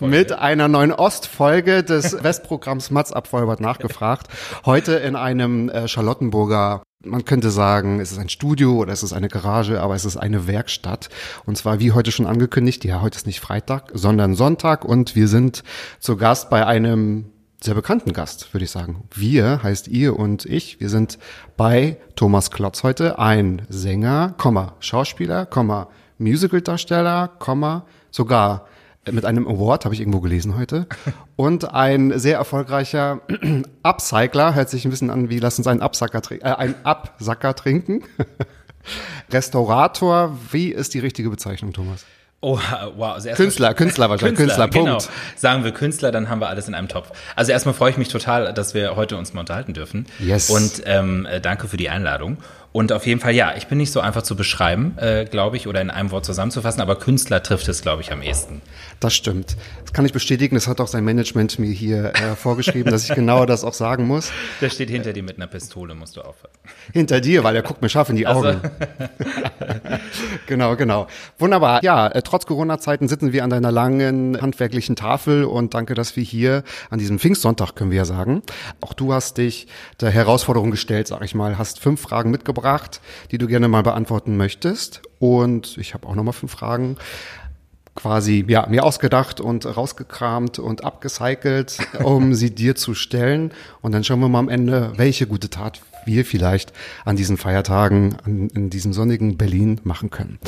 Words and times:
Mit 0.00 0.32
einer 0.32 0.68
neuen 0.68 0.92
Ostfolge 0.92 1.82
des 1.82 2.22
Westprogramms 2.22 2.90
Mats 2.90 3.12
Abfolbert 3.12 3.60
nachgefragt. 3.60 4.28
Heute 4.64 4.92
in 4.94 5.16
einem 5.16 5.68
äh, 5.68 5.88
Charlottenburger, 5.88 6.82
man 7.04 7.24
könnte 7.24 7.50
sagen, 7.50 8.00
es 8.00 8.12
ist 8.12 8.18
ein 8.18 8.28
Studio 8.28 8.76
oder 8.76 8.92
es 8.92 9.02
ist 9.02 9.12
eine 9.12 9.28
Garage, 9.28 9.80
aber 9.80 9.94
es 9.94 10.04
ist 10.04 10.16
eine 10.16 10.46
Werkstatt. 10.46 11.08
Und 11.44 11.56
zwar 11.56 11.80
wie 11.80 11.92
heute 11.92 12.12
schon 12.12 12.26
angekündigt, 12.26 12.84
ja, 12.84 13.00
heute 13.00 13.16
ist 13.16 13.26
nicht 13.26 13.40
Freitag, 13.40 13.90
sondern 13.92 14.34
Sonntag 14.34 14.84
und 14.84 15.14
wir 15.14 15.28
sind 15.28 15.62
zu 16.00 16.16
Gast 16.16 16.50
bei 16.50 16.66
einem 16.66 17.26
sehr 17.62 17.74
bekannten 17.74 18.12
Gast, 18.12 18.52
würde 18.52 18.64
ich 18.64 18.70
sagen. 18.70 19.04
Wir 19.14 19.62
heißt 19.62 19.88
ihr 19.88 20.18
und 20.18 20.44
ich. 20.44 20.78
Wir 20.80 20.88
sind 20.88 21.18
bei 21.56 21.96
Thomas 22.14 22.50
Klotz 22.50 22.82
heute, 22.82 23.18
ein 23.18 23.62
Sänger, 23.68 24.34
Komma, 24.36 24.74
Schauspieler, 24.80 25.46
Komma, 25.46 25.88
Musicaldarsteller, 26.18 27.28
Komma, 27.38 27.86
sogar 28.10 28.66
mit 29.10 29.24
einem 29.24 29.46
Award, 29.46 29.84
habe 29.84 29.94
ich 29.94 30.00
irgendwo 30.00 30.20
gelesen 30.20 30.56
heute. 30.56 30.86
Und 31.36 31.72
ein 31.72 32.18
sehr 32.18 32.36
erfolgreicher 32.36 33.20
Upcycler, 33.82 34.54
hört 34.54 34.70
sich 34.70 34.84
ein 34.84 34.90
bisschen 34.90 35.10
an 35.10 35.30
wie, 35.30 35.38
lass 35.38 35.58
uns 35.58 35.66
einen 35.66 35.82
Absacker, 35.82 36.22
äh, 36.30 36.42
einen 36.42 36.74
Absacker 36.84 37.54
trinken. 37.54 38.02
Restaurator, 39.32 40.38
wie 40.50 40.68
ist 40.70 40.94
die 40.94 41.00
richtige 41.00 41.30
Bezeichnung, 41.30 41.72
Thomas? 41.72 42.04
Oh, 42.40 42.60
wow. 42.96 43.14
Also 43.14 43.30
Künstler, 43.30 43.74
Künstler 43.74 44.10
wahrscheinlich, 44.10 44.38
Künstler, 44.38 44.68
genau. 44.68 44.98
Punkt. 44.98 45.08
Sagen 45.36 45.64
wir 45.64 45.72
Künstler, 45.72 46.12
dann 46.12 46.28
haben 46.28 46.40
wir 46.40 46.48
alles 46.48 46.68
in 46.68 46.74
einem 46.74 46.86
Topf. 46.86 47.10
Also 47.34 47.50
erstmal 47.50 47.74
freue 47.74 47.90
ich 47.90 47.96
mich 47.96 48.08
total, 48.08 48.52
dass 48.52 48.74
wir 48.74 48.94
heute 48.94 49.16
uns 49.16 49.32
mal 49.32 49.40
unterhalten 49.40 49.72
dürfen. 49.72 50.06
Yes. 50.18 50.50
Und 50.50 50.82
ähm, 50.84 51.26
äh, 51.26 51.40
danke 51.40 51.66
für 51.66 51.78
die 51.78 51.88
Einladung. 51.88 52.36
Und 52.76 52.92
auf 52.92 53.06
jeden 53.06 53.20
Fall, 53.20 53.34
ja, 53.34 53.54
ich 53.56 53.68
bin 53.68 53.78
nicht 53.78 53.90
so 53.90 54.00
einfach 54.00 54.20
zu 54.20 54.36
beschreiben, 54.36 54.98
äh, 54.98 55.24
glaube 55.24 55.56
ich, 55.56 55.66
oder 55.66 55.80
in 55.80 55.88
einem 55.88 56.10
Wort 56.10 56.26
zusammenzufassen, 56.26 56.82
aber 56.82 56.96
Künstler 56.96 57.42
trifft 57.42 57.66
es, 57.68 57.80
glaube 57.80 58.02
ich, 58.02 58.12
am 58.12 58.20
ehesten. 58.20 58.60
Das 59.00 59.14
stimmt. 59.14 59.56
Das 59.80 59.94
kann 59.94 60.04
ich 60.04 60.12
bestätigen. 60.12 60.56
Das 60.56 60.68
hat 60.68 60.78
auch 60.82 60.86
sein 60.86 61.02
Management 61.02 61.58
mir 61.58 61.70
hier 61.70 62.12
äh, 62.14 62.36
vorgeschrieben, 62.36 62.92
dass 62.92 63.08
ich 63.08 63.14
genau 63.14 63.46
das 63.46 63.64
auch 63.64 63.72
sagen 63.72 64.06
muss. 64.06 64.30
Der 64.60 64.68
steht 64.68 64.90
hinter 64.90 65.14
dir 65.14 65.22
mit 65.22 65.36
einer 65.38 65.46
Pistole, 65.46 65.94
musst 65.94 66.18
du 66.18 66.20
aufhören. 66.20 66.52
Hinter 66.92 67.22
dir, 67.22 67.44
weil 67.44 67.56
er 67.56 67.62
guckt 67.62 67.80
mir 67.80 67.88
scharf 67.88 68.10
in 68.10 68.16
die 68.16 68.26
Also- 68.26 68.46
Augen. 68.48 68.60
genau, 70.46 70.76
genau. 70.76 71.06
Wunderbar. 71.38 71.82
Ja, 71.82 72.08
äh, 72.08 72.20
trotz 72.20 72.44
Corona-Zeiten 72.44 73.08
sitzen 73.08 73.32
wir 73.32 73.42
an 73.42 73.48
deiner 73.48 73.72
langen 73.72 74.38
handwerklichen 74.42 74.96
Tafel 74.96 75.44
und 75.44 75.72
danke, 75.72 75.94
dass 75.94 76.14
wir 76.14 76.24
hier 76.24 76.62
an 76.90 76.98
diesem 76.98 77.18
Pfingstsonntag, 77.18 77.74
können 77.74 77.90
wir 77.90 77.96
ja 77.98 78.04
sagen. 78.04 78.42
Auch 78.82 78.92
du 78.92 79.14
hast 79.14 79.38
dich 79.38 79.66
der 80.02 80.10
Herausforderung 80.10 80.70
gestellt, 80.70 81.06
sag 81.08 81.22
ich 81.22 81.34
mal, 81.34 81.56
hast 81.56 81.80
fünf 81.80 82.02
Fragen 82.02 82.30
mitgebracht, 82.30 82.65
die 83.30 83.38
du 83.38 83.46
gerne 83.46 83.68
mal 83.68 83.82
beantworten 83.82 84.36
möchtest. 84.36 85.02
Und 85.18 85.78
ich 85.78 85.94
habe 85.94 86.06
auch 86.06 86.14
nochmal 86.14 86.32
fünf 86.32 86.52
Fragen 86.52 86.96
quasi 87.96 88.44
ja, 88.46 88.66
mir 88.68 88.84
ausgedacht 88.84 89.40
und 89.40 89.64
rausgekramt 89.66 90.58
und 90.58 90.84
abgecycelt, 90.84 91.78
um 92.02 92.34
sie 92.34 92.54
dir 92.54 92.76
zu 92.76 92.94
stellen. 92.94 93.52
Und 93.82 93.92
dann 93.92 94.04
schauen 94.04 94.20
wir 94.20 94.28
mal 94.28 94.38
am 94.38 94.48
Ende, 94.48 94.92
welche 94.96 95.26
gute 95.26 95.50
Tat 95.50 95.80
wir 96.04 96.24
vielleicht 96.24 96.72
an 97.04 97.16
diesen 97.16 97.36
Feiertagen, 97.36 98.16
an, 98.24 98.48
in 98.50 98.70
diesem 98.70 98.92
sonnigen 98.92 99.36
Berlin 99.36 99.80
machen 99.82 100.10
können. 100.10 100.38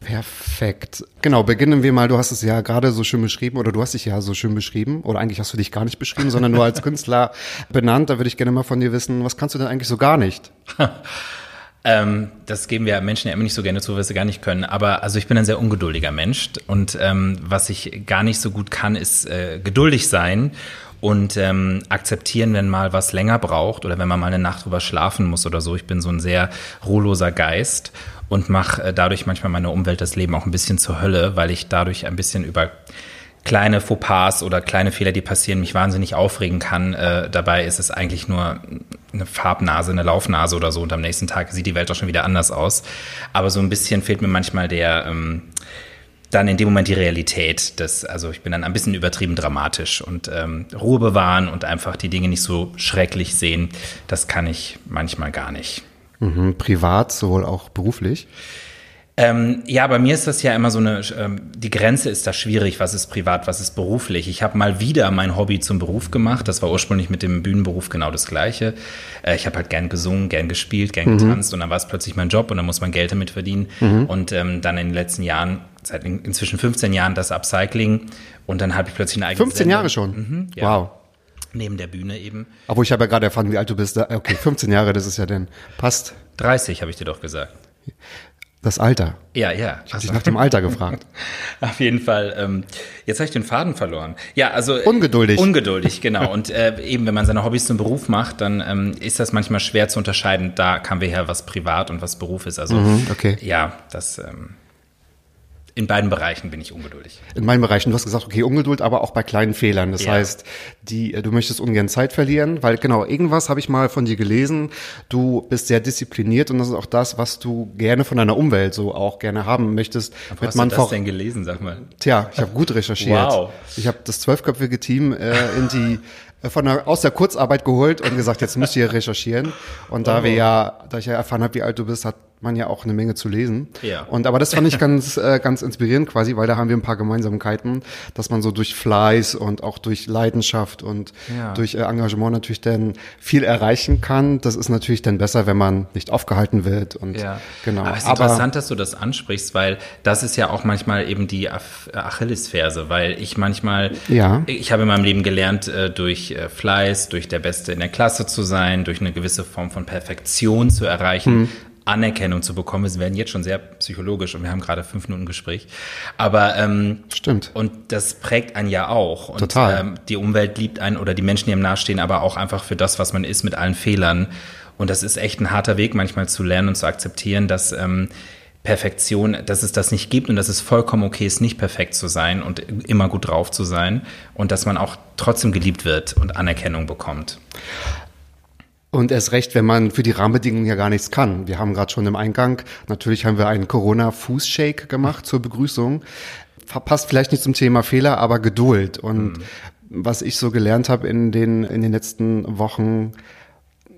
Perfekt. 0.00 1.04
Genau, 1.22 1.42
beginnen 1.42 1.82
wir 1.82 1.92
mal. 1.92 2.06
Du 2.06 2.16
hast 2.16 2.30
es 2.30 2.42
ja 2.42 2.60
gerade 2.60 2.92
so 2.92 3.02
schön 3.02 3.22
beschrieben 3.22 3.56
oder 3.56 3.72
du 3.72 3.82
hast 3.82 3.94
dich 3.94 4.04
ja 4.04 4.20
so 4.20 4.34
schön 4.34 4.54
beschrieben 4.54 5.00
oder 5.00 5.18
eigentlich 5.18 5.40
hast 5.40 5.52
du 5.52 5.56
dich 5.56 5.72
gar 5.72 5.84
nicht 5.84 5.98
beschrieben, 5.98 6.30
sondern 6.30 6.52
nur 6.52 6.62
als 6.62 6.80
Künstler 6.82 7.32
benannt. 7.70 8.08
Da 8.08 8.18
würde 8.18 8.28
ich 8.28 8.36
gerne 8.36 8.52
mal 8.52 8.62
von 8.62 8.78
dir 8.78 8.92
wissen, 8.92 9.24
was 9.24 9.36
kannst 9.36 9.56
du 9.56 9.58
denn 9.58 9.66
eigentlich 9.66 9.88
so 9.88 9.96
gar 9.96 10.16
nicht? 10.16 10.52
Ähm, 11.88 12.32
das 12.46 12.66
geben 12.66 12.84
wir 12.84 13.00
Menschen 13.00 13.28
ja 13.28 13.34
immer 13.34 13.44
nicht 13.44 13.54
so 13.54 13.62
gerne 13.62 13.80
zu, 13.80 13.96
was 13.96 14.08
sie 14.08 14.14
gar 14.14 14.24
nicht 14.24 14.42
können. 14.42 14.64
Aber 14.64 15.04
also 15.04 15.20
ich 15.20 15.28
bin 15.28 15.38
ein 15.38 15.44
sehr 15.44 15.60
ungeduldiger 15.60 16.10
Mensch 16.10 16.50
und 16.66 16.98
ähm, 17.00 17.38
was 17.40 17.70
ich 17.70 18.02
gar 18.06 18.24
nicht 18.24 18.40
so 18.40 18.50
gut 18.50 18.72
kann, 18.72 18.96
ist 18.96 19.24
äh, 19.26 19.60
geduldig 19.62 20.08
sein 20.08 20.50
und 21.00 21.36
ähm, 21.36 21.84
akzeptieren, 21.88 22.54
wenn 22.54 22.68
mal 22.68 22.92
was 22.92 23.12
länger 23.12 23.38
braucht 23.38 23.84
oder 23.84 23.98
wenn 23.98 24.08
man 24.08 24.18
mal 24.18 24.26
eine 24.26 24.40
Nacht 24.40 24.64
drüber 24.64 24.80
schlafen 24.80 25.26
muss 25.26 25.46
oder 25.46 25.60
so. 25.60 25.76
Ich 25.76 25.84
bin 25.84 26.00
so 26.00 26.08
ein 26.08 26.18
sehr 26.18 26.50
ruheloser 26.84 27.30
Geist 27.30 27.92
und 28.28 28.48
mache 28.48 28.82
äh, 28.82 28.92
dadurch 28.92 29.26
manchmal 29.26 29.52
meine 29.52 29.70
Umwelt, 29.70 30.00
das 30.00 30.16
Leben 30.16 30.34
auch 30.34 30.44
ein 30.44 30.50
bisschen 30.50 30.78
zur 30.78 31.00
Hölle, 31.00 31.36
weil 31.36 31.52
ich 31.52 31.68
dadurch 31.68 32.04
ein 32.04 32.16
bisschen 32.16 32.42
über 32.42 32.72
kleine 33.46 33.80
Fauxpas 33.80 34.42
oder 34.42 34.60
kleine 34.60 34.90
Fehler, 34.90 35.12
die 35.12 35.22
passieren, 35.22 35.60
mich 35.60 35.72
wahnsinnig 35.72 36.14
aufregen 36.14 36.58
kann. 36.58 36.92
Äh, 36.94 37.30
dabei 37.30 37.64
ist 37.64 37.78
es 37.78 37.90
eigentlich 37.92 38.26
nur 38.28 38.60
eine 39.12 39.24
Farbnase, 39.24 39.92
eine 39.92 40.02
Laufnase 40.02 40.56
oder 40.56 40.72
so 40.72 40.82
und 40.82 40.92
am 40.92 41.00
nächsten 41.00 41.28
Tag 41.28 41.52
sieht 41.52 41.64
die 41.64 41.76
Welt 41.76 41.90
auch 41.90 41.94
schon 41.94 42.08
wieder 42.08 42.24
anders 42.24 42.50
aus. 42.50 42.82
Aber 43.32 43.48
so 43.50 43.60
ein 43.60 43.70
bisschen 43.70 44.02
fehlt 44.02 44.20
mir 44.20 44.28
manchmal 44.28 44.66
der, 44.66 45.06
ähm, 45.06 45.42
dann 46.32 46.48
in 46.48 46.56
dem 46.56 46.66
Moment 46.66 46.88
die 46.88 46.94
Realität. 46.94 47.78
Das, 47.78 48.04
also 48.04 48.30
ich 48.30 48.42
bin 48.42 48.50
dann 48.50 48.64
ein 48.64 48.72
bisschen 48.72 48.94
übertrieben 48.94 49.36
dramatisch 49.36 50.02
und 50.02 50.28
ähm, 50.34 50.66
Ruhe 50.74 50.98
bewahren 50.98 51.48
und 51.48 51.64
einfach 51.64 51.94
die 51.94 52.08
Dinge 52.08 52.28
nicht 52.28 52.42
so 52.42 52.72
schrecklich 52.76 53.36
sehen, 53.36 53.68
das 54.08 54.26
kann 54.26 54.48
ich 54.48 54.80
manchmal 54.86 55.30
gar 55.30 55.52
nicht. 55.52 55.82
Mhm, 56.18 56.58
privat, 56.58 57.12
sowohl 57.12 57.44
auch 57.44 57.68
beruflich. 57.68 58.26
Ähm, 59.18 59.62
ja, 59.66 59.86
bei 59.86 59.98
mir 59.98 60.12
ist 60.12 60.26
das 60.26 60.42
ja 60.42 60.54
immer 60.54 60.70
so 60.70 60.78
eine, 60.78 61.00
ähm, 61.18 61.50
die 61.56 61.70
Grenze 61.70 62.10
ist 62.10 62.26
da 62.26 62.34
schwierig, 62.34 62.80
was 62.80 62.92
ist 62.92 63.06
privat, 63.06 63.46
was 63.46 63.62
ist 63.62 63.74
beruflich. 63.74 64.28
Ich 64.28 64.42
habe 64.42 64.58
mal 64.58 64.78
wieder 64.78 65.10
mein 65.10 65.36
Hobby 65.36 65.58
zum 65.58 65.78
Beruf 65.78 66.10
gemacht. 66.10 66.46
Das 66.48 66.60
war 66.60 66.70
ursprünglich 66.70 67.08
mit 67.08 67.22
dem 67.22 67.42
Bühnenberuf 67.42 67.88
genau 67.88 68.10
das 68.10 68.26
Gleiche. 68.26 68.74
Äh, 69.22 69.36
ich 69.36 69.46
habe 69.46 69.56
halt 69.56 69.70
gern 69.70 69.88
gesungen, 69.88 70.28
gern 70.28 70.50
gespielt, 70.50 70.92
gern 70.92 71.16
getanzt 71.16 71.54
und 71.54 71.60
dann 71.60 71.70
war 71.70 71.78
es 71.78 71.88
plötzlich 71.88 72.14
mein 72.14 72.28
Job 72.28 72.50
und 72.50 72.58
dann 72.58 72.66
muss 72.66 72.82
man 72.82 72.92
Geld 72.92 73.10
damit 73.10 73.30
verdienen. 73.30 73.68
Und 74.08 74.32
ähm, 74.32 74.60
dann 74.60 74.76
in 74.76 74.88
den 74.88 74.94
letzten 74.94 75.22
Jahren, 75.22 75.60
seit 75.82 76.04
in, 76.04 76.22
inzwischen 76.22 76.58
15 76.58 76.92
Jahren 76.92 77.14
das 77.14 77.32
Upcycling 77.32 78.06
und 78.44 78.60
dann 78.60 78.74
habe 78.74 78.90
ich 78.90 78.94
plötzlich 78.94 79.16
eine 79.16 79.28
eigene 79.28 79.44
15 79.44 79.58
Sendung. 79.58 79.70
Jahre 79.70 79.88
schon. 79.88 80.10
Mhm, 80.10 80.46
ja. 80.56 80.78
Wow. 80.78 80.90
Neben 81.54 81.78
der 81.78 81.86
Bühne 81.86 82.18
eben. 82.18 82.46
Aber 82.66 82.82
ich 82.82 82.92
habe 82.92 83.04
ja 83.04 83.08
gerade 83.08 83.24
erfahren, 83.26 83.50
wie 83.50 83.56
alt 83.56 83.70
du 83.70 83.76
bist. 83.76 83.96
Okay, 83.96 84.34
15 84.34 84.70
Jahre, 84.70 84.92
das 84.92 85.06
ist 85.06 85.16
ja 85.16 85.24
denn, 85.24 85.48
passt 85.78 86.14
30 86.36 86.82
habe 86.82 86.90
ich 86.90 86.98
dir 86.98 87.06
doch 87.06 87.22
gesagt. 87.22 87.54
Das 88.66 88.78
Alter. 88.78 89.14
Ja, 89.34 89.52
ja. 89.52 89.80
Ich 89.86 89.92
habe 89.94 90.02
dich 90.02 90.12
nach 90.12 90.22
dem 90.22 90.36
Alter 90.36 90.60
gefragt. 90.60 91.06
Auf 91.60 91.80
jeden 91.80 92.00
Fall. 92.00 92.34
Ähm, 92.36 92.64
jetzt 93.06 93.18
habe 93.18 93.26
ich 93.26 93.30
den 93.30 93.42
Faden 93.44 93.74
verloren. 93.74 94.16
Ja, 94.34 94.50
also 94.50 94.76
äh, 94.76 94.82
Ungeduldig. 94.82 95.38
Ungeduldig, 95.38 96.00
genau. 96.00 96.32
Und 96.32 96.50
äh, 96.50 96.80
eben, 96.82 97.06
wenn 97.06 97.14
man 97.14 97.26
seine 97.26 97.44
Hobbys 97.44 97.66
zum 97.66 97.76
Beruf 97.76 98.08
macht, 98.08 98.40
dann 98.40 98.62
ähm, 98.66 98.94
ist 99.00 99.20
das 99.20 99.32
manchmal 99.32 99.60
schwer 99.60 99.88
zu 99.88 99.98
unterscheiden. 99.98 100.52
Da 100.54 100.78
kam 100.78 101.00
wir 101.00 101.08
her, 101.08 101.28
was 101.28 101.46
privat 101.46 101.90
und 101.90 102.02
was 102.02 102.16
Beruf 102.16 102.46
ist. 102.46 102.58
Also 102.58 102.74
Mhm, 102.76 103.06
okay. 103.10 103.36
ja, 103.40 103.72
das 103.90 104.18
ähm, 104.18 104.50
in 105.76 105.86
beiden 105.86 106.08
Bereichen 106.08 106.50
bin 106.50 106.62
ich 106.62 106.72
ungeduldig. 106.72 107.20
In 107.34 107.44
meinen 107.44 107.60
Bereichen, 107.60 107.90
du 107.90 107.94
hast 107.96 108.04
gesagt, 108.04 108.24
okay, 108.24 108.42
Ungeduld, 108.42 108.80
aber 108.80 109.02
auch 109.02 109.10
bei 109.10 109.22
kleinen 109.22 109.52
Fehlern. 109.52 109.92
Das 109.92 110.04
Ja. 110.04 110.12
heißt, 110.12 110.42
die, 110.80 111.12
äh, 111.12 111.20
du 111.20 111.30
möchtest 111.32 111.60
ungern 111.60 111.90
Zeit 111.90 112.14
verlieren, 112.14 112.62
weil 112.62 112.78
genau, 112.78 113.04
irgendwas 113.04 113.50
habe 113.50 113.60
ich 113.60 113.68
mal 113.68 113.90
von 113.90 114.06
dir 114.06 114.16
gelesen. 114.16 114.70
Du 115.10 115.42
bist 115.50 115.66
sehr 115.66 115.80
diszipliniert 115.80 116.50
und 116.50 116.56
das 116.56 116.68
ist 116.68 116.74
auch 116.74 116.86
das, 116.86 117.18
was 117.18 117.40
du 117.40 117.70
gerne 117.76 118.04
von 118.04 118.16
deiner 118.16 118.38
Umwelt 118.38 118.72
so 118.72 118.94
auch 118.94 119.18
gerne 119.18 119.44
haben 119.44 119.74
möchtest. 119.74 120.14
Wo 120.40 120.46
hast 120.46 120.58
du 120.58 120.64
das 120.64 120.88
denn 120.88 121.04
gelesen, 121.04 121.44
sag 121.44 121.60
mal? 121.60 121.76
Tja, 122.00 122.30
ich 122.32 122.40
habe 122.40 122.52
gut 122.52 122.74
recherchiert. 122.74 123.30
Wow. 123.30 123.50
Ich 123.76 123.86
habe 123.86 123.98
das 124.02 124.20
zwölfköpfige 124.20 124.80
Team 124.80 125.12
äh, 125.12 125.34
in 125.58 125.68
die 125.68 125.98
äh, 126.42 126.48
von 126.48 126.64
der, 126.64 126.88
aus 126.88 127.02
der 127.02 127.10
Kurzarbeit 127.10 127.66
geholt 127.66 128.00
und 128.00 128.16
gesagt, 128.16 128.40
jetzt 128.40 128.56
müsst 128.56 128.76
ihr 128.76 128.94
recherchieren. 128.94 129.52
Und 129.90 130.06
da 130.06 130.24
wir 130.24 130.32
ja, 130.32 130.78
da 130.88 130.96
ich 130.96 131.04
ja 131.04 131.12
erfahren 131.12 131.42
habe, 131.42 131.52
wie 131.54 131.62
alt 131.62 131.78
du 131.78 131.84
bist, 131.84 132.06
hat 132.06 132.14
man 132.40 132.54
ja 132.54 132.66
auch 132.66 132.84
eine 132.84 132.92
Menge 132.92 133.14
zu 133.14 133.28
lesen. 133.28 133.68
Ja. 133.82 134.02
Und 134.02 134.26
aber 134.26 134.38
das 134.38 134.54
fand 134.54 134.68
ich 134.68 134.78
ganz, 134.78 135.16
äh, 135.16 135.40
ganz 135.42 135.62
inspirierend 135.62 136.08
quasi, 136.08 136.36
weil 136.36 136.46
da 136.46 136.56
haben 136.56 136.68
wir 136.68 136.76
ein 136.76 136.82
paar 136.82 136.96
Gemeinsamkeiten, 136.96 137.82
dass 138.14 138.28
man 138.30 138.42
so 138.42 138.50
durch 138.50 138.74
Fleiß 138.74 139.34
und 139.34 139.62
auch 139.62 139.78
durch 139.78 140.06
Leidenschaft 140.06 140.82
und 140.82 141.12
Ja. 141.36 141.54
durch 141.54 141.74
äh, 141.74 141.78
Engagement 141.82 142.32
natürlich 142.32 142.60
dann 142.60 142.92
viel 143.18 143.42
erreichen 143.42 144.00
kann. 144.00 144.40
Das 144.42 144.54
ist 144.54 144.68
natürlich 144.68 145.02
dann 145.02 145.18
besser, 145.18 145.46
wenn 145.46 145.56
man 145.56 145.86
nicht 145.94 146.10
aufgehalten 146.10 146.64
wird 146.64 146.94
und 146.96 147.18
Ja, 147.18 147.40
genau. 147.64 147.82
Aber 147.84 147.96
es 147.96 148.04
ist 148.04 148.10
interessant, 148.10 148.54
dass 148.54 148.68
du 148.68 148.74
das 148.74 148.94
ansprichst, 148.94 149.54
weil 149.54 149.78
das 150.02 150.22
ist 150.22 150.36
ja 150.36 150.50
auch 150.50 150.62
manchmal 150.64 151.08
eben 151.08 151.26
die 151.26 151.50
Ach- 151.50 151.88
Achillesferse, 151.94 152.88
weil 152.88 153.20
ich 153.20 153.36
manchmal, 153.36 153.92
Ja. 154.08 154.42
ich 154.46 154.72
habe 154.72 154.82
in 154.82 154.88
meinem 154.88 155.04
Leben 155.04 155.22
gelernt, 155.22 155.68
äh, 155.68 155.90
durch 155.90 156.32
äh, 156.32 156.48
Fleiß, 156.48 157.08
durch 157.08 157.28
der 157.28 157.38
Beste 157.38 157.72
in 157.72 157.78
der 157.80 157.88
Klasse 157.88 158.26
zu 158.26 158.42
sein, 158.42 158.84
durch 158.84 159.00
eine 159.00 159.12
gewisse 159.12 159.44
Form 159.44 159.70
von 159.70 159.84
Perfektion 159.86 160.70
zu 160.70 160.84
erreichen. 160.84 161.48
Anerkennung 161.86 162.42
zu 162.42 162.54
bekommen. 162.54 162.84
Wir 162.84 163.00
werden 163.00 163.14
jetzt 163.14 163.30
schon 163.30 163.42
sehr 163.42 163.58
psychologisch 163.58 164.34
und 164.34 164.42
wir 164.42 164.50
haben 164.50 164.60
gerade 164.60 164.84
fünf 164.84 165.08
Minuten 165.08 165.24
Gespräch. 165.24 165.66
Aber 166.18 166.56
ähm, 166.56 167.04
Stimmt. 167.14 167.52
Und 167.54 167.72
das 167.88 168.14
prägt 168.14 168.56
einen 168.56 168.68
ja 168.68 168.88
auch. 168.88 169.28
Und, 169.28 169.38
Total. 169.38 169.80
Ähm, 169.80 169.94
die 170.08 170.16
Umwelt 170.16 170.58
liebt 170.58 170.80
einen 170.80 170.96
oder 170.96 171.14
die 171.14 171.22
Menschen, 171.22 171.46
die 171.46 171.52
einem 171.52 171.62
nahestehen, 171.62 172.00
aber 172.00 172.22
auch 172.22 172.36
einfach 172.36 172.64
für 172.64 172.76
das, 172.76 172.98
was 172.98 173.12
man 173.12 173.24
ist, 173.24 173.44
mit 173.44 173.54
allen 173.54 173.74
Fehlern. 173.74 174.28
Und 174.78 174.90
das 174.90 175.02
ist 175.02 175.16
echt 175.16 175.40
ein 175.40 175.50
harter 175.50 175.76
Weg, 175.76 175.94
manchmal 175.94 176.28
zu 176.28 176.42
lernen 176.42 176.68
und 176.68 176.74
zu 176.74 176.86
akzeptieren, 176.86 177.48
dass 177.48 177.72
ähm, 177.72 178.08
Perfektion, 178.66 179.36
dass 179.46 179.62
es 179.62 179.70
das 179.70 179.92
nicht 179.92 180.10
gibt 180.10 180.28
und 180.28 180.34
dass 180.34 180.48
es 180.48 180.60
vollkommen 180.60 181.04
okay 181.04 181.24
ist, 181.24 181.40
nicht 181.40 181.56
perfekt 181.56 181.94
zu 181.94 182.08
sein 182.08 182.42
und 182.42 182.58
immer 182.88 183.08
gut 183.08 183.28
drauf 183.28 183.52
zu 183.52 183.62
sein 183.62 184.02
und 184.34 184.50
dass 184.50 184.66
man 184.66 184.76
auch 184.76 184.96
trotzdem 185.16 185.52
geliebt 185.52 185.84
wird 185.84 186.14
und 186.14 186.36
Anerkennung 186.36 186.86
bekommt. 186.86 187.38
Und 188.90 189.10
erst 189.10 189.32
recht, 189.32 189.54
wenn 189.54 189.66
man 189.66 189.90
für 189.90 190.02
die 190.02 190.12
Rahmenbedingungen 190.12 190.66
ja 190.66 190.74
gar 190.74 190.88
nichts 190.88 191.10
kann. 191.10 191.48
Wir 191.48 191.58
haben 191.58 191.74
gerade 191.74 191.92
schon 191.92 192.06
im 192.06 192.16
Eingang, 192.16 192.62
natürlich 192.88 193.26
haben 193.26 193.36
wir 193.36 193.48
einen 193.48 193.68
Corona-Fußshake 193.68 194.86
gemacht 194.86 195.26
zur 195.26 195.40
Begrüßung. 195.40 196.02
Verpasst 196.64 197.08
vielleicht 197.08 197.32
nicht 197.32 197.42
zum 197.42 197.52
Thema 197.52 197.82
Fehler, 197.82 198.18
aber 198.18 198.38
Geduld. 198.38 198.98
Und 198.98 199.40
was 199.88 200.22
ich 200.22 200.36
so 200.36 200.50
gelernt 200.50 200.88
habe 200.88 201.08
in 201.08 201.30
den, 201.30 201.64
in 201.64 201.82
den 201.82 201.92
letzten 201.92 202.58
Wochen, 202.58 203.12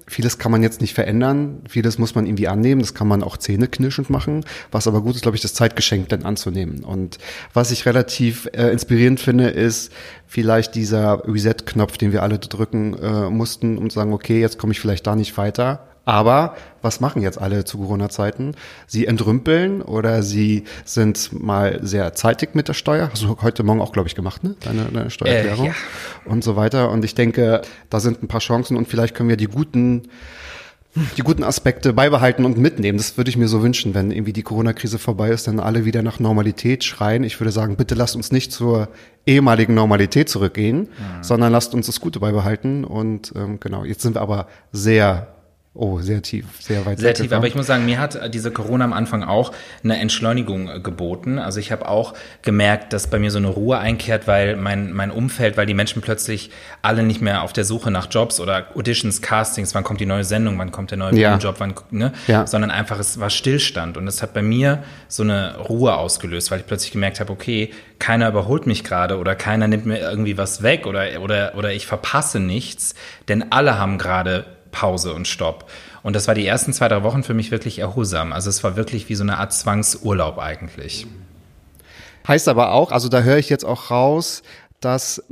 Vieles 0.09 0.39
kann 0.39 0.51
man 0.51 0.63
jetzt 0.63 0.81
nicht 0.81 0.95
verändern, 0.95 1.63
vieles 1.69 1.99
muss 1.99 2.15
man 2.15 2.27
irgendwie 2.27 2.49
annehmen, 2.49 2.81
das 2.81 2.95
kann 2.95 3.07
man 3.07 3.23
auch 3.23 3.37
zähneknirschend 3.37 4.11
machen, 4.11 4.45
was 4.71 4.87
aber 4.87 5.03
gut 5.03 5.15
ist, 5.15 5.23
glaube 5.23 5.37
ich, 5.37 5.43
das 5.43 5.55
Zeitgeschenk 5.55 6.09
dann 6.09 6.25
anzunehmen. 6.25 6.83
Und 6.83 7.19
was 7.53 7.71
ich 7.71 7.87
relativ 7.87 8.49
äh, 8.53 8.71
inspirierend 8.71 9.21
finde, 9.21 9.49
ist 9.49 9.93
vielleicht 10.27 10.75
dieser 10.75 11.23
Reset-Knopf, 11.27 11.99
den 11.99 12.13
wir 12.13 12.23
alle 12.23 12.39
drücken 12.39 12.95
äh, 12.95 13.31
mussten, 13.31 13.79
um 13.79 13.91
zu 13.91 13.95
sagen, 13.95 14.13
okay, 14.13 14.41
jetzt 14.41 14.59
komme 14.59 14.73
ich 14.73 14.81
vielleicht 14.81 15.07
da 15.07 15.15
nicht 15.15 15.37
weiter, 15.37 15.88
aber 16.09 16.57
was 16.81 17.01
machen 17.01 17.21
jetzt 17.21 17.39
alle 17.39 17.67
zu 17.67 17.77
Corona-Zeiten? 17.77 18.55
Sie 18.87 19.07
entrümpeln 19.07 19.83
oder 19.83 20.23
sie 20.23 20.65
sind 20.87 21.39
mal 21.39 21.81
sehr 21.83 22.15
zeitig 22.15 22.55
mit 22.55 22.67
der 22.67 22.73
Steuer. 22.73 23.11
Hast 23.13 23.25
du 23.25 23.37
heute 23.43 23.63
Morgen 23.63 23.83
auch, 23.83 23.93
glaube 23.93 24.09
ich, 24.09 24.15
gemacht, 24.15 24.43
ne? 24.43 24.57
Deine, 24.61 24.87
deine 24.87 25.11
Steuererklärung 25.11 25.67
Äh, 25.67 25.69
ja. 25.69 25.75
und 26.25 26.43
so 26.43 26.57
weiter. 26.57 26.91
Und 26.91 27.05
ich 27.05 27.15
denke, 27.15 27.61
da 27.91 28.01
sind 28.01 28.23
ein 28.23 28.29
paar 28.29 28.41
Chancen 28.41 28.79
und 28.79 28.89
vielleicht 28.89 29.15
können 29.15 29.29
wir 29.29 29.37
die 29.37 29.49
guten 29.49 30.09
die 31.17 31.23
guten 31.23 31.45
Aspekte 31.45 31.93
beibehalten 31.93 32.45
und 32.47 32.57
mitnehmen. 32.57 32.97
Das 32.97 33.19
würde 33.19 33.29
ich 33.29 33.37
mir 33.37 33.47
so 33.47 33.63
wünschen, 33.63 33.95
wenn 33.95 34.11
irgendwie 34.11 34.33
die 34.33 34.43
Corona-Krise 34.43 34.99
vorbei 34.99 35.29
ist, 35.29 35.47
dann 35.47 35.61
alle 35.61 35.85
wieder 35.85 36.03
nach 36.03 36.19
Normalität 36.19 36.83
schreien. 36.83 37.23
Ich 37.23 37.39
würde 37.39 37.53
sagen, 37.53 37.77
bitte 37.77 37.95
lasst 37.95 38.17
uns 38.17 38.33
nicht 38.33 38.51
zur 38.51 38.89
ehemaligen 39.27 39.75
Normalität 39.75 40.31
zurückgehen, 40.31 40.89
sondern 41.21 41.53
lasst 41.53 41.75
uns 41.75 41.87
das 41.87 42.01
Gute 42.01 42.19
beibehalten. 42.19 42.85
Und 42.85 43.33
ähm, 43.37 43.61
genau, 43.61 43.85
jetzt 43.85 44.01
sind 44.01 44.17
wir 44.17 44.23
aber 44.23 44.49
sehr, 44.73 45.29
oh, 45.75 46.01
sehr 46.01 46.23
tief, 46.23 46.45
sehr 46.59 46.85
weit 46.87 46.99
Sehr 46.99 47.15
tief, 47.15 47.25
weggefahren. 47.25 47.39
aber 47.41 47.47
ich 47.47 47.55
muss 47.55 47.67
sagen, 47.67 47.85
mir 47.85 48.01
hat 48.01 48.17
äh, 48.17 48.29
diese 48.29 48.51
Corona 48.51 48.85
am 48.85 48.93
Anfang 48.93 49.23
auch 49.23 49.53
eine 49.85 49.99
Entschleunigung 50.01 50.69
äh, 50.69 50.81
geboten. 50.81 51.39
Also 51.39 51.61
ich 51.61 51.71
habe 51.71 51.87
auch 51.89 52.15
gemerkt, 52.43 52.93
dass 52.93 53.07
bei 53.09 53.19
mir 53.21 53.31
so 53.31 53.39
eine 53.39 53.47
Ruhe 53.49 53.79
einkehrt, 53.79 54.27
weil 54.27 54.57
mein, 54.57 54.93
mein 54.93 55.11
Umfeld, 55.13 55.57
weil 55.57 55.67
die 55.67 55.75
Menschen 55.75 56.03
plötzlich 56.03 56.51
alle 56.83 57.05
nicht 57.05 57.21
mehr 57.21 57.43
auf 57.43 57.53
der 57.53 57.65
Suche 57.65 57.91
nach 57.93 58.09
Jobs 58.11 58.41
oder 58.41 58.67
Auditions, 58.75 59.23
Castings, 59.23 59.73
wann 59.75 59.85
kommt 59.85 60.01
die 60.01 60.07
neue 60.07 60.25
Sendung, 60.25 60.59
wann 60.59 60.73
kommt 60.73 60.91
der 60.91 60.99
neue 60.99 61.15
Ja. 61.15 61.37
Job, 61.39 61.57
wann, 61.59 61.75
ne? 61.91 62.13
Ja. 62.27 62.47
sondern 62.47 62.71
einfach 62.73 62.99
es 62.99 63.21
war 63.21 63.31
Stillstand 63.31 63.97
und 63.97 64.09
es 64.09 64.21
hat 64.23 64.35
bei 64.35 64.43
mir 64.43 64.83
so 65.07 65.23
eine 65.23 65.59
Ruhe 65.59 65.95
ausgelöst, 65.97 66.51
weil 66.51 66.59
ich 66.61 66.67
plötzlich 66.67 66.91
gemerkt 66.91 67.21
habe, 67.21 67.33
okay, 67.33 67.71
keiner 68.01 68.29
überholt 68.29 68.67
mich 68.67 68.83
gerade 68.85 69.19
oder 69.19 69.35
keiner 69.37 69.69
nimmt 69.69 69.87
mir 69.87 69.99
irgendwie 69.99 70.37
was 70.39 70.63
weg 70.63 70.87
oder, 70.87 71.21
oder, 71.21 71.53
oder 71.57 71.73
ich 71.73 71.87
verpasse 71.87 72.41
nichts, 72.41 72.95
denn 73.29 73.53
alle 73.53 73.79
haben 73.79 73.99
gerade 73.99 74.45
Pause 74.71 75.15
und 75.15 75.27
Stopp. 75.29 75.71
Und 76.03 76.15
das 76.15 76.29
war 76.29 76.35
die 76.35 76.47
ersten 76.47 76.73
zwei, 76.73 76.89
drei 76.89 77.03
Wochen 77.03 77.23
für 77.23 77.35
mich 77.35 77.51
wirklich 77.51 77.79
erholsam. 77.79 78.33
Also 78.33 78.51
es 78.51 78.63
war 78.65 78.77
wirklich 78.77 79.09
wie 79.09 79.15
so 79.15 79.23
eine 79.23 79.39
Art 79.39 79.53
Zwangsurlaub 79.53 80.39
eigentlich. 80.39 81.07
Heißt 82.27 82.49
aber 82.49 82.73
auch, 82.73 82.93
also 82.93 83.09
da 83.09 83.23
höre 83.23 83.39
ich 83.39 83.49
jetzt 83.49 83.65
auch 83.65 83.91
raus, 83.91 84.43
dass 84.81 85.23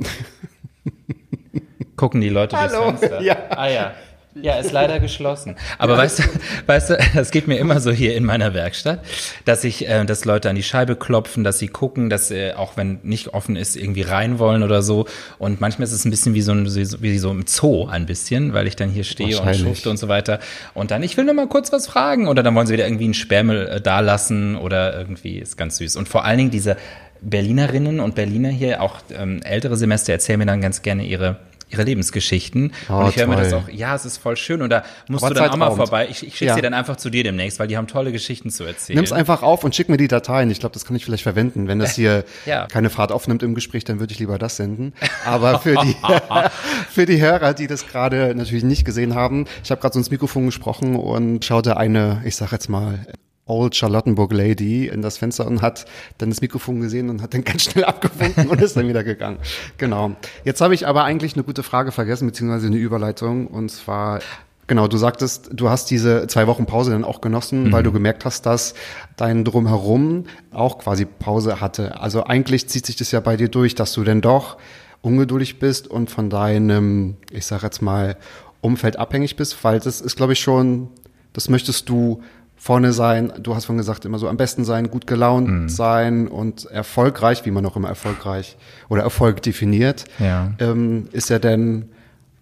Gucken 1.97 2.21
die 2.21 2.29
Leute 2.29 2.57
Hallo, 2.57 2.91
durchs 2.91 2.99
Fenster. 2.99 3.21
ja. 3.21 3.35
Ah 3.49 3.67
ja. 3.67 3.93
Ja, 4.41 4.55
ist 4.59 4.71
leider 4.71 4.99
geschlossen. 4.99 5.55
Aber 5.77 5.97
weißt 5.97 6.19
du, 6.19 6.23
weißt 6.65 6.89
du, 6.91 6.97
das 7.15 7.31
geht 7.31 7.47
mir 7.47 7.57
immer 7.57 7.79
so 7.79 7.91
hier 7.91 8.15
in 8.15 8.25
meiner 8.25 8.53
Werkstatt, 8.53 9.03
dass 9.45 9.63
ich, 9.63 9.87
äh, 9.87 10.05
dass 10.05 10.25
Leute 10.25 10.49
an 10.49 10.55
die 10.55 10.63
Scheibe 10.63 10.95
klopfen, 10.95 11.43
dass 11.43 11.59
sie 11.59 11.67
gucken, 11.67 12.09
dass 12.09 12.31
äh, 12.31 12.53
auch 12.53 12.77
wenn 12.77 12.99
nicht 13.03 13.33
offen 13.33 13.55
ist, 13.55 13.75
irgendwie 13.75 14.01
rein 14.01 14.39
wollen 14.39 14.63
oder 14.63 14.81
so. 14.81 15.05
Und 15.39 15.61
manchmal 15.61 15.85
ist 15.87 15.93
es 15.93 16.05
ein 16.05 16.11
bisschen 16.11 16.33
wie 16.33 16.41
so, 16.41 16.51
ein, 16.51 16.65
wie 16.65 17.17
so 17.17 17.31
im 17.31 17.45
Zoo 17.47 17.87
ein 17.87 18.05
bisschen, 18.05 18.53
weil 18.53 18.67
ich 18.67 18.75
dann 18.75 18.89
hier 18.89 19.03
stehe 19.03 19.39
und 19.39 19.55
schufte 19.55 19.89
und 19.89 19.97
so 19.97 20.07
weiter. 20.07 20.39
Und 20.73 20.91
dann, 20.91 21.03
ich 21.03 21.17
will 21.17 21.25
nur 21.25 21.33
mal 21.33 21.47
kurz 21.47 21.71
was 21.71 21.87
fragen. 21.87 22.27
Oder 22.27 22.43
dann 22.43 22.55
wollen 22.55 22.67
sie 22.67 22.73
wieder 22.73 22.87
irgendwie 22.87 23.05
einen 23.05 23.13
Sperrmüll 23.13 23.67
äh, 23.67 23.81
da 23.81 23.99
lassen 23.99 24.55
oder 24.55 24.97
irgendwie 24.97 25.39
ist 25.39 25.57
ganz 25.57 25.77
süß. 25.77 25.95
Und 25.95 26.07
vor 26.07 26.25
allen 26.25 26.37
Dingen 26.37 26.51
diese 26.51 26.77
Berlinerinnen 27.21 27.99
und 27.99 28.15
Berliner 28.15 28.49
hier, 28.49 28.81
auch 28.81 28.99
ähm, 29.11 29.41
ältere 29.43 29.75
Semester, 29.75 30.13
erzählen 30.13 30.39
mir 30.39 30.45
dann 30.45 30.61
ganz 30.61 30.81
gerne 30.81 31.03
ihre 31.03 31.37
ihre 31.69 31.83
Lebensgeschichten. 31.83 32.71
Oh, 32.89 32.93
und 32.93 33.09
ich 33.09 33.17
höre 33.17 33.27
mir 33.27 33.35
das 33.35 33.51
auch, 33.53 33.67
ja, 33.69 33.93
es 33.95 34.05
ist 34.05 34.17
voll 34.17 34.37
schön. 34.37 34.61
Und 34.61 34.69
da 34.69 34.83
musst 35.07 35.23
Aber 35.23 35.33
du 35.33 35.39
dann 35.41 35.49
auch 35.51 35.57
mal 35.57 35.71
vorbei. 35.75 36.07
Ich, 36.09 36.25
ich 36.25 36.33
schicke 36.35 36.45
Ja. 36.45 36.55
sie 36.55 36.61
dann 36.61 36.73
einfach 36.73 36.95
zu 36.95 37.09
dir 37.09 37.23
demnächst, 37.23 37.59
weil 37.59 37.67
die 37.67 37.75
haben 37.77 37.87
tolle 37.87 38.11
Geschichten 38.11 38.49
zu 38.49 38.63
erzählen. 38.63 38.97
Nimm's 38.97 39.11
einfach 39.11 39.43
auf 39.43 39.63
und 39.63 39.75
schick 39.75 39.89
mir 39.89 39.97
die 39.97 40.07
Dateien. 40.07 40.49
Ich 40.49 40.59
glaube, 40.59 40.73
das 40.73 40.85
kann 40.85 40.95
ich 40.95 41.03
vielleicht 41.05 41.23
verwenden. 41.23 41.67
Wenn 41.67 41.79
das 41.79 41.95
hier 41.95 42.23
Ja. 42.45 42.67
keine 42.67 42.89
Fahrt 42.89 43.11
aufnimmt 43.11 43.43
im 43.43 43.55
Gespräch, 43.55 43.83
dann 43.83 43.99
würde 43.99 44.13
ich 44.13 44.19
lieber 44.19 44.37
das 44.37 44.55
senden. 44.57 44.93
Aber 45.25 45.59
für 45.59 45.75
die, 45.75 45.95
für 46.89 47.05
die 47.05 47.19
Hörer, 47.21 47.53
die 47.53 47.67
das 47.67 47.87
gerade 47.87 48.33
natürlich 48.35 48.63
nicht 48.63 48.85
gesehen 48.85 49.15
haben, 49.15 49.45
ich 49.63 49.71
habe 49.71 49.81
gerade 49.81 49.93
so 49.93 49.99
ins 49.99 50.09
Mikrofon 50.11 50.45
gesprochen 50.45 50.95
und 50.95 51.43
schaute 51.43 51.77
eine, 51.77 52.21
ich 52.25 52.35
sag 52.35 52.51
jetzt 52.51 52.69
mal, 52.69 53.05
Old 53.47 53.75
Charlottenburg 53.75 54.31
Lady 54.33 54.87
in 54.87 55.01
das 55.01 55.17
Fenster 55.17 55.47
und 55.47 55.61
hat 55.61 55.85
dann 56.17 56.29
das 56.29 56.41
Mikrofon 56.41 56.81
gesehen 56.81 57.09
und 57.09 57.21
hat 57.21 57.33
dann 57.33 57.43
ganz 57.43 57.63
schnell 57.63 57.85
abgewunken 57.85 58.47
und 58.49 58.61
ist 58.61 58.77
dann 58.77 58.87
wieder 58.87 59.03
gegangen. 59.03 59.37
Genau. 59.77 60.15
Jetzt 60.43 60.61
habe 60.61 60.73
ich 60.73 60.87
aber 60.87 61.03
eigentlich 61.03 61.33
eine 61.33 61.43
gute 61.43 61.63
Frage 61.63 61.91
vergessen, 61.91 62.27
beziehungsweise 62.27 62.67
eine 62.67 62.77
Überleitung. 62.77 63.47
Und 63.47 63.69
zwar, 63.69 64.19
genau, 64.67 64.87
du 64.87 64.97
sagtest, 64.97 65.49
du 65.53 65.69
hast 65.69 65.89
diese 65.89 66.27
zwei 66.27 66.47
Wochen 66.47 66.65
Pause 66.65 66.91
dann 66.91 67.03
auch 67.03 67.21
genossen, 67.21 67.71
weil 67.71 67.83
du 67.83 67.91
gemerkt 67.91 68.25
hast, 68.25 68.45
dass 68.45 68.73
dein 69.15 69.45
Drumherum 69.45 70.25
auch 70.51 70.79
quasi 70.79 71.05
Pause 71.05 71.61
hatte. 71.61 71.99
Also 71.99 72.25
eigentlich 72.25 72.67
zieht 72.67 72.85
sich 72.85 72.95
das 72.95 73.11
ja 73.11 73.19
bei 73.19 73.37
dir 73.37 73.49
durch, 73.49 73.75
dass 73.75 73.93
du 73.93 74.03
denn 74.03 74.21
doch 74.21 74.57
ungeduldig 75.01 75.59
bist 75.59 75.87
und 75.87 76.09
von 76.09 76.29
deinem, 76.29 77.15
ich 77.31 77.45
sag 77.45 77.63
jetzt 77.63 77.81
mal, 77.81 78.17
Umfeld 78.61 78.97
abhängig 78.97 79.35
bist, 79.35 79.63
weil 79.63 79.79
das 79.79 80.01
ist, 80.01 80.15
glaube 80.15 80.33
ich, 80.33 80.39
schon, 80.39 80.89
das 81.33 81.47
möchtest 81.47 81.87
du 81.89 82.21
vorne 82.57 82.91
sein. 82.91 83.31
Du 83.39 83.55
hast 83.55 83.65
vorhin 83.65 83.77
gesagt, 83.77 84.03
immer 84.03 84.19
so 84.19 84.27
am 84.27 84.35
besten 84.35 84.65
sein, 84.65 84.89
gut 84.89 85.07
gelaunt 85.07 85.71
sein 85.71 86.27
und 86.27 86.65
erfolgreich, 86.65 87.45
wie 87.45 87.51
man 87.51 87.65
auch 87.65 87.75
immer 87.75 87.87
erfolgreich 87.87 88.57
oder 88.89 89.03
Erfolg 89.03 89.41
definiert. 89.43 90.05
Ja. 90.19 90.51
Ähm, 90.59 91.07
ist 91.11 91.29
ja 91.29 91.39
denn 91.39 91.89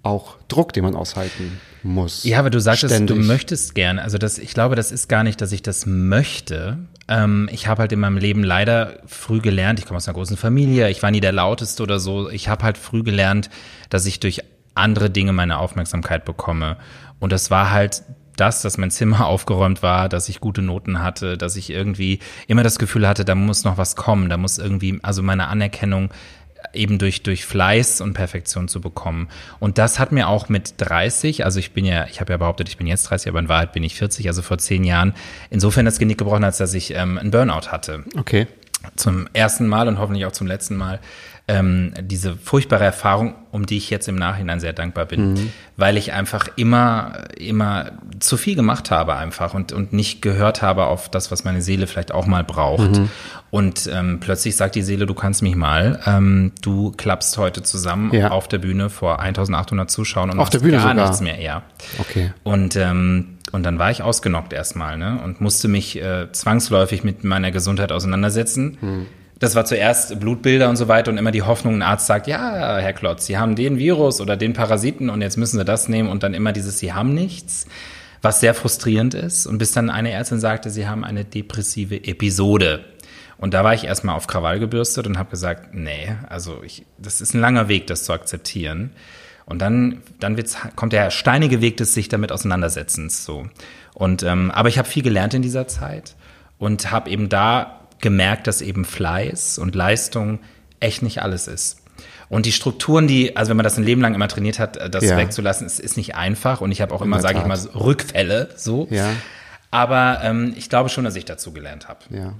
auch 0.01 0.38
Druck, 0.48 0.74
den 0.74 0.84
man 0.84 0.95
aushalten 0.95 1.60
muss. 1.84 2.24
Ja, 2.24 2.39
aber 2.39 2.50
du 2.50 2.60
sagtest, 2.60 2.93
Ständig. 2.93 3.17
du 3.17 3.24
möchtest 3.24 3.75
gern. 3.75 4.00
Also 4.00 4.17
das, 4.17 4.38
ich 4.38 4.53
glaube, 4.53 4.75
das 4.75 4.91
ist 4.91 5.10
gar 5.10 5.24
nicht, 5.24 5.41
dass 5.41 5.51
ich 5.51 5.62
das 5.62 5.86
möchte. 5.86 6.77
Ähm, 7.07 7.50
ich 7.51 7.67
habe 7.67 7.81
halt 7.81 7.91
in 7.91 8.00
meinem 8.00 8.17
Leben 8.17 8.43
leider 8.43 9.00
früh 9.05 9.39
gelernt. 9.39 9.79
Ich 9.79 9.86
komme 9.86 9.98
aus 9.98 10.07
einer 10.07 10.15
großen 10.15 10.38
Familie. 10.38 10.89
Ich 10.89 11.03
war 11.03 11.12
nie 11.12 11.22
der 11.22 11.31
lauteste 11.31 11.84
oder 11.84 12.00
so. 12.00 12.29
Ich 12.29 12.48
habe 12.50 12.63
halt 12.63 12.77
früh 12.77 13.03
gelernt, 13.03 13.50
dass 13.89 14.05
ich 14.05 14.19
durch 14.19 14.43
andere 14.75 15.10
Dinge 15.10 15.34
meine 15.34 15.57
Aufmerksamkeit 15.57 16.25
bekomme. 16.25 16.77
Und 17.19 17.31
das 17.31 17.50
war 17.50 17.72
halt 17.72 18.03
das, 18.35 18.61
dass 18.61 18.77
mein 18.77 18.91
Zimmer 18.91 19.25
aufgeräumt 19.27 19.83
war, 19.83 20.09
dass 20.09 20.29
ich 20.29 20.39
gute 20.39 20.61
Noten 20.61 21.01
hatte, 21.01 21.37
dass 21.37 21.55
ich 21.55 21.69
irgendwie 21.69 22.19
immer 22.47 22.63
das 22.63 22.79
Gefühl 22.79 23.07
hatte, 23.07 23.25
da 23.25 23.35
muss 23.35 23.63
noch 23.63 23.77
was 23.77 23.95
kommen, 23.95 24.29
da 24.29 24.37
muss 24.37 24.57
irgendwie, 24.57 24.99
also 25.03 25.23
meine 25.23 25.47
Anerkennung 25.47 26.09
eben 26.73 26.97
durch, 26.97 27.23
durch 27.23 27.45
Fleiß 27.45 28.01
und 28.01 28.13
Perfektion 28.13 28.67
zu 28.67 28.81
bekommen. 28.81 29.27
Und 29.59 29.77
das 29.77 29.99
hat 29.99 30.11
mir 30.11 30.27
auch 30.27 30.49
mit 30.49 30.75
30, 30.77 31.45
also 31.45 31.59
ich 31.59 31.71
bin 31.71 31.85
ja, 31.85 32.07
ich 32.07 32.21
habe 32.21 32.33
ja 32.33 32.37
behauptet, 32.37 32.69
ich 32.69 32.77
bin 32.77 32.87
jetzt 32.87 33.03
30, 33.03 33.29
aber 33.29 33.39
in 33.39 33.49
Wahrheit 33.49 33.73
bin 33.73 33.83
ich 33.83 33.95
40, 33.95 34.27
also 34.27 34.41
vor 34.41 34.57
zehn 34.57 34.83
Jahren, 34.83 35.13
insofern 35.49 35.85
das 35.85 35.99
Genick 35.99 36.17
gebrochen, 36.17 36.43
als 36.43 36.57
dass 36.57 36.73
ich 36.73 36.93
ähm, 36.93 37.17
einen 37.17 37.31
Burnout 37.31 37.67
hatte 37.71 38.03
Okay. 38.17 38.47
Zum 38.95 39.27
ersten 39.33 39.67
Mal 39.67 39.87
und 39.87 39.99
hoffentlich 39.99 40.25
auch 40.25 40.31
zum 40.31 40.47
letzten 40.47 40.75
Mal 40.75 40.99
ähm, 41.47 41.93
diese 42.01 42.35
furchtbare 42.35 42.83
Erfahrung, 42.83 43.35
um 43.51 43.67
die 43.67 43.77
ich 43.77 43.91
jetzt 43.91 44.07
im 44.07 44.15
Nachhinein 44.15 44.59
sehr 44.59 44.73
dankbar 44.73 45.05
bin, 45.05 45.51
weil 45.77 45.95
ich 45.95 46.11
einfach 46.11 46.47
immer, 46.55 47.25
immer 47.37 47.91
zu 48.19 48.35
viel 48.37 48.55
gemacht 48.55 48.89
habe 48.89 49.15
einfach 49.15 49.53
und, 49.53 49.71
und 49.71 49.93
nicht 49.93 50.23
gehört 50.23 50.63
habe 50.63 50.85
auf 50.85 51.07
das, 51.07 51.31
was 51.31 51.43
meine 51.43 51.61
Seele 51.61 51.85
vielleicht 51.85 52.11
auch 52.11 52.25
mal 52.25 52.43
braucht. 52.43 52.99
Und 53.51 53.87
ähm, 53.93 54.17
plötzlich 54.21 54.55
sagt 54.55 54.73
die 54.73 54.81
Seele, 54.81 55.05
du 55.05 55.13
kannst 55.13 55.43
mich 55.43 55.55
mal, 55.55 55.99
ähm, 56.07 56.51
du 56.63 56.91
klappst 56.91 57.37
heute 57.37 57.61
zusammen 57.61 58.11
Ja. 58.11 58.31
auf 58.31 58.47
der 58.47 58.57
Bühne 58.57 58.89
vor 58.89 59.19
1800 59.19 59.91
Zuschauern 59.91 60.31
und 60.31 60.39
Auf 60.39 60.45
machst 60.45 60.55
der 60.55 60.59
Bühne 60.61 60.77
gar 60.77 60.89
sogar? 60.89 60.95
nichts 61.05 61.21
mehr, 61.21 61.39
ja. 61.39 61.61
Okay. 61.99 62.33
Und, 62.43 62.75
ähm, 62.75 63.34
und 63.55 63.63
dann 63.63 63.79
war 63.79 63.89
ich 63.89 64.03
ausgenockt 64.03 64.53
erstmal 64.53 64.97
ne? 64.97 65.19
und 65.24 65.41
musste 65.41 65.67
mich 65.67 66.00
äh, 66.01 66.31
zwangsläufig 66.31 67.03
mit 67.03 67.24
meiner 67.24 67.51
Gesundheit 67.51 67.91
auseinandersetzen. 67.91 68.77
Das 69.39 69.55
war 69.55 69.65
zuerst 69.65 70.19
Blutbilder 70.19 70.69
und 70.69 70.75
so 70.75 70.88
weiter 70.88 71.12
und 71.12 71.17
immer 71.17 71.31
die 71.31 71.41
Hoffnung, 71.41 71.75
ein 71.75 71.81
Arzt 71.81 72.05
sagt, 72.07 72.27
ja, 72.27 72.77
Herr 72.77 72.93
Klotz, 72.93 73.25
Sie 73.25 73.38
haben 73.38 73.55
den 73.55 73.77
Virus 73.77 74.21
oder 74.21 74.38
den 74.38 74.53
Parasiten 74.53 75.09
und 75.09 75.21
jetzt 75.21 75.38
müssen 75.38 75.57
Sie 75.57 75.65
das 75.65 75.89
nehmen 75.89 76.09
und 76.09 76.24
dann 76.24 76.33
immer 76.33 76.53
dieses, 76.53 76.79
Sie 76.79 76.93
haben 76.93 77.13
nichts. 77.13 77.65
was 78.25 78.39
sehr 78.39 78.53
frustrierend 78.53 79.13
ist. 79.13 79.45
Und 79.45 79.59
bis 79.59 79.71
dann 79.71 79.89
eine 79.89 80.12
Ärztin 80.12 80.39
sagte, 80.39 80.69
sie 80.69 80.88
haben 80.88 81.05
eine 81.05 81.24
depressive 81.24 82.03
Episode. 82.03 82.83
Und 83.38 83.53
da 83.53 83.63
war 83.63 83.74
ich 83.74 83.83
erstmal 83.83 84.15
auf 84.15 84.27
Krawall 84.27 84.59
gebürstet 84.59 85.07
und 85.07 85.17
habe 85.17 85.29
gesagt, 85.29 85.74
nee, 85.74 86.15
also 86.27 86.62
ich, 86.63 86.85
das 86.97 87.21
ist 87.21 87.33
ein 87.33 87.41
langer 87.41 87.67
Weg, 87.67 87.88
das 87.88 88.03
zu 88.03 88.13
akzeptieren. 88.13 88.91
Und 89.45 89.59
dann, 89.59 90.01
dann 90.19 90.37
wird's, 90.37 90.57
kommt 90.75 90.91
der 90.93 91.11
steinige 91.11 91.61
Weg 91.61 91.77
des 91.77 91.93
sich 91.93 92.09
damit 92.09 92.31
auseinandersetzens 92.31 93.25
so. 93.25 93.45
Und 93.93 94.23
ähm, 94.23 94.49
aber 94.51 94.69
ich 94.69 94.77
habe 94.77 94.87
viel 94.87 95.03
gelernt 95.03 95.33
in 95.33 95.41
dieser 95.41 95.67
Zeit 95.67 96.15
und 96.57 96.91
habe 96.91 97.09
eben 97.09 97.29
da 97.29 97.81
gemerkt, 98.01 98.47
dass 98.47 98.61
eben 98.61 98.85
Fleiß 98.85 99.57
und 99.59 99.75
Leistung 99.75 100.39
echt 100.79 101.01
nicht 101.03 101.21
alles 101.21 101.47
ist. 101.47 101.81
Und 102.27 102.47
die 102.47 102.51
Strukturen, 102.51 103.07
die, 103.07 103.37
also 103.37 103.49
wenn 103.51 103.57
man 103.57 103.63
das 103.63 103.77
ein 103.77 103.83
Leben 103.83 104.01
lang 104.01 104.15
immer 104.15 104.27
trainiert 104.27 104.57
hat, 104.57 104.77
äh, 104.77 104.89
das 104.89 105.03
Ja. 105.05 105.15
wegzulassen, 105.17 105.67
ist, 105.67 105.79
ist 105.79 105.95
nicht 105.95 106.15
einfach. 106.15 106.59
Und 106.59 106.71
ich 106.71 106.81
habe 106.81 106.93
auch 106.93 107.01
immer, 107.03 107.21
sage 107.21 107.37
ich 107.39 107.45
mal, 107.45 107.57
Rückfälle 107.75 108.49
so. 108.57 108.87
Ja. 108.89 109.11
Aber 109.71 110.21
ähm, 110.23 110.53
ich 110.57 110.69
glaube 110.69 110.89
schon, 110.89 111.03
dass 111.03 111.15
ich 111.15 111.25
dazu 111.25 111.51
gelernt 111.53 111.87
habe. 111.87 111.99
Ja. 112.09 112.33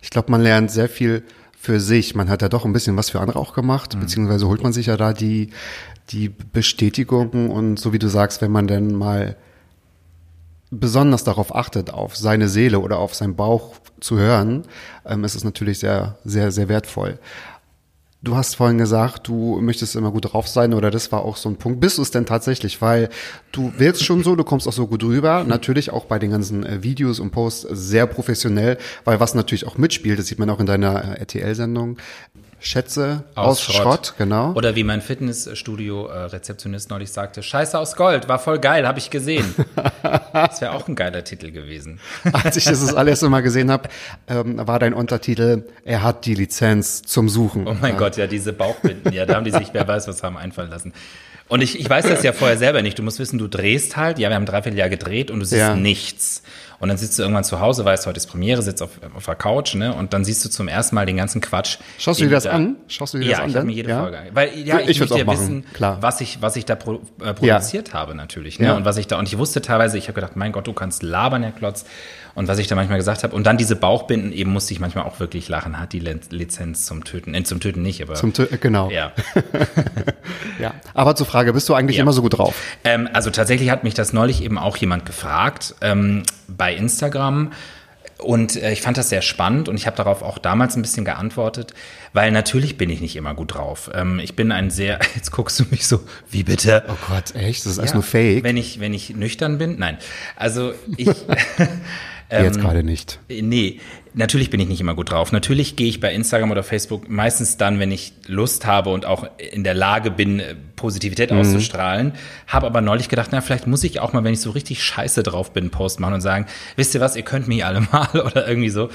Ich 0.00 0.10
glaube, 0.10 0.30
man 0.30 0.40
lernt 0.42 0.70
sehr 0.70 0.88
viel 0.88 1.24
für 1.58 1.80
sich. 1.80 2.14
Man 2.14 2.28
hat 2.30 2.40
ja 2.42 2.48
doch 2.48 2.64
ein 2.64 2.72
bisschen 2.72 2.96
was 2.96 3.10
für 3.10 3.20
andere 3.20 3.38
auch 3.38 3.52
gemacht, 3.52 3.94
Mhm. 3.96 4.00
beziehungsweise 4.00 4.46
holt 4.46 4.62
man 4.62 4.72
sich 4.72 4.86
ja 4.86 4.96
da 4.96 5.12
die, 5.12 5.50
die 6.10 6.28
Bestätigung 6.28 7.50
und 7.50 7.78
so 7.78 7.92
wie 7.92 7.98
du 7.98 8.08
sagst, 8.08 8.42
wenn 8.42 8.50
man 8.50 8.66
dann 8.66 8.94
mal 8.94 9.36
besonders 10.70 11.24
darauf 11.24 11.54
achtet, 11.54 11.92
auf 11.92 12.16
seine 12.16 12.48
Seele 12.48 12.80
oder 12.80 12.98
auf 12.98 13.14
seinen 13.14 13.34
Bauch 13.34 13.76
zu 14.00 14.18
hören, 14.18 14.64
ähm, 15.04 15.24
ist 15.24 15.34
es 15.34 15.44
natürlich 15.44 15.78
sehr, 15.78 16.18
sehr, 16.24 16.52
sehr 16.52 16.68
wertvoll. 16.68 17.18
Du 18.22 18.36
hast 18.36 18.56
vorhin 18.56 18.76
gesagt, 18.76 19.28
du 19.28 19.58
möchtest 19.62 19.96
immer 19.96 20.10
gut 20.10 20.32
drauf 20.32 20.46
sein 20.46 20.74
oder 20.74 20.90
das 20.90 21.10
war 21.10 21.24
auch 21.24 21.38
so 21.38 21.48
ein 21.48 21.56
Punkt. 21.56 21.80
Bist 21.80 21.96
du 21.96 22.02
es 22.02 22.10
denn 22.10 22.26
tatsächlich? 22.26 22.82
Weil 22.82 23.08
du 23.50 23.72
wirkst 23.78 24.04
schon 24.04 24.22
so, 24.22 24.36
du 24.36 24.44
kommst 24.44 24.68
auch 24.68 24.74
so 24.74 24.86
gut 24.86 25.02
rüber. 25.02 25.42
Natürlich 25.44 25.90
auch 25.90 26.04
bei 26.04 26.18
den 26.18 26.30
ganzen 26.30 26.64
äh, 26.66 26.82
Videos 26.82 27.18
und 27.18 27.30
Posts 27.30 27.68
sehr 27.70 28.06
professionell, 28.06 28.76
weil 29.04 29.20
was 29.20 29.34
natürlich 29.34 29.66
auch 29.66 29.78
mitspielt, 29.78 30.18
das 30.18 30.26
sieht 30.26 30.38
man 30.38 30.50
auch 30.50 30.60
in 30.60 30.66
deiner 30.66 31.02
äh, 31.02 31.20
RTL-Sendung. 31.20 31.96
Schätze 32.62 33.24
aus, 33.34 33.62
Schrott. 33.62 34.14
genau. 34.18 34.52
Oder 34.52 34.76
wie 34.76 34.84
mein 34.84 35.00
Fitnessstudio-Rezeptionist 35.00 36.90
neulich 36.90 37.10
sagte, 37.10 37.42
Scheiße 37.42 37.78
aus 37.78 37.96
Gold, 37.96 38.28
war 38.28 38.38
voll 38.38 38.58
geil, 38.58 38.86
habe 38.86 38.98
ich 38.98 39.10
gesehen. 39.10 39.54
das 40.32 40.60
wäre 40.60 40.72
auch 40.72 40.86
ein 40.86 40.94
geiler 40.94 41.24
Titel 41.24 41.50
gewesen. 41.50 42.00
Als 42.32 42.56
ich 42.56 42.64
das 42.64 42.80
das 42.80 42.94
allererste 42.94 43.28
Mal 43.28 43.40
gesehen 43.40 43.70
habe, 43.70 43.88
ähm, 44.28 44.60
war 44.66 44.78
dein 44.78 44.94
Untertitel, 44.94 45.64
er 45.84 46.02
hat 46.02 46.26
die 46.26 46.34
Lizenz 46.34 47.02
zum 47.02 47.28
Suchen. 47.28 47.66
Oh 47.66 47.76
mein 47.80 47.96
Gott, 47.96 48.16
ja, 48.16 48.26
diese 48.26 48.52
Bauchbinden, 48.52 49.12
ja, 49.12 49.26
da 49.26 49.34
haben 49.36 49.44
die 49.44 49.50
sich, 49.52 49.68
wer 49.72 49.86
weiß, 49.88 50.06
was 50.08 50.22
haben 50.22 50.36
einfallen 50.36 50.70
lassen. 50.70 50.92
Und 51.48 51.62
ich, 51.62 51.80
ich 51.80 51.90
weiß 51.90 52.06
das 52.06 52.22
ja 52.22 52.32
vorher 52.32 52.56
selber 52.58 52.80
nicht. 52.80 52.96
Du 52.96 53.02
musst 53.02 53.18
wissen, 53.18 53.36
du 53.36 53.48
drehst 53.48 53.96
halt, 53.96 54.20
ja, 54.20 54.28
wir 54.28 54.36
haben 54.36 54.44
ein 54.44 54.46
Dreivierteljahr 54.46 54.88
gedreht 54.88 55.32
und 55.32 55.40
du 55.40 55.44
siehst 55.46 55.60
Ja. 55.60 55.74
nichts. 55.74 56.42
Und 56.80 56.88
dann 56.88 56.96
sitzt 56.96 57.18
du 57.18 57.22
irgendwann 57.22 57.44
zu 57.44 57.60
Hause, 57.60 57.84
weißt, 57.84 58.06
heute 58.06 58.16
ist 58.16 58.26
Premiere, 58.26 58.62
sitzt 58.62 58.82
auf, 58.82 58.90
auf 59.14 59.26
der 59.26 59.34
Couch, 59.34 59.74
ne? 59.74 59.94
Und 59.94 60.14
dann 60.14 60.24
siehst 60.24 60.42
du 60.44 60.48
zum 60.48 60.66
ersten 60.66 60.94
Mal 60.94 61.04
den 61.06 61.18
ganzen 61.18 61.40
Quatsch. 61.42 61.76
Schaust 61.98 62.20
du 62.20 62.24
dir 62.24 62.30
das 62.30 62.44
da- 62.44 62.52
an? 62.52 62.76
Schaust 62.88 63.12
du 63.14 63.18
dir 63.18 63.26
ja, 63.26 63.30
das 63.32 63.40
an 63.40 63.48
ich 63.50 63.54
habe 63.54 63.58
dann? 63.60 63.66
mir 63.66 63.72
jede 63.74 63.90
Ja? 63.90 64.00
Folge 64.00 64.18
an. 64.18 64.24
Weil, 64.32 64.58
ja, 64.58 64.80
Ich 64.80 64.88
ich, 64.88 65.00
möchte 65.00 65.18
ja 65.18 65.24
machen, 65.24 65.38
wissen, 65.40 65.64
klar. 65.74 65.98
was 66.00 66.20
ich, 66.22 66.40
was 66.40 66.56
ich 66.56 66.64
da 66.64 66.74
pro, 66.76 67.00
äh, 67.22 67.34
produziert 67.34 67.92
habe 67.92 68.14
natürlich, 68.14 68.58
ne? 68.58 68.66
Ja. 68.68 68.76
Und 68.76 68.84
was 68.86 68.96
ich 68.96 69.06
da, 69.06 69.18
und 69.18 69.28
ich 69.28 69.36
wusste 69.36 69.60
teilweise, 69.60 69.98
ich 69.98 70.04
habe 70.04 70.14
gedacht, 70.14 70.36
mein 70.36 70.52
Gott, 70.52 70.66
du 70.66 70.72
kannst 70.72 71.02
labern, 71.02 71.42
Herr 71.42 71.52
Klotz. 71.52 71.84
Und 72.34 72.48
was 72.48 72.58
ich 72.58 72.66
da 72.68 72.74
manchmal 72.74 72.98
gesagt 72.98 73.22
habe. 73.24 73.34
Und 73.34 73.44
dann 73.44 73.56
diese 73.58 73.76
Bauchbinden, 73.76 74.32
eben 74.32 74.52
musste 74.52 74.72
ich 74.72 74.80
manchmal 74.80 75.04
auch 75.04 75.20
wirklich 75.20 75.48
lachen, 75.48 75.78
hat 75.80 75.92
die 75.92 76.00
Lizenz 76.00 76.86
zum 76.86 77.04
Töten. 77.04 77.34
Äh, 77.34 77.42
zum 77.44 77.60
Töten 77.60 77.82
nicht, 77.82 78.02
aber. 78.02 78.14
Zum 78.14 78.32
Tö- 78.32 78.50
äh, 78.52 78.56
genau. 78.58 78.90
ja. 78.90 79.12
Ja. 80.58 80.74
Aber 80.94 81.16
zur 81.16 81.26
Frage, 81.26 81.52
bist 81.54 81.68
du 81.70 81.74
eigentlich 81.74 81.96
Ja. 81.96 82.02
immer 82.02 82.12
so 82.12 82.20
gut 82.22 82.36
drauf? 82.36 82.54
Ähm, 82.84 83.08
also 83.14 83.30
tatsächlich 83.30 83.70
hat 83.70 83.82
mich 83.82 83.94
das 83.94 84.12
neulich 84.12 84.42
eben 84.42 84.58
auch 84.58 84.76
jemand 84.76 85.06
gefragt 85.06 85.74
ähm, 85.80 86.22
bei 86.48 86.74
Instagram. 86.74 87.52
Und 88.18 88.56
äh, 88.56 88.70
ich 88.72 88.82
fand 88.82 88.98
das 88.98 89.08
sehr 89.08 89.22
spannend 89.22 89.70
und 89.70 89.76
ich 89.76 89.86
habe 89.86 89.96
darauf 89.96 90.20
auch 90.22 90.36
damals 90.36 90.76
ein 90.76 90.82
bisschen 90.82 91.06
geantwortet, 91.06 91.72
weil 92.12 92.30
natürlich 92.32 92.76
bin 92.76 92.90
ich 92.90 93.00
nicht 93.00 93.16
immer 93.16 93.32
gut 93.32 93.54
drauf. 93.54 93.90
Ähm, 93.94 94.18
ich 94.18 94.36
bin 94.36 94.52
ein 94.52 94.68
sehr, 94.70 94.98
jetzt 95.14 95.30
guckst 95.30 95.58
du 95.58 95.64
mich 95.70 95.86
so, 95.86 96.00
wie 96.30 96.42
bitte? 96.42 96.82
Oh 96.88 96.92
Gott, 97.08 97.34
echt? 97.34 97.64
Das 97.64 97.72
ist 97.72 97.78
alles 97.78 97.92
Ja, 97.92 97.94
nur 97.96 98.02
Fake? 98.02 98.44
Wenn 98.44 98.58
ich, 98.58 98.78
wenn 98.80 98.92
ich 98.92 99.16
nüchtern 99.16 99.56
bin? 99.56 99.78
Nein. 99.78 99.96
Also 100.36 100.74
ich. 100.98 101.08
Jetzt 102.30 102.56
ähm, 102.56 102.62
gerade 102.62 102.82
nicht. 102.84 103.18
Nee, 103.28 103.80
natürlich 104.14 104.50
bin 104.50 104.60
ich 104.60 104.68
nicht 104.68 104.80
immer 104.80 104.94
gut 104.94 105.10
drauf. 105.10 105.32
Natürlich 105.32 105.74
gehe 105.74 105.88
ich 105.88 105.98
bei 105.98 106.12
Instagram 106.14 106.50
oder 106.52 106.62
Facebook 106.62 107.08
meistens 107.08 107.56
dann, 107.56 107.80
wenn 107.80 107.90
ich 107.90 108.12
Lust 108.26 108.66
habe 108.66 108.90
und 108.90 109.04
auch 109.04 109.26
in 109.36 109.64
der 109.64 109.74
Lage 109.74 110.12
bin, 110.12 110.38
äh, 110.38 110.54
Positivität 110.76 111.32
auszustrahlen. 111.32 112.12
Habe 112.46 112.66
aber 112.66 112.80
neulich 112.80 113.08
gedacht, 113.08 113.30
na, 113.32 113.40
vielleicht 113.40 113.66
muss 113.66 113.82
ich 113.82 113.98
auch 113.98 114.12
mal, 114.12 114.22
wenn 114.22 114.32
ich 114.32 114.40
so 114.40 114.50
richtig 114.50 114.82
scheiße 114.82 115.24
drauf 115.24 115.52
bin, 115.52 115.64
einen 115.64 115.70
Post 115.70 115.98
machen 115.98 116.14
und 116.14 116.20
sagen, 116.20 116.46
wisst 116.76 116.94
ihr 116.94 117.00
was, 117.00 117.16
ihr 117.16 117.22
könnt 117.22 117.48
mich 117.48 117.64
alle 117.64 117.80
mal 117.92 118.08
oder 118.14 118.46
irgendwie 118.46 118.70
so. 118.70 118.90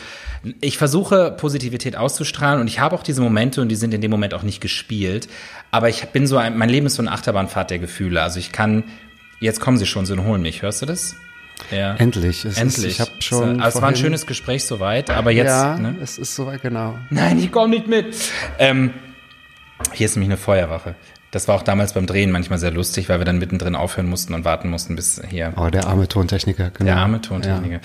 Ich 0.61 0.77
versuche 0.77 1.31
Positivität 1.31 1.97
auszustrahlen 1.97 2.61
und 2.61 2.67
ich 2.67 2.79
habe 2.79 2.95
auch 2.95 3.03
diese 3.03 3.21
Momente 3.21 3.61
und 3.61 3.69
die 3.69 3.75
sind 3.75 3.93
in 3.93 4.01
dem 4.01 4.11
Moment 4.11 4.33
auch 4.33 4.43
nicht 4.43 4.61
gespielt. 4.61 5.27
Aber 5.71 5.89
ich 5.89 6.05
bin 6.05 6.25
so 6.25 6.37
ein, 6.37 6.57
mein 6.57 6.69
Leben 6.69 6.85
ist 6.85 6.95
so 6.95 7.01
eine 7.01 7.11
Achterbahnfahrt 7.11 7.69
der 7.69 7.79
Gefühle. 7.79 8.21
Also 8.21 8.39
ich 8.39 8.53
kann, 8.53 8.85
jetzt 9.41 9.59
kommen 9.59 9.77
sie 9.77 9.85
schon 9.85 10.05
so 10.05 10.13
und 10.13 10.23
holen 10.23 10.41
mich. 10.41 10.61
Hörst 10.61 10.81
du 10.81 10.85
das? 10.85 11.15
Ja. 11.71 11.95
Endlich. 11.95 12.45
Es 12.45 12.57
Endlich. 12.57 12.85
Ist, 12.85 12.93
ich 12.93 12.99
habe 12.99 13.11
schon. 13.19 13.61
also 13.61 13.77
es 13.77 13.81
war 13.81 13.89
ein 13.89 13.95
schönes 13.95 14.25
Gespräch 14.27 14.65
soweit, 14.65 15.09
aber 15.09 15.31
jetzt. 15.31 15.47
Ja, 15.47 15.77
Ne? 15.77 15.95
es 16.01 16.17
ist 16.17 16.35
soweit, 16.35 16.61
genau. 16.61 16.97
Nein, 17.09 17.39
ich 17.39 17.51
komme 17.51 17.69
nicht 17.75 17.87
mit. 17.87 18.15
Ähm, 18.59 18.91
hier 19.93 20.05
ist 20.05 20.15
nämlich 20.15 20.29
eine 20.29 20.37
Feuerwache. 20.37 20.95
Das 21.31 21.47
war 21.49 21.55
auch 21.55 21.63
damals 21.63 21.93
beim 21.93 22.05
Drehen 22.05 22.31
manchmal 22.31 22.59
sehr 22.59 22.71
lustig, 22.71 23.09
weil 23.09 23.19
wir 23.19 23.25
dann 23.25 23.39
mittendrin 23.39 23.75
aufhören 23.75 24.07
mussten 24.07 24.33
und 24.33 24.45
warten 24.45 24.69
mussten, 24.69 24.95
bis 24.95 25.21
hier 25.29 25.51
Oh, 25.57 25.67
der 25.67 25.85
arme 25.87 26.07
Tontechniker, 26.07 26.69
genau. 26.69 26.85
der 26.85 26.97
arme 26.97 27.19
Tontechniker. 27.21 27.79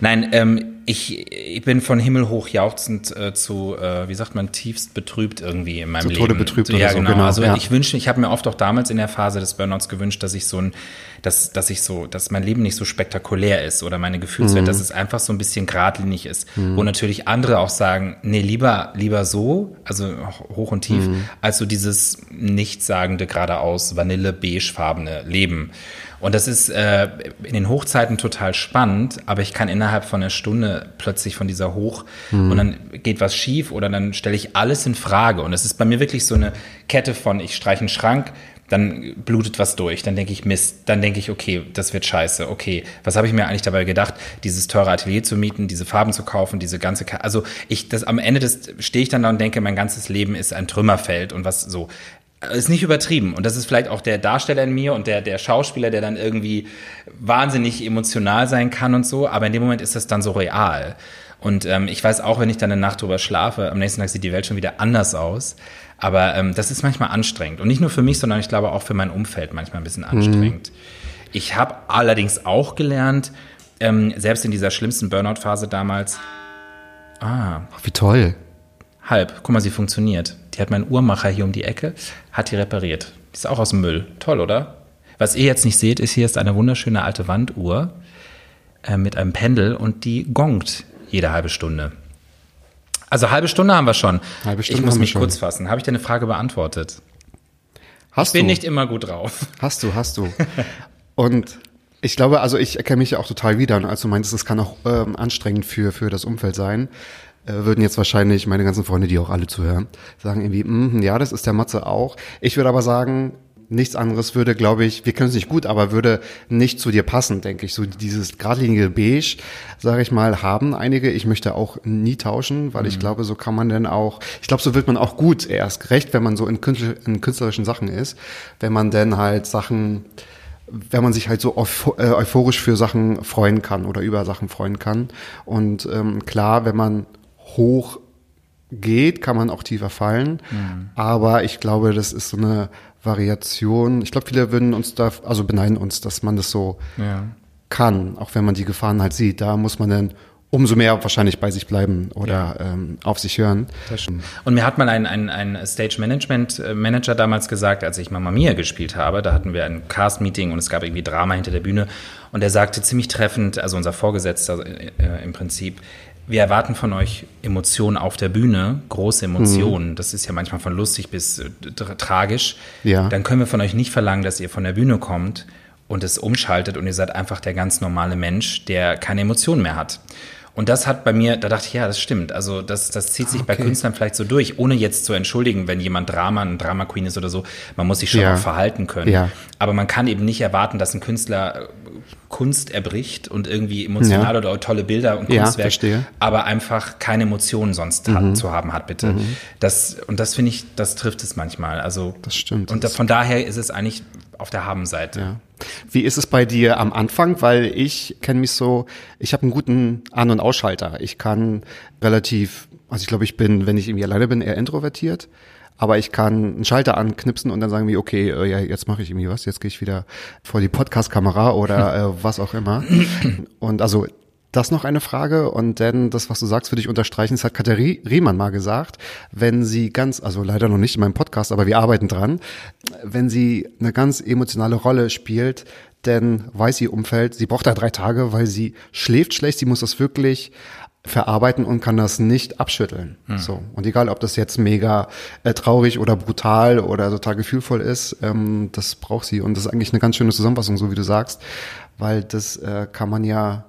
Nein, 0.00 0.28
ähm, 0.32 0.73
ich, 0.86 1.32
ich 1.32 1.62
bin 1.62 1.80
von 1.80 1.98
Himmel 1.98 2.28
hoch 2.28 2.48
jauchzend 2.48 3.16
äh, 3.16 3.32
zu, 3.34 3.76
äh, 3.76 4.08
wie 4.08 4.14
sagt 4.14 4.34
man, 4.34 4.52
tiefst 4.52 4.92
betrübt 4.94 5.40
irgendwie 5.40 5.80
in 5.80 5.90
meinem 5.90 6.02
Zu 6.02 6.08
Leben. 6.08 6.20
Tode 6.20 6.34
betrübt 6.34 6.68
ja, 6.68 6.76
oder 6.76 6.88
so, 6.90 6.98
genau. 6.98 7.10
genau, 7.12 7.24
Also 7.24 7.42
ja. 7.42 7.54
ich 7.56 7.70
wünsche, 7.70 7.96
ich 7.96 8.08
habe 8.08 8.20
mir 8.20 8.30
oft 8.30 8.46
auch 8.46 8.54
damals 8.54 8.90
in 8.90 8.96
der 8.96 9.08
Phase 9.08 9.40
des 9.40 9.54
Burnouts 9.54 9.88
gewünscht, 9.88 10.22
dass 10.22 10.34
ich 10.34 10.46
so 10.46 10.60
ein, 10.60 10.74
dass, 11.22 11.52
dass 11.52 11.70
ich 11.70 11.80
so, 11.82 12.06
dass 12.06 12.30
mein 12.30 12.42
Leben 12.42 12.62
nicht 12.62 12.76
so 12.76 12.84
spektakulär 12.84 13.64
ist 13.64 13.82
oder 13.82 13.98
meine 13.98 14.18
Gefühlswelt, 14.18 14.62
Mhm. 14.64 14.66
dass 14.66 14.80
es 14.80 14.92
einfach 14.92 15.20
so 15.20 15.32
ein 15.32 15.38
bisschen 15.38 15.64
geradlinig 15.66 16.26
ist. 16.26 16.48
Wo 16.56 16.82
natürlich 16.82 17.26
andere 17.28 17.58
auch 17.58 17.70
sagen, 17.70 18.16
nee, 18.22 18.42
lieber, 18.42 18.92
lieber 18.94 19.24
so, 19.24 19.76
also 19.84 20.12
hoch 20.54 20.70
und 20.72 20.82
tief, 20.82 21.06
Mhm. 21.08 21.24
als 21.40 21.58
so 21.58 21.66
dieses 21.66 22.18
nichtssagende, 22.30 23.26
geradeaus, 23.26 23.96
vanille, 23.96 24.32
beigefarbene 24.32 25.22
Leben. 25.22 25.70
Und 26.24 26.34
das 26.34 26.48
ist 26.48 26.70
äh, 26.70 27.10
in 27.42 27.52
den 27.52 27.68
Hochzeiten 27.68 28.16
total 28.16 28.54
spannend, 28.54 29.18
aber 29.26 29.42
ich 29.42 29.52
kann 29.52 29.68
innerhalb 29.68 30.06
von 30.06 30.22
einer 30.22 30.30
Stunde 30.30 30.86
plötzlich 30.96 31.36
von 31.36 31.46
dieser 31.48 31.74
Hoch 31.74 32.06
und 32.32 32.56
dann 32.56 32.76
geht 33.02 33.20
was 33.20 33.36
schief 33.36 33.70
oder 33.70 33.90
dann 33.90 34.14
stelle 34.14 34.34
ich 34.34 34.56
alles 34.56 34.86
in 34.86 34.94
Frage. 34.94 35.42
Und 35.42 35.52
es 35.52 35.66
ist 35.66 35.74
bei 35.74 35.84
mir 35.84 36.00
wirklich 36.00 36.24
so 36.24 36.34
eine 36.34 36.54
Kette 36.88 37.12
von, 37.12 37.40
ich 37.40 37.54
streiche 37.54 37.80
einen 37.80 37.90
Schrank, 37.90 38.32
dann 38.68 39.14
blutet 39.16 39.58
was 39.58 39.76
durch, 39.76 40.02
dann 40.02 40.16
denke 40.16 40.32
ich 40.32 40.44
Mist, 40.44 40.84
dann 40.86 41.02
denke 41.02 41.18
ich, 41.18 41.30
okay, 41.30 41.62
das 41.74 41.92
wird 41.92 42.06
scheiße, 42.06 42.48
okay, 42.48 42.84
was 43.02 43.16
habe 43.16 43.26
ich 43.26 43.32
mir 43.32 43.46
eigentlich 43.46 43.62
dabei 43.62 43.84
gedacht, 43.84 44.14
dieses 44.42 44.66
teure 44.66 44.90
Atelier 44.90 45.22
zu 45.22 45.36
mieten, 45.36 45.68
diese 45.68 45.84
Farben 45.84 46.12
zu 46.12 46.22
kaufen, 46.22 46.58
diese 46.58 46.78
ganze, 46.78 47.04
Ka 47.04 47.18
also 47.18 47.42
ich, 47.68 47.90
das 47.90 48.04
am 48.04 48.18
Ende 48.18 48.40
des 48.40 48.72
stehe 48.78 49.02
ich 49.02 49.10
dann 49.10 49.22
da 49.22 49.28
und 49.28 49.40
denke, 49.40 49.60
mein 49.60 49.76
ganzes 49.76 50.08
Leben 50.08 50.34
ist 50.34 50.54
ein 50.54 50.66
Trümmerfeld 50.66 51.34
und 51.34 51.44
was 51.44 51.60
so 51.60 51.88
ist 52.50 52.68
nicht 52.68 52.82
übertrieben. 52.82 53.34
Und 53.34 53.44
das 53.46 53.56
ist 53.56 53.66
vielleicht 53.66 53.88
auch 53.88 54.00
der 54.00 54.18
Darsteller 54.18 54.62
in 54.64 54.72
mir 54.72 54.94
und 54.94 55.06
der, 55.06 55.20
der 55.20 55.38
Schauspieler, 55.38 55.90
der 55.90 56.00
dann 56.00 56.16
irgendwie 56.16 56.68
wahnsinnig 57.18 57.84
emotional 57.84 58.48
sein 58.48 58.70
kann 58.70 58.94
und 58.94 59.06
so. 59.06 59.28
Aber 59.28 59.46
in 59.46 59.52
dem 59.52 59.62
Moment 59.62 59.80
ist 59.80 59.96
das 59.96 60.06
dann 60.06 60.22
so 60.22 60.32
real. 60.32 60.96
Und 61.40 61.66
ähm, 61.66 61.88
ich 61.88 62.02
weiß 62.02 62.20
auch, 62.20 62.40
wenn 62.40 62.48
ich 62.48 62.56
dann 62.56 62.72
eine 62.72 62.80
Nacht 62.80 63.02
drüber 63.02 63.18
schlafe, 63.18 63.70
am 63.70 63.78
nächsten 63.78 64.00
Tag 64.00 64.08
sieht 64.08 64.24
die 64.24 64.32
Welt 64.32 64.46
schon 64.46 64.56
wieder 64.56 64.80
anders 64.80 65.14
aus. 65.14 65.56
Aber 65.98 66.34
ähm, 66.34 66.54
das 66.54 66.70
ist 66.70 66.82
manchmal 66.82 67.10
anstrengend. 67.10 67.60
Und 67.60 67.68
nicht 67.68 67.80
nur 67.80 67.90
für 67.90 68.02
mich, 68.02 68.18
sondern 68.18 68.40
ich 68.40 68.48
glaube 68.48 68.72
auch 68.72 68.82
für 68.82 68.94
mein 68.94 69.10
Umfeld 69.10 69.52
manchmal 69.52 69.80
ein 69.80 69.84
bisschen 69.84 70.04
anstrengend. 70.04 70.72
Ich 71.32 71.56
habe 71.56 71.74
allerdings 71.88 72.46
auch 72.46 72.76
gelernt, 72.76 73.32
ähm, 73.80 74.14
selbst 74.16 74.44
in 74.44 74.50
dieser 74.50 74.70
schlimmsten 74.70 75.10
Burnout-Phase 75.10 75.68
damals, 75.68 76.18
Ach, 77.20 77.60
wie 77.82 77.90
toll. 77.90 78.34
Halb. 79.02 79.34
Guck 79.42 79.50
mal, 79.50 79.60
sie 79.60 79.70
funktioniert. 79.70 80.36
Die 80.54 80.60
hat 80.60 80.70
mein 80.70 80.88
Uhrmacher 80.88 81.28
hier 81.28 81.44
um 81.44 81.52
die 81.52 81.64
Ecke, 81.64 81.94
hat 82.32 82.50
die 82.50 82.56
repariert. 82.56 83.12
Die 83.32 83.36
ist 83.36 83.46
auch 83.46 83.58
aus 83.58 83.70
dem 83.70 83.80
Müll. 83.80 84.06
Toll, 84.20 84.40
oder? 84.40 84.76
Was 85.18 85.36
ihr 85.36 85.44
jetzt 85.44 85.64
nicht 85.64 85.78
seht, 85.78 86.00
ist, 86.00 86.12
hier 86.12 86.24
ist 86.26 86.38
eine 86.38 86.54
wunderschöne 86.54 87.02
alte 87.02 87.28
Wanduhr 87.28 87.92
äh, 88.82 88.96
mit 88.96 89.16
einem 89.16 89.32
Pendel 89.32 89.74
und 89.74 90.04
die 90.04 90.32
gongt 90.32 90.84
jede 91.10 91.30
halbe 91.30 91.48
Stunde. 91.48 91.92
Also 93.10 93.30
halbe 93.30 93.48
Stunde 93.48 93.74
haben 93.74 93.86
wir 93.86 93.94
schon. 93.94 94.20
Halbe 94.44 94.62
Stunde 94.62 94.80
ich 94.80 94.86
muss 94.86 94.98
mich 94.98 95.14
kurz 95.14 95.38
fassen. 95.38 95.68
Habe 95.68 95.78
ich 95.78 95.84
deine 95.84 96.00
Frage 96.00 96.26
beantwortet? 96.26 97.00
Hast 98.10 98.32
Bin 98.32 98.42
du? 98.42 98.46
nicht 98.46 98.64
immer 98.64 98.86
gut 98.86 99.08
drauf. 99.08 99.46
Hast 99.60 99.82
du, 99.82 99.94
hast 99.94 100.16
du. 100.16 100.32
Und 101.14 101.58
ich 102.00 102.16
glaube, 102.16 102.40
also 102.40 102.58
ich 102.58 102.76
erkenne 102.76 102.98
mich 102.98 103.12
ja 103.12 103.18
auch 103.18 103.26
total 103.26 103.58
wieder. 103.58 103.76
Und 103.76 103.84
als 103.84 104.00
du 104.00 104.08
meintest, 104.08 104.34
es 104.34 104.44
kann 104.44 104.60
auch 104.60 104.76
ähm, 104.84 105.16
anstrengend 105.16 105.64
für, 105.64 105.92
für 105.92 106.10
das 106.10 106.24
Umfeld 106.24 106.54
sein, 106.54 106.88
würden 107.46 107.82
jetzt 107.82 107.98
wahrscheinlich 107.98 108.46
meine 108.46 108.64
ganzen 108.64 108.84
Freunde, 108.84 109.06
die 109.06 109.18
auch 109.18 109.30
alle 109.30 109.46
zuhören, 109.46 109.86
sagen 110.22 110.40
irgendwie, 110.40 110.64
mm, 110.64 111.02
ja, 111.02 111.18
das 111.18 111.32
ist 111.32 111.46
der 111.46 111.52
Matze 111.52 111.86
auch. 111.86 112.16
Ich 112.40 112.56
würde 112.56 112.68
aber 112.68 112.82
sagen, 112.82 113.32
nichts 113.68 113.96
anderes 113.96 114.34
würde, 114.34 114.54
glaube 114.54 114.84
ich, 114.84 115.06
wir 115.06 115.12
können 115.12 115.28
es 115.28 115.34
nicht 115.34 115.48
gut, 115.48 115.66
aber 115.66 115.92
würde 115.92 116.20
nicht 116.48 116.80
zu 116.80 116.90
dir 116.90 117.02
passen, 117.02 117.40
denke 117.40 117.66
ich. 117.66 117.74
So 117.74 117.84
dieses 117.84 118.38
geradlinige 118.38 118.90
Beige, 118.90 119.36
sage 119.78 120.02
ich 120.02 120.12
mal, 120.12 120.42
haben 120.42 120.74
einige. 120.74 121.10
Ich 121.10 121.26
möchte 121.26 121.54
auch 121.54 121.78
nie 121.84 122.16
tauschen, 122.16 122.74
weil 122.74 122.86
ich 122.86 122.98
glaube, 122.98 123.24
so 123.24 123.34
kann 123.34 123.54
man 123.54 123.68
dann 123.68 123.86
auch, 123.86 124.20
ich 124.40 124.48
glaube, 124.48 124.62
so 124.62 124.74
wird 124.74 124.86
man 124.86 124.96
auch 124.96 125.16
gut 125.16 125.48
erst 125.48 125.90
recht, 125.90 126.12
wenn 126.14 126.22
man 126.22 126.36
so 126.36 126.46
in, 126.46 126.60
Künstler, 126.60 126.94
in 127.06 127.20
künstlerischen 127.20 127.64
Sachen 127.64 127.88
ist, 127.88 128.18
wenn 128.60 128.72
man 128.72 128.90
dann 128.90 129.16
halt 129.16 129.46
Sachen, 129.46 130.04
wenn 130.66 131.02
man 131.02 131.12
sich 131.12 131.28
halt 131.28 131.40
so 131.40 131.54
äh, 131.98 132.10
euphorisch 132.10 132.60
für 132.60 132.76
Sachen 132.76 133.22
freuen 133.24 133.62
kann 133.62 133.86
oder 133.86 134.00
über 134.00 134.24
Sachen 134.24 134.48
freuen 134.48 134.78
kann. 134.78 135.08
Und 135.44 135.88
ähm, 135.92 136.24
klar, 136.24 136.64
wenn 136.64 136.76
man 136.76 137.06
hoch 137.56 137.98
geht, 138.70 139.22
kann 139.22 139.36
man 139.36 139.50
auch 139.50 139.62
tiefer 139.62 139.90
fallen. 139.90 140.40
Aber 140.94 141.44
ich 141.44 141.60
glaube, 141.60 141.92
das 141.92 142.12
ist 142.12 142.30
so 142.30 142.36
eine 142.36 142.68
Variation. 143.02 144.02
Ich 144.02 144.10
glaube, 144.10 144.26
viele 144.26 144.50
würden 144.50 144.74
uns 144.74 144.94
da, 144.94 145.12
also 145.24 145.44
beneiden 145.44 145.76
uns, 145.76 146.00
dass 146.00 146.22
man 146.22 146.36
das 146.36 146.50
so 146.50 146.78
Ja. 146.96 147.24
kann, 147.68 148.16
auch 148.18 148.34
wenn 148.34 148.44
man 148.44 148.54
die 148.54 148.64
Gefahren 148.64 149.00
halt 149.02 149.12
sieht. 149.12 149.40
Da 149.40 149.56
muss 149.56 149.78
man 149.78 149.90
dann 149.90 150.14
umso 150.50 150.76
mehr 150.76 151.02
wahrscheinlich 151.02 151.40
bei 151.40 151.50
sich 151.50 151.66
bleiben 151.66 152.10
oder 152.14 152.56
ähm, 152.60 152.98
auf 153.02 153.18
sich 153.18 153.38
hören. 153.38 153.66
Und 154.44 154.54
mir 154.54 154.64
hat 154.64 154.78
mal 154.78 154.88
ein, 154.88 155.04
ein, 155.04 155.28
ein 155.28 155.58
Stage 155.66 155.96
Management 156.00 156.60
äh, 156.60 156.74
Manager 156.74 157.16
damals 157.16 157.48
gesagt, 157.48 157.82
als 157.82 157.98
ich 157.98 158.12
Mamma 158.12 158.30
Mia 158.30 158.52
gespielt 158.52 158.94
habe, 158.94 159.20
da 159.20 159.32
hatten 159.32 159.52
wir 159.52 159.64
ein 159.64 159.88
Cast-Meeting 159.88 160.52
und 160.52 160.58
es 160.60 160.70
gab 160.70 160.84
irgendwie 160.84 161.02
Drama 161.02 161.34
hinter 161.34 161.50
der 161.50 161.58
Bühne. 161.60 161.88
Und 162.30 162.42
er 162.42 162.50
sagte 162.50 162.82
ziemlich 162.82 163.08
treffend, 163.08 163.58
also 163.58 163.76
unser 163.76 163.92
Vorgesetzter 163.92 164.64
äh, 164.64 165.24
im 165.24 165.32
Prinzip, 165.32 165.80
wir 166.26 166.40
erwarten 166.40 166.74
von 166.74 166.92
euch 166.92 167.26
Emotionen 167.42 167.96
auf 167.96 168.16
der 168.16 168.28
Bühne, 168.28 168.80
große 168.88 169.24
Emotionen. 169.26 169.94
Das 169.96 170.14
ist 170.14 170.26
ja 170.26 170.32
manchmal 170.32 170.60
von 170.60 170.74
lustig 170.74 171.08
bis 171.10 171.38
äh, 171.38 171.50
tra- 171.76 171.96
tragisch. 171.96 172.56
Ja. 172.82 173.08
Dann 173.08 173.22
können 173.22 173.40
wir 173.40 173.46
von 173.46 173.60
euch 173.60 173.74
nicht 173.74 173.90
verlangen, 173.90 174.22
dass 174.22 174.40
ihr 174.40 174.48
von 174.48 174.64
der 174.64 174.72
Bühne 174.72 174.98
kommt 174.98 175.46
und 175.86 176.02
es 176.02 176.16
umschaltet 176.18 176.76
und 176.76 176.86
ihr 176.86 176.94
seid 176.94 177.14
einfach 177.14 177.40
der 177.40 177.52
ganz 177.54 177.80
normale 177.80 178.16
Mensch, 178.16 178.64
der 178.64 178.96
keine 178.96 179.20
Emotionen 179.20 179.62
mehr 179.62 179.76
hat. 179.76 180.00
Und 180.56 180.68
das 180.68 180.86
hat 180.86 181.02
bei 181.04 181.12
mir, 181.12 181.36
da 181.36 181.48
dachte 181.48 181.66
ich, 181.66 181.72
ja, 181.72 181.86
das 181.88 181.98
stimmt. 181.98 182.30
Also 182.30 182.62
das, 182.62 182.90
das 182.90 183.12
zieht 183.12 183.28
sich 183.28 183.42
bei 183.42 183.54
Okay. 183.54 183.64
Künstlern 183.64 183.92
vielleicht 183.92 184.14
so 184.14 184.22
durch, 184.22 184.56
ohne 184.58 184.74
jetzt 184.74 185.04
zu 185.04 185.12
entschuldigen, 185.12 185.66
wenn 185.66 185.80
jemand 185.80 186.10
Drama, 186.10 186.42
ein 186.42 186.58
Drama 186.58 186.84
Queen 186.84 187.06
ist 187.06 187.18
oder 187.18 187.28
so. 187.28 187.42
Man 187.76 187.88
muss 187.88 187.98
sich 187.98 188.10
schon 188.12 188.20
Ja. 188.20 188.34
auch 188.34 188.38
verhalten 188.38 188.86
können. 188.86 189.10
Ja. 189.10 189.30
Aber 189.58 189.72
man 189.72 189.88
kann 189.88 190.06
eben 190.06 190.24
nicht 190.24 190.40
erwarten, 190.40 190.78
dass 190.78 190.94
ein 190.94 191.00
Künstler 191.00 191.62
äh, 191.62 191.66
Kunst 192.28 192.70
erbricht 192.70 193.26
und 193.28 193.46
irgendwie 193.48 193.84
emotional 193.84 194.34
Ja. 194.34 194.38
oder 194.38 194.60
tolle 194.60 194.84
Bilder 194.84 195.18
und 195.18 195.28
Ja, 195.32 195.42
Kunstwerk, 195.44 196.04
aber 196.20 196.44
einfach 196.44 196.98
keine 197.00 197.24
Emotionen 197.24 197.74
sonst 197.74 198.06
Mhm. 198.08 198.14
hat, 198.14 198.36
zu 198.36 198.52
haben 198.52 198.72
hat, 198.72 198.86
bitte. 198.86 199.14
Das, 199.60 199.96
und 200.06 200.20
das 200.20 200.34
finde 200.36 200.50
ich, 200.50 200.64
das 200.76 200.94
trifft 200.94 201.22
es 201.24 201.34
manchmal. 201.36 201.80
Also, 201.80 202.14
Das 202.22 202.34
stimmt. 202.36 202.70
Und 202.70 202.84
da, 202.84 202.88
von 202.88 203.06
daher 203.08 203.44
ist 203.46 203.56
es 203.56 203.70
eigentlich 203.72 204.02
auf 204.38 204.50
der 204.50 204.64
Habenseite. 204.66 205.36
Wie 205.90 206.02
ist 206.02 206.18
es 206.18 206.26
bei 206.26 206.44
dir 206.44 206.78
am 206.78 206.92
Anfang? 206.92 207.40
Weil 207.42 207.66
ich 207.66 208.16
kenne 208.20 208.40
mich 208.40 208.52
so, 208.52 208.86
ich 209.18 209.32
habe 209.32 209.42
einen 209.42 209.52
guten 209.52 210.02
An- 210.12 210.30
und 210.30 210.40
Ausschalter. 210.40 211.00
Ich 211.00 211.18
kann 211.18 211.62
relativ, 212.02 212.68
also 212.88 213.02
ich 213.02 213.08
glaube, 213.08 213.24
ich 213.24 213.36
bin, 213.36 213.66
wenn 213.66 213.76
ich 213.76 213.88
irgendwie 213.88 214.04
alleine 214.04 214.28
bin, 214.28 214.40
eher 214.40 214.56
introvertiert. 214.56 215.28
Aber 215.76 215.98
ich 215.98 216.12
kann 216.12 216.54
einen 216.54 216.64
Schalter 216.64 216.96
anknipsen 216.96 217.50
und 217.50 217.58
dann 217.60 217.68
sagen 217.68 217.88
wir, 217.88 217.98
okay, 217.98 218.30
äh, 218.30 218.46
ja, 218.46 218.60
jetzt 218.60 218.86
mache 218.86 219.02
ich 219.02 219.10
irgendwie 219.10 219.28
was, 219.28 219.44
jetzt 219.44 219.60
gehe 219.60 219.68
ich 219.68 219.80
wieder 219.80 220.06
vor 220.44 220.60
die 220.60 220.68
Podcast-Kamera 220.68 221.50
oder 221.52 221.96
äh, 222.18 222.22
was 222.22 222.38
auch 222.38 222.54
immer. 222.54 222.84
Und 223.58 223.82
also 223.82 224.06
das 224.56 224.70
noch 224.70 224.84
eine 224.84 225.00
Frage 225.00 225.50
und 225.50 225.80
dann 225.80 226.10
das, 226.10 226.30
was 226.30 226.40
du 226.40 226.46
sagst, 226.46 226.70
würde 226.72 226.80
ich 226.80 226.88
unterstreichen. 226.88 227.34
Das 227.34 227.44
hat 227.44 227.54
Katja 227.54 227.74
Rie- 227.74 228.02
Riemann 228.08 228.36
mal 228.36 228.50
gesagt, 228.50 228.98
wenn 229.32 229.64
sie 229.64 229.90
ganz, 229.90 230.20
also 230.20 230.42
leider 230.42 230.68
noch 230.68 230.78
nicht 230.78 230.94
in 230.96 231.00
meinem 231.00 231.14
Podcast, 231.14 231.52
aber 231.52 231.66
wir 231.66 231.78
arbeiten 231.78 232.08
dran, 232.08 232.40
wenn 233.02 233.28
sie 233.28 233.68
eine 233.80 233.92
ganz 233.92 234.20
emotionale 234.20 234.76
Rolle 234.76 235.10
spielt, 235.10 235.64
dann 236.02 236.44
weiß 236.52 236.80
ihr 236.82 236.92
Umfeld, 236.92 237.34
sie 237.34 237.46
braucht 237.46 237.66
da 237.66 237.74
drei 237.74 237.90
Tage, 237.90 238.32
weil 238.32 238.46
sie 238.46 238.74
schläft 238.92 239.34
schlecht, 239.34 239.58
sie 239.58 239.66
muss 239.66 239.80
das 239.80 239.98
wirklich 239.98 240.52
verarbeiten 241.06 241.64
und 241.66 241.80
kann 241.80 241.96
das 241.98 242.18
nicht 242.18 242.60
abschütteln. 242.60 243.16
So 243.36 243.62
und 243.74 243.86
egal, 243.86 244.08
ob 244.08 244.20
das 244.20 244.36
jetzt 244.36 244.58
mega 244.58 245.08
äh, 245.42 245.52
traurig 245.52 245.98
oder 245.98 246.16
brutal 246.16 246.78
oder 246.78 247.10
total 247.10 247.36
gefühlvoll 247.36 247.80
ist, 247.82 248.16
ähm, 248.22 248.70
das 248.72 248.94
braucht 248.94 249.26
sie 249.26 249.40
und 249.42 249.54
das 249.56 249.66
ist 249.66 249.72
eigentlich 249.72 249.92
eine 249.92 250.00
ganz 250.00 250.16
schöne 250.16 250.30
Zusammenfassung, 250.30 250.76
so 250.78 250.90
wie 250.90 250.94
du 250.94 251.02
sagst, 251.02 251.42
weil 251.98 252.22
das 252.24 252.56
äh, 252.56 252.86
kann 252.90 253.10
man 253.10 253.22
ja 253.24 253.66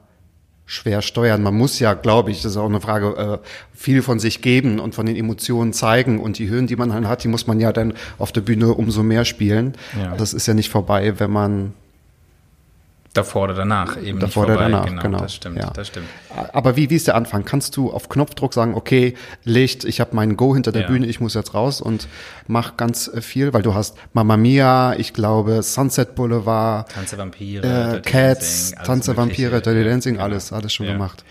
schwer 0.65 1.01
steuern. 1.01 1.43
Man 1.43 1.55
muss 1.55 1.79
ja, 1.79 1.93
glaube 1.93 2.31
ich, 2.31 2.41
das 2.41 2.53
ist 2.53 2.57
auch 2.57 2.69
eine 2.69 2.81
Frage, 2.81 3.41
äh, 3.43 3.47
viel 3.73 4.01
von 4.01 4.19
sich 4.19 4.41
geben 4.41 4.79
und 4.79 4.95
von 4.95 5.05
den 5.05 5.15
Emotionen 5.15 5.73
zeigen 5.73 6.19
und 6.19 6.39
die 6.39 6.49
Höhen, 6.49 6.67
die 6.67 6.75
man 6.75 6.93
halt 6.93 7.05
hat, 7.05 7.23
die 7.23 7.27
muss 7.27 7.47
man 7.47 7.59
ja 7.59 7.71
dann 7.71 7.93
auf 8.17 8.31
der 8.31 8.41
Bühne 8.41 8.73
umso 8.73 9.03
mehr 9.03 9.25
spielen. 9.25 9.73
Ja. 9.99 10.15
Das 10.15 10.33
ist 10.33 10.47
ja 10.47 10.53
nicht 10.53 10.69
vorbei, 10.69 11.19
wenn 11.19 11.31
man 11.31 11.73
Davor 13.15 13.43
oder 13.45 13.53
danach 13.53 13.97
eben 14.01 14.19
davor 14.19 14.43
oder 14.43 14.57
danach, 14.57 14.85
genau, 14.85 15.01
genau. 15.01 15.17
Das 15.19 15.33
stimmt, 15.33 15.57
ja. 15.57 15.71
das 15.71 15.87
stimmt. 15.87 16.05
Aber 16.53 16.75
wie, 16.75 16.89
wie 16.89 16.95
ist 16.95 17.07
der 17.07 17.15
Anfang? 17.15 17.45
Kannst 17.45 17.77
du 17.77 17.91
auf 17.91 18.09
Knopfdruck 18.09 18.53
sagen, 18.53 18.75
okay, 18.75 19.15
Licht, 19.45 19.85
ich 19.85 20.01
habe 20.01 20.13
meinen 20.15 20.35
Go 20.35 20.53
hinter 20.53 20.71
der 20.73 20.83
Ja. 20.83 20.87
Bühne, 20.89 21.07
ich 21.07 21.21
muss 21.21 21.33
jetzt 21.33 21.53
raus 21.53 21.79
und 21.79 22.07
mach 22.47 22.75
ganz 22.75 23.07
äh, 23.07 23.21
viel, 23.21 23.53
weil 23.53 23.61
du 23.61 23.73
hast 23.73 23.97
Mamma 24.13 24.35
Mia, 24.35 24.95
ich 24.97 25.13
glaube 25.13 25.63
Sunset 25.63 26.13
Boulevard, 26.15 26.91
Tanze 26.91 27.17
Vampire, 27.17 27.95
äh, 27.95 28.01
Cats, 28.01 28.71
Dancing, 28.71 28.85
Tanze. 28.85 29.17
Vampire, 29.17 29.61
Dirty 29.61 29.83
Dancing, 29.85 30.13
genau. 30.15 30.25
alles, 30.25 30.51
alles 30.51 30.73
schon 30.73 30.85
Ja. 30.85 30.91
gemacht. 30.93 31.23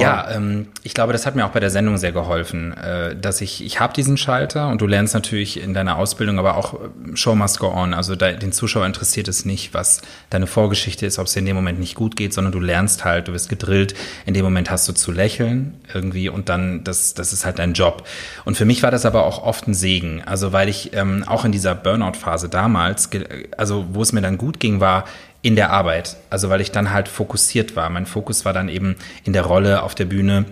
Ja, 0.00 0.30
ähm, 0.30 0.68
ich 0.82 0.94
glaube, 0.94 1.12
das 1.12 1.26
hat 1.26 1.34
mir 1.36 1.44
auch 1.46 1.50
bei 1.50 1.60
der 1.60 1.70
Sendung 1.70 1.96
sehr 1.98 2.12
geholfen, 2.12 2.72
äh, 2.76 3.16
dass 3.16 3.40
ich, 3.40 3.64
ich 3.64 3.80
habe 3.80 3.92
diesen 3.92 4.16
Schalter 4.16 4.68
und 4.68 4.80
du 4.80 4.86
lernst 4.86 5.14
natürlich 5.14 5.60
in 5.62 5.74
deiner 5.74 5.96
Ausbildung, 5.96 6.38
aber 6.38 6.56
auch 6.56 6.74
äh, 6.74 7.16
Show 7.16 7.34
must 7.34 7.58
go 7.58 7.68
on. 7.68 7.94
Also 7.94 8.16
da, 8.16 8.32
den 8.32 8.52
Zuschauer 8.52 8.86
interessiert 8.86 9.28
es 9.28 9.44
nicht, 9.44 9.74
was 9.74 10.02
deine 10.30 10.46
Vorgeschichte 10.46 11.06
ist, 11.06 11.18
ob 11.18 11.26
es 11.26 11.32
dir 11.32 11.40
in 11.40 11.46
dem 11.46 11.56
Moment 11.56 11.78
nicht 11.80 11.94
gut 11.94 12.16
geht, 12.16 12.32
sondern 12.32 12.52
du 12.52 12.60
lernst 12.60 13.04
halt, 13.04 13.28
du 13.28 13.32
wirst 13.32 13.48
gedrillt, 13.48 13.94
in 14.26 14.34
dem 14.34 14.44
Moment 14.44 14.70
hast 14.70 14.88
du 14.88 14.92
zu 14.92 15.12
lächeln 15.12 15.74
irgendwie 15.92 16.28
und 16.28 16.48
dann, 16.48 16.84
das, 16.84 17.14
das 17.14 17.32
ist 17.32 17.44
halt 17.44 17.58
dein 17.58 17.72
Job. 17.72 18.06
Und 18.44 18.56
für 18.56 18.64
mich 18.64 18.82
war 18.82 18.90
das 18.90 19.06
aber 19.06 19.24
auch 19.24 19.42
oft 19.42 19.66
ein 19.68 19.74
Segen, 19.74 20.22
also 20.24 20.52
weil 20.52 20.68
ich 20.68 20.94
ähm, 20.94 21.24
auch 21.26 21.44
in 21.44 21.52
dieser 21.52 21.74
Burnout-Phase 21.74 22.48
damals, 22.48 23.10
also 23.56 23.86
wo 23.92 24.02
es 24.02 24.12
mir 24.12 24.20
dann 24.20 24.38
gut 24.38 24.60
ging, 24.60 24.80
war, 24.80 25.04
in 25.42 25.56
der 25.56 25.70
Arbeit. 25.70 26.16
Also 26.30 26.50
weil 26.50 26.60
ich 26.60 26.72
dann 26.72 26.92
halt 26.92 27.08
fokussiert 27.08 27.76
war. 27.76 27.88
Mein 27.90 28.06
Fokus 28.06 28.44
war 28.44 28.52
dann 28.52 28.68
eben 28.68 28.96
in 29.24 29.32
der 29.32 29.42
Rolle 29.42 29.82
auf 29.82 29.94
der 29.94 30.06
Bühne 30.06 30.46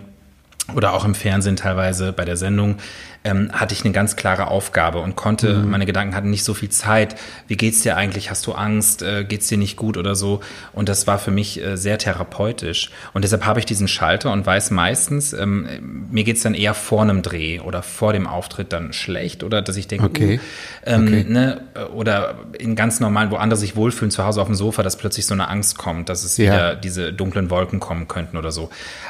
oder 0.75 0.93
auch 0.93 1.05
im 1.05 1.15
Fernsehen 1.15 1.55
teilweise 1.55 2.11
bei 2.13 2.25
der 2.25 2.37
Sendung, 2.37 2.77
ähm, 3.23 3.49
hatte 3.51 3.73
ich 3.73 3.83
eine 3.83 3.93
ganz 3.93 4.15
klare 4.15 4.47
Aufgabe 4.47 4.99
und 4.99 5.15
konnte, 5.15 5.55
meine 5.55 5.85
Gedanken 5.85 6.15
hatten 6.15 6.29
nicht 6.29 6.43
so 6.43 6.53
viel 6.53 6.69
Zeit. 6.69 7.15
Wie 7.47 7.57
geht's 7.57 7.81
dir 7.81 7.97
eigentlich? 7.97 8.29
Hast 8.29 8.45
du 8.47 8.53
Angst? 8.53 9.01
Äh, 9.01 9.25
geht's 9.25 9.47
dir 9.47 9.57
nicht 9.57 9.75
gut 9.75 9.97
oder 9.97 10.15
so? 10.15 10.39
Und 10.73 10.87
das 10.87 11.07
war 11.07 11.19
für 11.19 11.31
mich 11.31 11.61
äh, 11.61 11.77
sehr 11.77 11.97
therapeutisch. 11.97 12.89
Und 13.13 13.23
deshalb 13.23 13.45
habe 13.45 13.59
ich 13.59 13.65
diesen 13.65 13.87
Schalter 13.87 14.31
und 14.31 14.45
weiß 14.45 14.71
meistens, 14.71 15.33
ähm, 15.33 16.07
mir 16.11 16.23
geht's 16.23 16.43
dann 16.43 16.53
eher 16.53 16.73
vor 16.73 17.01
einem 17.01 17.21
Dreh 17.21 17.59
oder 17.59 17.81
vor 17.81 18.13
dem 18.13 18.27
Auftritt 18.27 18.71
dann 18.71 18.93
schlecht 18.93 19.43
oder 19.43 19.61
dass 19.61 19.75
ich 19.77 19.87
denke, 19.87 20.05
Okay. 20.05 20.39
uh, 20.85 20.89
ähm, 20.89 21.07
Okay. 21.07 21.25
ne, 21.27 21.61
oder 21.93 22.35
in 22.59 22.75
ganz 22.75 22.99
normalen, 22.99 23.31
wo 23.31 23.35
andere 23.37 23.57
sich 23.59 23.75
wohlfühlen 23.75 24.11
zu 24.11 24.23
Hause 24.25 24.41
auf 24.41 24.47
dem 24.47 24.55
Sofa, 24.55 24.83
dass 24.83 24.95
plötzlich 24.97 25.25
so 25.25 25.33
eine 25.33 25.49
Angst 25.49 25.77
kommt, 25.77 26.09
dass 26.09 26.23
es 26.23 26.37
Ja. 26.37 26.43
wieder 26.53 26.75
diese 26.75 27.11
dunklen 27.13 27.49
Wolken 27.49 27.79
kommen 27.79 28.07
könnten 28.07 28.37
oder 28.37 28.51
so. 28.51 28.69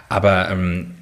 Aber 0.09 0.49
ähm, 0.49 0.93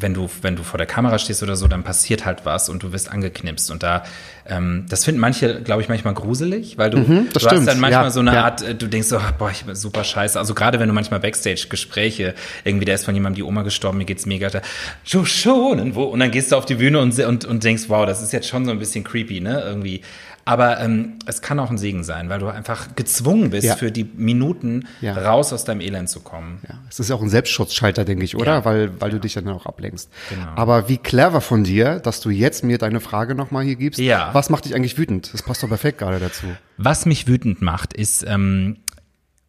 wenn 0.00 0.14
du, 0.14 0.28
wenn 0.42 0.56
du 0.56 0.62
vor 0.62 0.78
der 0.78 0.86
Kamera 0.86 1.18
stehst 1.18 1.42
oder 1.42 1.56
so, 1.56 1.68
dann 1.68 1.82
passiert 1.82 2.24
halt 2.24 2.44
was 2.44 2.68
und 2.68 2.82
du 2.82 2.92
wirst 2.92 3.10
angeknipst. 3.10 3.70
Und 3.70 3.82
da, 3.82 4.04
ähm, 4.46 4.86
das 4.88 5.04
finden 5.04 5.20
manche, 5.20 5.62
glaube 5.62 5.82
ich, 5.82 5.88
manchmal 5.88 6.14
gruselig, 6.14 6.78
weil 6.78 6.90
du, 6.90 6.98
Mhm, 6.98 7.28
du 7.32 7.40
hast 7.40 7.66
dann 7.66 7.80
manchmal 7.80 8.04
ja, 8.04 8.10
so 8.10 8.20
eine 8.20 8.34
ja. 8.34 8.44
Art, 8.44 8.62
äh, 8.62 8.74
du 8.74 8.86
denkst 8.86 9.08
so, 9.08 9.18
ah, 9.18 9.32
boah, 9.36 9.50
ich 9.50 9.64
bin 9.64 9.74
super 9.74 10.04
scheiße. 10.04 10.38
Also 10.38 10.54
gerade 10.54 10.80
wenn 10.80 10.88
du 10.88 10.94
manchmal 10.94 11.20
Backstage-Gespräche, 11.20 12.34
irgendwie, 12.64 12.84
da 12.84 12.94
ist 12.94 13.04
von 13.04 13.14
jemandem 13.14 13.36
die 13.36 13.42
Oma 13.42 13.62
gestorben, 13.62 13.98
mir 13.98 14.04
geht's 14.04 14.26
mega, 14.26 14.48
da, 14.50 14.62
so 15.04 15.24
schonen, 15.24 15.94
wo? 15.94 16.04
Und 16.04 16.20
dann 16.20 16.30
gehst 16.30 16.52
du 16.52 16.56
auf 16.56 16.66
die 16.66 16.76
Bühne 16.76 17.00
und, 17.00 17.18
und, 17.18 17.44
und 17.44 17.64
denkst, 17.64 17.84
wow, 17.88 18.06
das 18.06 18.22
ist 18.22 18.32
jetzt 18.32 18.48
schon 18.48 18.64
so 18.64 18.70
ein 18.70 18.78
bisschen 18.78 19.04
creepy, 19.04 19.40
ne, 19.40 19.62
irgendwie. 19.64 20.02
Aber 20.48 20.80
ähm, 20.80 21.18
es 21.26 21.42
kann 21.42 21.60
auch 21.60 21.70
ein 21.70 21.76
Segen 21.76 22.04
sein, 22.04 22.30
weil 22.30 22.38
du 22.38 22.46
einfach 22.48 22.96
gezwungen 22.96 23.50
bist, 23.50 23.66
Ja. 23.66 23.76
für 23.76 23.92
die 23.92 24.04
Minuten 24.04 24.88
Ja. 25.02 25.12
raus 25.12 25.52
aus 25.52 25.64
deinem 25.64 25.82
Elend 25.82 26.08
zu 26.08 26.20
kommen. 26.20 26.60
Ja, 26.66 26.78
es 26.88 26.98
ist 26.98 27.10
ja 27.10 27.16
auch 27.16 27.20
ein 27.22 27.28
Selbstschutzschalter, 27.28 28.06
denke 28.06 28.24
ich, 28.24 28.34
oder? 28.34 28.52
Ja. 28.54 28.64
Weil, 28.64 28.98
weil 28.98 29.10
du 29.10 29.20
dich 29.20 29.34
dann 29.34 29.46
auch 29.48 29.66
ablenkst. 29.66 30.10
Genau. 30.30 30.46
Aber 30.56 30.88
wie 30.88 30.96
clever 30.96 31.42
von 31.42 31.64
dir, 31.64 32.00
dass 32.00 32.20
du 32.22 32.30
jetzt 32.30 32.64
mir 32.64 32.78
deine 32.78 33.00
Frage 33.00 33.34
nochmal 33.34 33.64
hier 33.64 33.76
gibst. 33.76 34.00
Ja. 34.00 34.30
Was 34.32 34.48
macht 34.48 34.64
dich 34.64 34.74
eigentlich 34.74 34.96
wütend? 34.96 35.32
Das 35.34 35.42
passt 35.42 35.62
doch 35.62 35.68
perfekt 35.68 35.98
gerade 35.98 36.18
dazu. 36.18 36.46
Was 36.78 37.04
mich 37.04 37.26
wütend 37.26 37.60
macht, 37.60 37.92
ist, 37.92 38.24
ähm, 38.26 38.78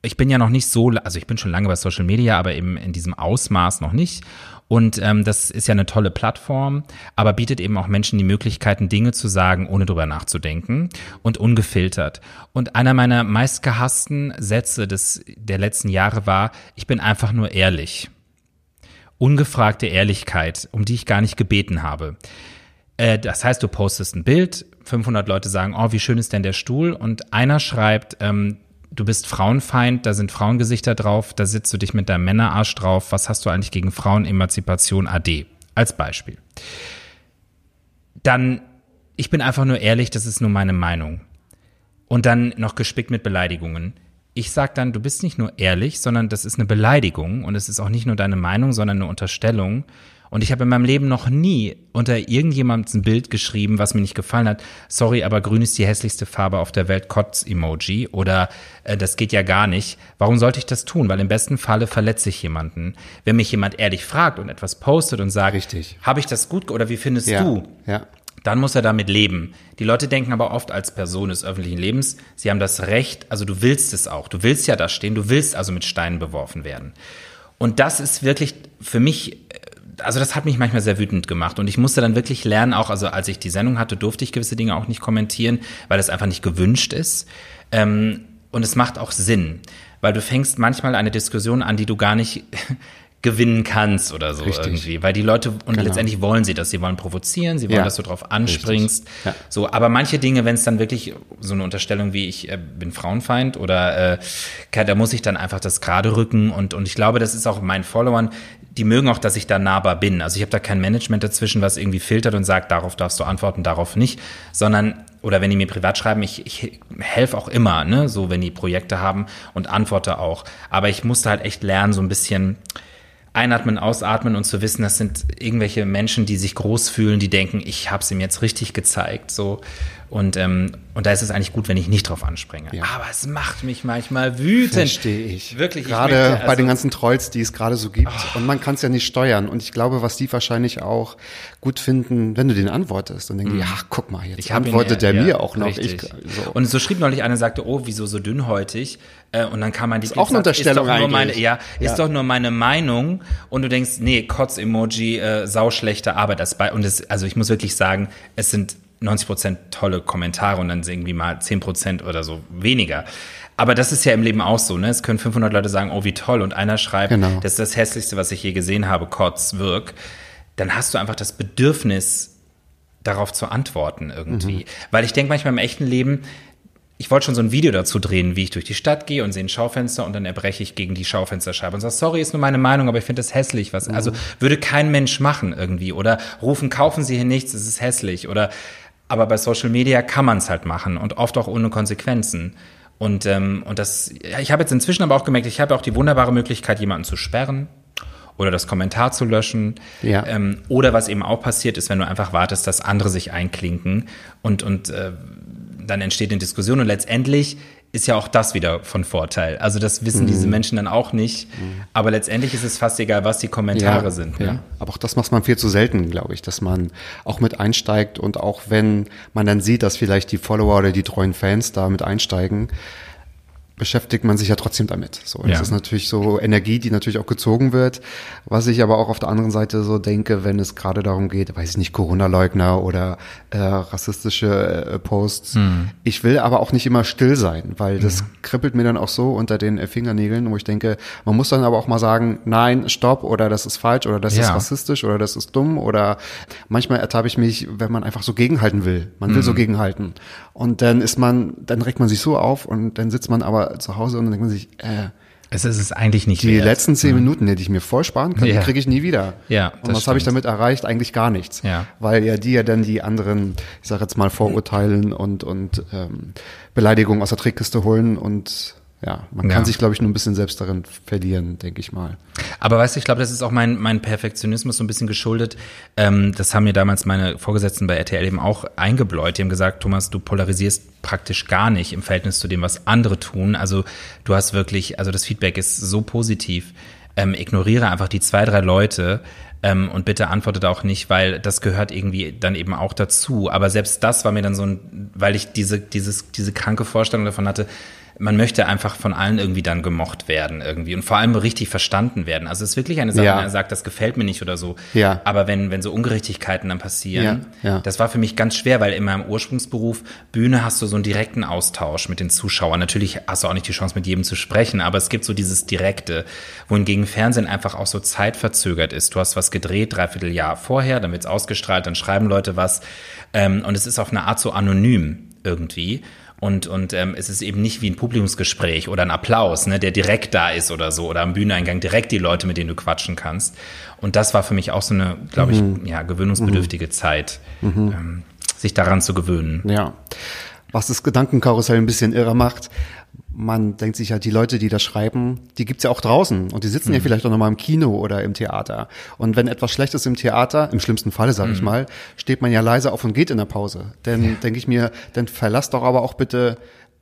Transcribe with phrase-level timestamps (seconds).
[0.01, 2.55] ich bin ja noch nicht so, also ich bin schon lange bei Social Media, aber
[2.55, 4.23] eben in diesem Ausmaß noch nicht.
[4.69, 6.83] Und ähm, das ist ja eine tolle Plattform,
[7.15, 10.89] aber bietet eben auch Menschen die Möglichkeiten, Dinge zu sagen, ohne drüber nachzudenken
[11.23, 12.21] und ungefiltert.
[12.53, 18.11] Und einer meiner meistgehassten Sätze des, der letzten Jahre war, ich bin einfach nur ehrlich.
[19.17, 22.15] Ungefragte Ehrlichkeit, um die ich gar nicht gebeten habe.
[22.97, 26.43] Äh, das heißt, du postest ein Bild, 500 Leute sagen, oh, wie schön ist denn
[26.43, 26.93] der Stuhl?
[26.93, 28.57] Und einer schreibt, ähm,
[28.99, 33.11] du bist Frauenfeind, da sind Frauengesichter drauf, da sitzt du dich mit deinem Männerarsch drauf,
[33.11, 35.45] was hast du eigentlich gegen Frauenemanzipation AD?
[35.75, 36.37] Als Beispiel.
[38.21, 38.61] Dann,
[39.15, 41.21] ich bin einfach nur ehrlich, das ist nur meine Meinung.
[42.09, 43.93] Und dann noch gespickt mit Beleidigungen.
[44.33, 47.69] Ich sag dann, du bist nicht nur ehrlich, sondern das ist eine Beleidigung und es
[47.69, 49.85] ist auch nicht nur deine Meinung, sondern eine Unterstellung.
[50.29, 54.01] Und ich habe in meinem Leben noch nie unter irgendjemandem ein Bild geschrieben, was mir
[54.01, 54.61] nicht gefallen hat.
[54.87, 58.09] Sorry, aber grün ist die hässlichste Farbe auf der Welt, Kotz-Emoji.
[58.09, 58.49] Oder
[58.83, 59.97] äh, das geht ja gar nicht.
[60.17, 61.09] Warum sollte ich das tun?
[61.09, 62.93] Weil im besten Falle verletze ich jemanden.
[63.25, 65.97] Wenn mich jemand ehrlich fragt und etwas postet und sagt, Richtig.
[66.03, 67.63] habe ich das gut oder wie findest Ja, du?
[67.87, 68.05] ja.
[68.43, 69.53] Dann muss er damit leben.
[69.79, 73.43] Die Leute denken aber oft als Person des öffentlichen Lebens, sie haben das Recht, also
[73.43, 74.29] du willst es auch.
[74.29, 76.93] Du willst ja da stehen, du willst also mit Steinen beworfen werden.
[77.57, 79.37] Und das ist wirklich für mich,
[80.01, 81.59] also das hat mich manchmal sehr wütend gemacht.
[81.59, 84.31] Und ich musste dann wirklich lernen, auch, also als ich die Sendung hatte, durfte ich
[84.31, 87.27] gewisse Dinge auch nicht kommentieren, weil es einfach nicht gewünscht ist.
[87.71, 89.59] Ähm, und es macht auch Sinn,
[90.01, 92.43] weil du fängst manchmal eine Diskussion an, die du gar nicht
[93.21, 94.65] gewinnen kannst oder so Richtig.
[94.65, 95.81] irgendwie, weil die Leute und Genau.
[95.83, 97.83] letztendlich wollen sie das, sie wollen provozieren, sie wollen, Ja.
[97.83, 99.35] dass du drauf anspringst, Ja.
[99.49, 102.93] so, aber manche Dinge, wenn es dann wirklich so eine Unterstellung wie ich äh, bin
[102.93, 104.17] Frauenfeind oder äh,
[104.71, 107.61] da muss ich dann einfach das gerade rücken und und ich glaube, das ist auch
[107.61, 108.29] meinen Followern,
[108.79, 110.21] die mögen auch, dass ich da nahbar bin.
[110.21, 113.25] Also ich habe da kein Management dazwischen, was irgendwie filtert und sagt, darauf darfst du
[113.25, 114.21] antworten, darauf nicht,
[114.53, 118.39] sondern oder wenn die mir privat schreiben, ich, ich helfe auch immer, ne, so wenn
[118.39, 120.45] die Projekte haben und antworte auch.
[120.69, 122.55] Aber ich musste halt echt lernen, so ein bisschen
[123.33, 127.61] einatmen, ausatmen und zu wissen, das sind irgendwelche Menschen, die sich groß fühlen, die denken,
[127.61, 129.59] ich habe es ihm jetzt richtig gezeigt, so
[130.09, 132.69] und ähm, und da ist es eigentlich gut, wenn ich nicht drauf anspringe.
[132.73, 132.83] Ja.
[132.95, 134.73] Aber es macht mich manchmal wütend.
[134.73, 135.57] Verstehe ich.
[135.57, 135.85] Wirklich.
[135.85, 138.11] ich Gerade möchte, bei also- den ganzen Trolls, die es gerade so gibt.
[138.35, 139.47] Und man kann es ja nicht steuern.
[139.47, 141.15] Und ich glaube, was die wahrscheinlich auch
[141.61, 144.39] gut finden, wenn du den antwortest und denken, die, ach, guck mal, jetzt Mhm.
[144.39, 145.67] Ich ihn, antwortet äh, der ja, mir auch noch.
[145.67, 146.03] Richtig.
[146.03, 146.51] Ich, so.
[146.51, 148.99] Und so schrieb neulich einer, sagte, oh, wieso so dünnhäutig?
[149.31, 151.43] Äh, und dann kam man die auch eine Unterstellung ist doch nur meine, eigentlich.
[151.43, 151.95] ja, ist Ja.
[151.97, 153.21] doch nur meine Meinung.
[153.49, 156.39] Und du denkst, nee, Kotz-Emoji, äh, sauschlechte Arbeit.
[156.41, 160.59] Das bei, und es, also ich muss wirklich sagen, es sind 90 Prozent tolle Kommentare
[160.59, 163.05] und dann irgendwie mal 10 Prozent oder so weniger.
[163.57, 164.87] Aber das ist ja im Leben auch so, ne?
[164.89, 166.41] Es können 500 Leute sagen, oh, wie toll.
[166.41, 167.39] Und einer schreibt, Genau.
[167.41, 169.93] das ist das hässlichste, was ich je gesehen habe, Kotz, wirk.
[170.55, 172.35] Dann hast du einfach das Bedürfnis,
[173.03, 174.65] darauf zu antworten irgendwie.
[174.91, 176.23] Weil ich denke manchmal im echten Leben,
[176.97, 179.31] ich wollte schon so ein Video dazu drehen, wie ich durch die Stadt gehe und
[179.31, 182.41] sehe ein Schaufenster und dann erbreche ich gegen die Schaufensterscheibe und sage, sorry, ist nur
[182.41, 183.71] meine Meinung, aber ich finde das hässlich.
[183.71, 185.93] Was, also würde kein Mensch machen irgendwie.
[185.93, 188.27] Oder rufen, kaufen Sie hier nichts, es ist hässlich.
[188.27, 188.49] Oder
[189.09, 192.55] aber bei Social Media kann man es halt machen und oft auch ohne Konsequenzen.
[192.97, 195.81] Und, ähm, und das, ja, ich habe jetzt inzwischen aber auch gemerkt, ich habe auch
[195.81, 197.67] die wunderbare Möglichkeit, jemanden zu sperren
[198.37, 199.75] oder das Kommentar zu löschen.
[200.01, 200.25] Ja.
[200.27, 204.07] Ähm, oder was eben auch passiert ist, wenn du einfach wartest, dass andere sich einklinken
[204.41, 205.11] und, und äh,
[205.85, 207.57] dann entsteht eine Diskussion und letztendlich
[207.91, 209.57] ist ja auch das wieder von Vorteil.
[209.57, 210.51] Also das wissen diese Mhm.
[210.51, 211.47] Menschen dann auch nicht.
[211.91, 214.39] Aber letztendlich ist es fast egal, was die Kommentare sind.
[214.39, 214.45] Ne?
[214.45, 214.59] Ja.
[214.77, 216.91] Aber auch das macht man viel zu selten, glaube ich, dass man
[217.25, 221.03] auch mit einsteigt und auch wenn man dann sieht, dass vielleicht die Follower oder die
[221.03, 222.67] treuen Fans da mit einsteigen,
[223.79, 225.19] beschäftigt man sich ja trotzdem damit.
[225.25, 225.61] So, das Ja.
[225.61, 228.01] ist natürlich so Energie, die natürlich auch gezogen wird.
[228.45, 231.55] Was ich aber auch auf der anderen Seite so denke, wenn es gerade darum geht,
[231.55, 233.17] weiß ich nicht, Corona-Leugner oder
[233.49, 235.55] äh, rassistische äh, Posts.
[235.55, 235.89] Hm.
[236.03, 239.33] Ich will aber auch nicht immer still sein, weil das kribbelt mir dann auch so
[239.33, 242.89] unter den äh, Fingernägeln, wo ich denke, man muss dann aber auch mal sagen, nein,
[242.89, 244.53] stopp oder das ist falsch oder das ist Ja.
[244.53, 246.17] rassistisch oder das ist dumm oder
[246.67, 249.11] manchmal ertappe ich mich, wenn man einfach so gegenhalten will.
[249.19, 249.35] Man Mhm.
[249.35, 250.13] will so gegenhalten.
[250.59, 253.79] Und dann ist man, dann regt man sich so auf und dann sitzt man aber
[253.79, 255.07] zu Hause und dann denkt man sich, äh,
[255.49, 256.65] Es ist es eigentlich nicht die wert.
[256.65, 258.55] letzten zehn Minuten, die ich mir voll sparen kann, Ja.
[258.59, 259.35] die kriege ich nie wieder.
[259.47, 260.83] Ja, Und was habe ich damit erreicht?
[260.85, 261.61] Eigentlich gar nichts.
[261.63, 261.85] Ja.
[262.01, 266.33] Weil ja die ja dann die anderen, ich sage jetzt mal, Vorurteilen und, und ähm,
[266.73, 269.65] Beleidigungen aus der Trickkiste holen und ja, man kann Ja.
[269.65, 272.17] sich, glaube ich, nur ein bisschen selbst darin verlieren, denke ich mal.
[272.59, 275.55] Aber weißt du, ich glaube, das ist auch mein, mein Perfektionismus so ein bisschen geschuldet.
[275.95, 279.37] Ähm, das haben mir damals meine Vorgesetzten bei RTL eben auch eingebläut.
[279.37, 283.17] Die haben gesagt, Thomas, du polarisierst praktisch gar nicht im Verhältnis zu dem, was andere
[283.19, 283.55] tun.
[283.55, 283.85] Also
[284.25, 286.73] du hast wirklich, also das Feedback ist so positiv.
[287.15, 289.21] Ähm, ignoriere einfach die zwei, drei Leute
[289.63, 293.49] ähm, und bitte antwortet auch nicht, weil das gehört irgendwie dann eben auch dazu.
[293.51, 297.25] Aber selbst das war mir dann so ein, weil ich diese, dieses, diese kranke Vorstellung
[297.25, 297.65] davon hatte,
[298.21, 302.25] man möchte einfach von allen irgendwie dann gemocht werden irgendwie und vor allem richtig verstanden
[302.25, 302.49] werden.
[302.49, 303.37] Also es ist wirklich eine Sache, Ja.
[303.37, 304.75] wenn er sagt, das gefällt mir nicht oder so.
[304.93, 305.21] Ja.
[305.23, 307.79] Aber wenn, wenn so Ungerechtigkeiten dann passieren, Ja, ja.
[307.79, 310.03] das war für mich ganz schwer, weil in meinem Ursprungsberuf
[310.33, 312.79] Bühne hast du so einen direkten Austausch mit den Zuschauern.
[312.81, 315.33] Natürlich hast du auch nicht die Chance, mit jedem zu sprechen, aber es gibt so
[315.33, 316.25] dieses Direkte,
[316.67, 319.15] wohingegen Fernsehen einfach auch so zeitverzögert ist.
[319.15, 322.81] Du hast was gedreht, dreiviertel Jahr vorher, dann wird's ausgestrahlt, dann schreiben Leute was
[323.33, 326.01] ähm, und es ist auf eine Art so anonym irgendwie.
[326.39, 329.91] Und, und ähm, es ist eben nicht wie ein Publikumsgespräch oder ein Applaus, ne, der
[329.91, 333.15] direkt da ist oder so, oder am Bühneneingang direkt die Leute, mit denen du quatschen
[333.15, 333.57] kannst.
[333.97, 338.23] Und das war für mich auch so eine, glaube ich, ja, gewöhnungsbedürftige Zeit, ähm,
[338.57, 339.61] sich daran zu gewöhnen.
[339.65, 339.93] Ja.
[340.71, 342.69] Was das Gedankenkarussell ein bisschen irre macht,
[343.41, 346.65] man denkt sich halt, die Leute, die das schreiben, die gibt's ja auch draußen und
[346.65, 348.89] die sitzen ja vielleicht auch nochmal im Kino oder im Theater.
[349.17, 351.85] Und wenn etwas schlecht ist im Theater, im schlimmsten Falle, sage ich mal,
[352.17, 353.93] steht man ja leise auf und geht in der Pause.
[354.05, 356.57] Denn denke ich mir, dann verlasst doch aber auch bitte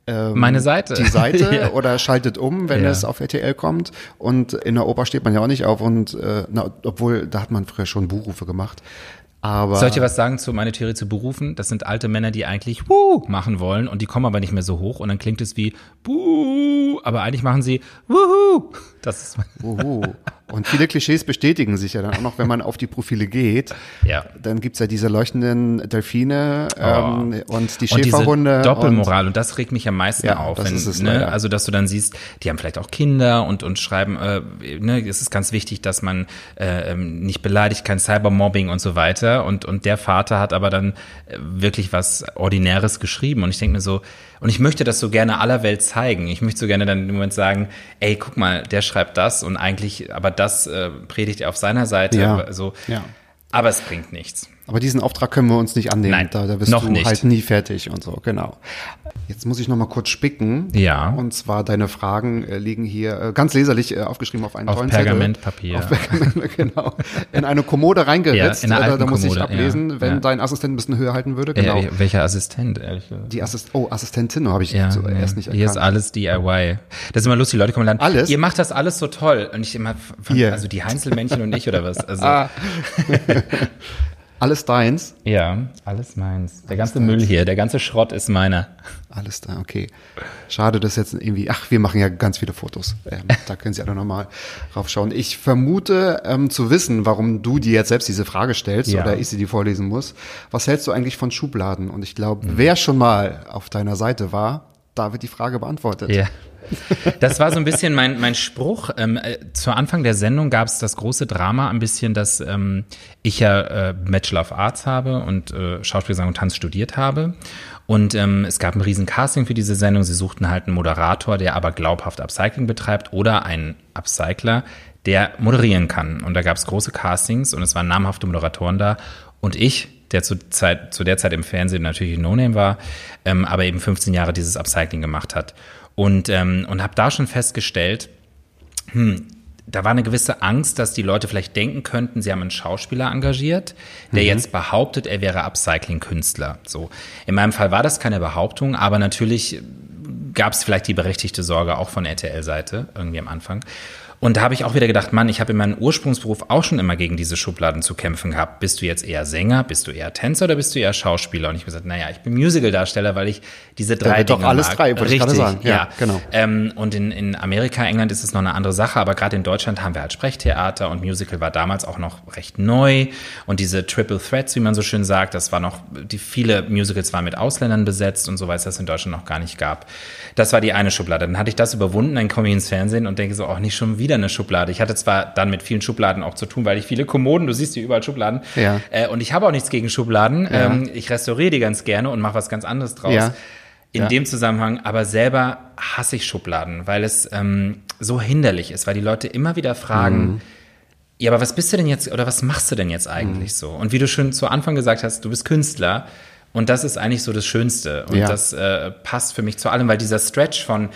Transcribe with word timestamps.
ähm, 0.06 0.38
Meine 0.38 0.60
Seite. 0.60 0.94
die 0.94 1.04
Seite 1.10 1.50
Ja. 1.54 1.72
oder 1.72 1.98
schaltet 1.98 2.38
um, 2.38 2.68
wenn 2.68 2.84
Ja. 2.84 2.90
es 2.90 3.04
auf 3.04 3.18
RTL 3.20 3.52
kommt. 3.54 3.90
Und 4.16 4.52
in 4.54 4.76
der 4.76 4.86
Oper 4.86 5.06
steht 5.06 5.24
man 5.24 5.34
ja 5.34 5.40
auch 5.40 5.48
nicht 5.48 5.64
auf 5.64 5.80
und 5.80 6.14
äh, 6.14 6.44
na, 6.50 6.70
obwohl 6.84 7.26
da 7.26 7.42
hat 7.42 7.50
man 7.50 7.66
früher 7.66 7.84
schon 7.84 8.06
Buchrufe 8.08 8.46
gemacht. 8.46 8.80
Aber 9.40 9.76
Soll 9.76 9.88
ich 9.88 9.94
dir 9.94 10.02
was 10.02 10.16
sagen 10.16 10.38
zu 10.38 10.52
meiner 10.52 10.72
Theorie 10.72 10.94
zu 10.94 11.08
Berufen? 11.08 11.54
Das 11.54 11.68
sind 11.68 11.86
alte 11.86 12.08
Männer, 12.08 12.30
die 12.30 12.44
eigentlich 12.44 12.88
Wuh 12.88 13.24
machen 13.28 13.60
wollen 13.60 13.86
und 13.86 14.02
die 14.02 14.06
kommen 14.06 14.26
aber 14.26 14.40
nicht 14.40 14.52
mehr 14.52 14.64
so 14.64 14.80
hoch 14.80 14.98
und 15.00 15.08
dann 15.08 15.18
klingt 15.18 15.40
es 15.40 15.56
wie 15.56 15.74
Buh, 16.02 17.00
aber 17.04 17.22
eigentlich 17.22 17.42
machen 17.42 17.62
sie 17.62 17.80
Wuhu. 18.08 18.72
Das 19.00 19.36
ist 19.36 19.38
Uhu. 19.62 20.02
Und 20.50 20.66
viele 20.66 20.88
Klischees 20.88 21.24
bestätigen 21.24 21.76
sich 21.76 21.92
ja 21.92 22.02
dann 22.02 22.14
auch 22.14 22.20
noch, 22.20 22.38
wenn 22.38 22.46
man 22.48 22.62
auf 22.62 22.76
die 22.78 22.86
Profile 22.86 23.26
geht. 23.26 23.74
Ja. 24.04 24.24
Dann 24.40 24.60
gibt's 24.60 24.78
ja 24.78 24.86
diese 24.86 25.08
leuchtenden 25.08 25.88
Delfine 25.88 26.68
ähm, 26.78 27.42
und 27.48 27.80
die 27.80 27.88
Oh. 27.90 27.94
und 27.96 28.04
Schäferhunde. 28.04 28.50
diese 28.58 28.62
Doppelmoral 28.62 29.26
und, 29.26 29.36
das 29.36 29.58
regt 29.58 29.72
mich 29.72 29.86
am 29.88 29.96
meisten 29.96 30.26
Ja, 30.26 30.38
auf, 30.38 30.56
das 30.56 30.66
wenn, 30.66 30.76
ist 30.76 30.86
es 30.86 31.00
ne, 31.02 31.28
also 31.28 31.48
dass 31.48 31.64
du 31.64 31.70
dann 31.70 31.86
siehst, 31.86 32.16
die 32.42 32.48
haben 32.50 32.58
vielleicht 32.58 32.78
auch 32.78 32.90
Kinder 32.90 33.44
und 33.46 33.62
und 33.62 33.78
schreiben, 33.78 34.16
äh, 34.16 34.40
ne, 34.80 35.06
es 35.06 35.20
ist 35.20 35.30
ganz 35.30 35.52
wichtig, 35.52 35.82
dass 35.82 36.02
man 36.02 36.26
äh, 36.58 36.92
ähm, 36.92 37.20
nicht 37.20 37.42
beleidigt, 37.42 37.84
kein 37.84 37.98
Cybermobbing 37.98 38.68
und 38.68 38.80
so 38.80 38.94
weiter 38.96 39.44
und 39.44 39.64
und 39.64 39.84
der 39.84 39.96
Vater 39.98 40.38
hat 40.40 40.52
aber 40.52 40.70
dann 40.70 40.92
äh, 41.26 41.36
wirklich 41.40 41.92
was 41.92 42.24
ordinäres 42.36 43.00
geschrieben 43.00 43.42
und 43.42 43.50
ich 43.50 43.58
denke 43.58 43.74
mir 43.74 43.80
so 43.80 44.00
und 44.40 44.48
ich 44.48 44.58
möchte 44.58 44.84
das 44.84 45.00
so 45.00 45.10
gerne 45.10 45.40
aller 45.40 45.62
Welt 45.62 45.82
zeigen. 45.82 46.28
Ich 46.28 46.42
möchte 46.42 46.60
so 46.60 46.66
gerne 46.66 46.86
dann 46.86 47.08
im 47.08 47.14
Moment 47.14 47.32
sagen, 47.32 47.68
ey, 48.00 48.16
guck 48.16 48.36
mal, 48.36 48.62
der 48.62 48.82
schreibt 48.82 49.16
das 49.16 49.42
und 49.42 49.56
eigentlich, 49.56 50.14
aber 50.14 50.30
das 50.30 50.66
äh, 50.66 50.90
predigt 50.90 51.40
er 51.40 51.48
auf 51.48 51.56
seiner 51.56 51.86
Seite. 51.86 52.20
Ja. 52.20 52.52
So. 52.52 52.72
Ja. 52.86 53.04
Aber 53.50 53.68
es 53.68 53.80
bringt 53.80 54.12
nichts. 54.12 54.48
Aber 54.68 54.80
diesen 54.80 55.00
Auftrag 55.00 55.30
können 55.30 55.48
wir 55.48 55.56
uns 55.58 55.74
nicht 55.74 55.92
annehmen. 55.92 56.12
Nein, 56.12 56.28
da, 56.30 56.46
da 56.46 56.56
bist 56.56 56.70
noch 56.70 56.84
du 56.84 56.90
nicht. 56.90 57.06
halt 57.06 57.24
nie 57.24 57.40
fertig 57.40 57.90
und 57.90 58.04
so, 58.04 58.12
genau. 58.22 58.56
Jetzt 59.26 59.46
muss 59.46 59.58
ich 59.60 59.66
noch 59.68 59.76
mal 59.76 59.86
kurz 59.88 60.10
spicken. 60.10 60.68
Ja. 60.74 61.08
Und 61.10 61.32
zwar 61.34 61.64
deine 61.64 61.88
Fragen 61.88 62.44
äh, 62.44 62.58
liegen 62.58 62.84
hier 62.84 63.20
äh, 63.20 63.32
ganz 63.32 63.54
leserlich 63.54 63.96
äh, 63.96 64.00
aufgeschrieben 64.02 64.44
auf 64.44 64.54
einen 64.56 64.68
Auf 64.68 64.76
tollen 64.76 64.90
Pergamentpapier. 64.90 65.80
Zettel. 65.80 65.98
Auf 65.98 66.08
Pergament, 66.08 66.50
genau. 66.56 66.94
In 67.32 67.44
eine 67.44 67.62
Kommode 67.62 68.06
reingeritzt. 68.06 68.62
Ja, 68.62 68.66
in 68.68 68.72
einer 68.74 68.86
Äh, 68.86 68.90
da, 68.90 68.96
da 68.98 69.06
muss 69.06 69.20
ich 69.24 69.28
Kommode, 69.30 69.44
ablesen, 69.44 69.90
ja, 69.90 70.00
wenn 70.02 70.14
ja. 70.14 70.20
dein 70.20 70.40
Assistent 70.40 70.74
ein 70.74 70.76
bisschen 70.76 70.96
höher 70.98 71.14
halten 71.14 71.36
würde. 71.36 71.54
Genau. 71.54 71.78
Äh, 71.78 71.88
welcher 71.98 72.22
Assistent, 72.22 72.78
ehrlich 72.78 73.08
gesagt? 73.08 73.32
die 73.32 73.42
Assist 73.42 73.70
oh, 73.72 73.88
Assistentin 73.90 74.48
habe 74.48 74.62
ich 74.64 74.72
Ja, 74.72 74.90
zuerst 74.90 75.36
nicht 75.36 75.50
hier 75.50 75.64
ist 75.64 75.76
erkannt. 75.76 75.84
alles 75.94 76.12
DIY. 76.12 76.78
Das 77.14 77.22
ist 77.22 77.26
immer 77.26 77.36
lustig, 77.36 77.52
die 77.52 77.58
Leute 77.60 77.72
kommen 77.72 77.86
dann, 77.86 78.00
Alles? 78.00 78.28
ihr 78.28 78.38
macht 78.38 78.58
das 78.58 78.70
alles 78.72 78.98
so 78.98 79.06
toll. 79.06 79.48
Und 79.52 79.62
ich 79.62 79.74
immer, 79.74 79.94
Hier. 80.30 80.52
also 80.52 80.68
die 80.68 80.84
Heinzelmännchen 80.84 81.40
und 81.40 81.54
ich 81.56 81.66
oder 81.68 81.82
was? 81.84 81.98
Also, 81.98 82.22
Ah. 82.24 82.50
Alles 84.40 84.64
deins. 84.64 85.14
ja, 85.24 85.66
alles 85.84 86.16
meins. 86.16 86.62
Der 86.66 86.76
ganze 86.76 87.00
Müll 87.00 87.20
hier, 87.20 87.44
der 87.44 87.56
ganze 87.56 87.78
Schrott 87.80 88.12
ist 88.12 88.28
meiner. 88.28 88.68
Alles 89.10 89.40
da, 89.40 89.58
okay. 89.58 89.88
Schade, 90.48 90.78
dass 90.78 90.94
jetzt 90.96 91.14
irgendwie, 91.14 91.50
ach, 91.50 91.70
wir 91.70 91.80
machen 91.80 92.00
ja 92.00 92.08
ganz 92.08 92.38
viele 92.38 92.52
Fotos. 92.52 92.94
Ähm, 93.10 93.22
da 93.46 93.56
können 93.56 93.74
Sie 93.74 93.82
alle 93.82 93.94
nochmal 93.94 94.28
raufschauen. 94.76 95.10
Ich 95.10 95.38
vermute 95.38 96.22
ähm, 96.24 96.50
zu 96.50 96.70
wissen, 96.70 97.04
warum 97.04 97.42
du 97.42 97.58
dir 97.58 97.72
jetzt 97.72 97.88
selbst 97.88 98.06
diese 98.08 98.24
Frage 98.24 98.54
stellst 98.54 98.92
Ja. 98.92 99.02
oder 99.02 99.16
ich 99.16 99.28
sie 99.28 99.36
dir 99.38 99.48
vorlesen 99.48 99.88
muss. 99.88 100.14
Was 100.52 100.66
hältst 100.68 100.86
du 100.86 100.92
eigentlich 100.92 101.16
von 101.16 101.30
Schubladen? 101.30 101.90
Und 101.90 102.02
ich 102.02 102.14
glaube, 102.14 102.46
Mhm. 102.46 102.52
wer 102.56 102.76
schon 102.76 102.96
mal 102.98 103.40
auf 103.48 103.68
deiner 103.70 103.96
Seite 103.96 104.30
war, 104.30 104.66
da 104.94 105.12
wird 105.12 105.22
die 105.22 105.28
Frage 105.28 105.58
beantwortet. 105.58 106.10
Ja. 106.14 106.26
Das 107.20 107.40
war 107.40 107.50
so 107.50 107.58
ein 107.58 107.64
bisschen 107.64 107.94
mein, 107.94 108.20
mein 108.20 108.34
Spruch. 108.34 108.90
Ähm, 108.96 109.16
äh, 109.16 109.38
zu 109.52 109.72
Anfang 109.72 110.02
der 110.02 110.14
Sendung 110.14 110.50
gab 110.50 110.68
es 110.68 110.78
das 110.78 110.96
große 110.96 111.26
Drama 111.26 111.68
ein 111.68 111.78
bisschen, 111.78 112.14
dass 112.14 112.40
ähm, 112.40 112.84
ich 113.22 113.40
ja 113.40 113.90
äh, 113.90 113.94
Bachelor 113.94 114.42
of 114.42 114.52
Arts 114.52 114.86
habe 114.86 115.22
und 115.22 115.52
äh, 115.52 115.82
Schauspiel, 115.84 116.14
Gesang 116.14 116.28
und 116.28 116.36
Tanz 116.36 116.56
studiert 116.56 116.96
habe. 116.96 117.34
Und 117.86 118.14
ähm, 118.14 118.44
es 118.44 118.58
gab 118.58 118.74
ein 118.74 118.82
riesen 118.82 119.06
Casting 119.06 119.46
für 119.46 119.54
diese 119.54 119.74
Sendung. 119.74 120.02
Sie 120.02 120.12
suchten 120.12 120.50
halt 120.50 120.66
einen 120.66 120.74
Moderator, 120.74 121.38
der 121.38 121.56
aber 121.56 121.72
glaubhaft 121.72 122.20
Upcycling 122.20 122.66
betreibt 122.66 123.14
oder 123.14 123.46
einen 123.46 123.76
Upcycler, 123.94 124.62
der 125.06 125.32
moderieren 125.38 125.88
kann. 125.88 126.22
Und 126.22 126.34
da 126.34 126.42
gab 126.42 126.58
es 126.58 126.66
große 126.66 126.90
Castings 126.90 127.54
und 127.54 127.62
es 127.62 127.74
waren 127.74 127.88
namhafte 127.88 128.26
Moderatoren 128.26 128.76
da. 128.76 128.98
Und 129.40 129.56
ich, 129.56 129.88
der 130.12 130.22
zu, 130.22 130.38
Zeit, 130.50 130.92
zu 130.92 131.02
der 131.02 131.16
Zeit 131.16 131.32
im 131.32 131.42
Fernsehen 131.42 131.82
natürlich 131.82 132.18
No-Name 132.18 132.54
war, 132.54 132.78
ähm, 133.24 133.46
aber 133.46 133.64
eben 133.64 133.80
15 133.80 134.12
Jahre 134.12 134.34
dieses 134.34 134.58
Upcycling 134.58 135.00
gemacht 135.00 135.34
hat. 135.34 135.54
Und, 135.98 136.28
ähm, 136.28 136.64
und 136.70 136.80
habe 136.80 136.94
da 136.94 137.10
schon 137.10 137.26
festgestellt, 137.26 138.08
hm, 138.92 139.26
da 139.66 139.82
war 139.82 139.90
eine 139.90 140.04
gewisse 140.04 140.42
Angst, 140.42 140.78
dass 140.78 140.92
die 140.92 141.02
Leute 141.02 141.26
vielleicht 141.26 141.56
denken 141.56 141.82
könnten, 141.82 142.22
sie 142.22 142.30
haben 142.30 142.40
einen 142.40 142.52
Schauspieler 142.52 143.10
engagiert, 143.10 143.74
der 144.12 144.22
jetzt 144.22 144.52
behauptet, 144.52 145.08
er 145.08 145.20
wäre 145.20 145.42
Upcycling-Künstler. 145.42 146.60
So. 146.64 146.88
In 147.26 147.34
meinem 147.34 147.50
Fall 147.50 147.72
war 147.72 147.82
das 147.82 147.98
keine 147.98 148.20
Behauptung, 148.20 148.76
aber 148.76 149.00
natürlich 149.00 149.60
gab 150.34 150.52
es 150.52 150.62
vielleicht 150.62 150.86
die 150.86 150.94
berechtigte 150.94 151.42
Sorge 151.42 151.76
auch 151.76 151.88
von 151.88 152.06
RTL-Seite 152.06 152.86
irgendwie 152.94 153.18
am 153.18 153.26
Anfang. 153.26 153.64
Und 154.20 154.36
da 154.36 154.40
habe 154.40 154.54
ich 154.54 154.64
auch 154.64 154.74
wieder 154.74 154.86
gedacht, 154.86 155.12
Mann, 155.12 155.28
ich 155.28 155.40
habe 155.40 155.52
in 155.52 155.58
meinem 155.58 155.74
Ursprungsberuf 155.74 156.46
auch 156.48 156.64
schon 156.64 156.78
immer 156.78 156.96
gegen 156.96 157.16
diese 157.16 157.36
Schubladen 157.36 157.82
zu 157.82 157.94
kämpfen 157.94 158.32
gehabt. 158.32 158.58
Bist 158.58 158.82
du 158.82 158.86
jetzt 158.86 159.04
eher 159.04 159.24
Sänger, 159.24 159.62
bist 159.62 159.86
du 159.86 159.92
eher 159.92 160.12
Tänzer 160.12 160.46
oder 160.46 160.56
bist 160.56 160.74
du 160.74 160.80
eher 160.80 160.92
Schauspieler? 160.92 161.50
Und 161.50 161.54
ich 161.54 161.62
habe 161.62 161.66
gesagt, 161.66 161.86
naja, 161.86 162.06
ich 162.10 162.18
bin 162.18 162.34
Musical-Darsteller, 162.34 163.14
weil 163.14 163.28
ich 163.28 163.42
diese 163.78 163.96
drei 163.96 164.18
wird 164.18 164.30
doch 164.30 164.38
Dinge 164.38 164.48
alles 164.48 164.68
mag. 164.68 164.76
drei, 164.76 164.88
wollte 164.98 165.04
ich 165.04 165.22
Richtig, 165.22 165.36
gerade 165.36 165.36
sagen. 165.36 165.58
Ja, 165.62 165.70
ja, 165.70 165.88
genau. 165.98 166.20
Ähm, 166.32 166.72
und 166.74 166.94
in, 166.94 167.12
in 167.12 167.36
Amerika, 167.36 167.84
England 167.84 168.10
ist 168.10 168.24
es 168.24 168.32
noch 168.32 168.40
eine 168.40 168.54
andere 168.54 168.72
Sache, 168.72 168.98
aber 168.98 169.14
gerade 169.14 169.36
in 169.36 169.44
Deutschland 169.44 169.82
haben 169.82 169.94
wir 169.94 170.02
halt 170.02 170.12
Sprechtheater 170.12 170.90
und 170.90 171.00
Musical 171.00 171.40
war 171.40 171.52
damals 171.52 171.84
auch 171.84 171.98
noch 171.98 172.36
recht 172.36 172.58
neu. 172.58 173.06
Und 173.46 173.60
diese 173.60 173.86
Triple 173.86 174.18
Threats, 174.18 174.56
wie 174.56 174.60
man 174.60 174.74
so 174.74 174.82
schön 174.82 175.04
sagt, 175.04 175.34
das 175.34 175.52
war 175.52 175.60
noch, 175.60 175.78
die 175.92 176.18
viele 176.18 176.62
Musicals 176.62 177.12
waren 177.12 177.24
mit 177.24 177.38
Ausländern 177.38 177.84
besetzt 177.84 178.28
und 178.28 178.36
so, 178.36 178.48
weil 178.48 178.56
es 178.56 178.64
das 178.64 178.80
in 178.80 178.86
Deutschland 178.86 179.16
noch 179.16 179.26
gar 179.26 179.38
nicht 179.38 179.58
gab. 179.58 179.86
Das 180.34 180.52
war 180.52 180.60
die 180.60 180.72
eine 180.72 180.90
Schublade. 180.90 181.26
Dann 181.26 181.38
hatte 181.38 181.50
ich 181.50 181.56
das 181.56 181.74
überwunden, 181.74 182.16
dann 182.16 182.28
komme 182.28 182.48
ich 182.48 182.54
ins 182.54 182.68
Fernsehen 182.68 183.06
und 183.06 183.18
denke 183.18 183.36
so, 183.36 183.46
auch 183.46 183.60
nicht 183.60 183.76
schon 183.76 183.98
wieder 183.98 184.07
eine 184.14 184.28
Schublade. 184.28 184.72
Ich 184.72 184.80
hatte 184.80 184.94
zwar 184.94 185.24
dann 185.26 185.50
mit 185.50 185.62
vielen 185.62 185.80
Schubladen 185.82 186.22
auch 186.22 186.34
zu 186.34 186.46
tun, 186.46 186.64
weil 186.64 186.78
ich 186.78 186.86
viele 186.86 187.04
Kommoden, 187.04 187.46
du 187.46 187.52
siehst 187.52 187.74
hier 187.74 187.82
überall 187.82 188.02
Schubladen. 188.02 188.40
Ja. 188.56 188.80
Äh, 188.90 189.08
und 189.08 189.20
ich 189.20 189.32
habe 189.32 189.46
auch 189.46 189.50
nichts 189.52 189.70
gegen 189.70 189.88
Schubladen. 189.90 190.44
Ja. 190.44 190.66
Ähm, 190.66 190.88
ich 190.92 191.10
restauriere 191.10 191.50
die 191.50 191.58
ganz 191.58 191.84
gerne 191.84 192.10
und 192.10 192.20
mache 192.20 192.34
was 192.34 192.48
ganz 192.48 192.64
anderes 192.64 192.94
draus. 192.94 193.14
Ja. 193.14 193.34
In 193.92 194.02
Ja. 194.02 194.08
dem 194.08 194.26
Zusammenhang, 194.26 194.80
aber 194.84 195.04
selber 195.06 195.58
hasse 195.78 196.16
ich 196.16 196.26
Schubladen, 196.26 196.86
weil 196.86 197.04
es 197.04 197.28
ähm, 197.32 197.80
so 198.00 198.20
hinderlich 198.20 198.70
ist, 198.70 198.86
weil 198.86 198.94
die 198.94 199.00
Leute 199.00 199.28
immer 199.28 199.56
wieder 199.56 199.74
fragen, 199.74 200.26
Mhm. 200.26 200.40
ja, 201.18 201.30
aber 201.30 201.40
was 201.40 201.54
bist 201.54 201.72
du 201.72 201.78
denn 201.78 201.86
jetzt 201.86 202.12
oder 202.12 202.26
was 202.26 202.42
machst 202.42 202.70
du 202.70 202.74
denn 202.74 202.90
jetzt 202.90 203.08
eigentlich 203.08 203.52
Mhm. 203.52 203.56
so? 203.56 203.70
Und 203.70 203.90
wie 203.92 203.98
du 203.98 204.06
schon 204.06 204.32
zu 204.32 204.46
Anfang 204.48 204.74
gesagt 204.74 205.02
hast, 205.04 205.24
du 205.24 205.30
bist 205.30 205.46
Künstler 205.46 206.06
und 206.52 206.68
das 206.68 206.84
ist 206.84 206.98
eigentlich 206.98 207.22
so 207.22 207.32
das 207.32 207.46
Schönste 207.46 208.04
und 208.10 208.16
Ja. 208.16 208.28
das 208.28 208.52
äh, 208.52 208.90
passt 208.90 209.32
für 209.34 209.42
mich 209.42 209.56
zu 209.56 209.70
allem, 209.70 209.88
weil 209.88 209.96
dieser 209.98 210.18
Stretch 210.18 210.64
von 210.64 210.90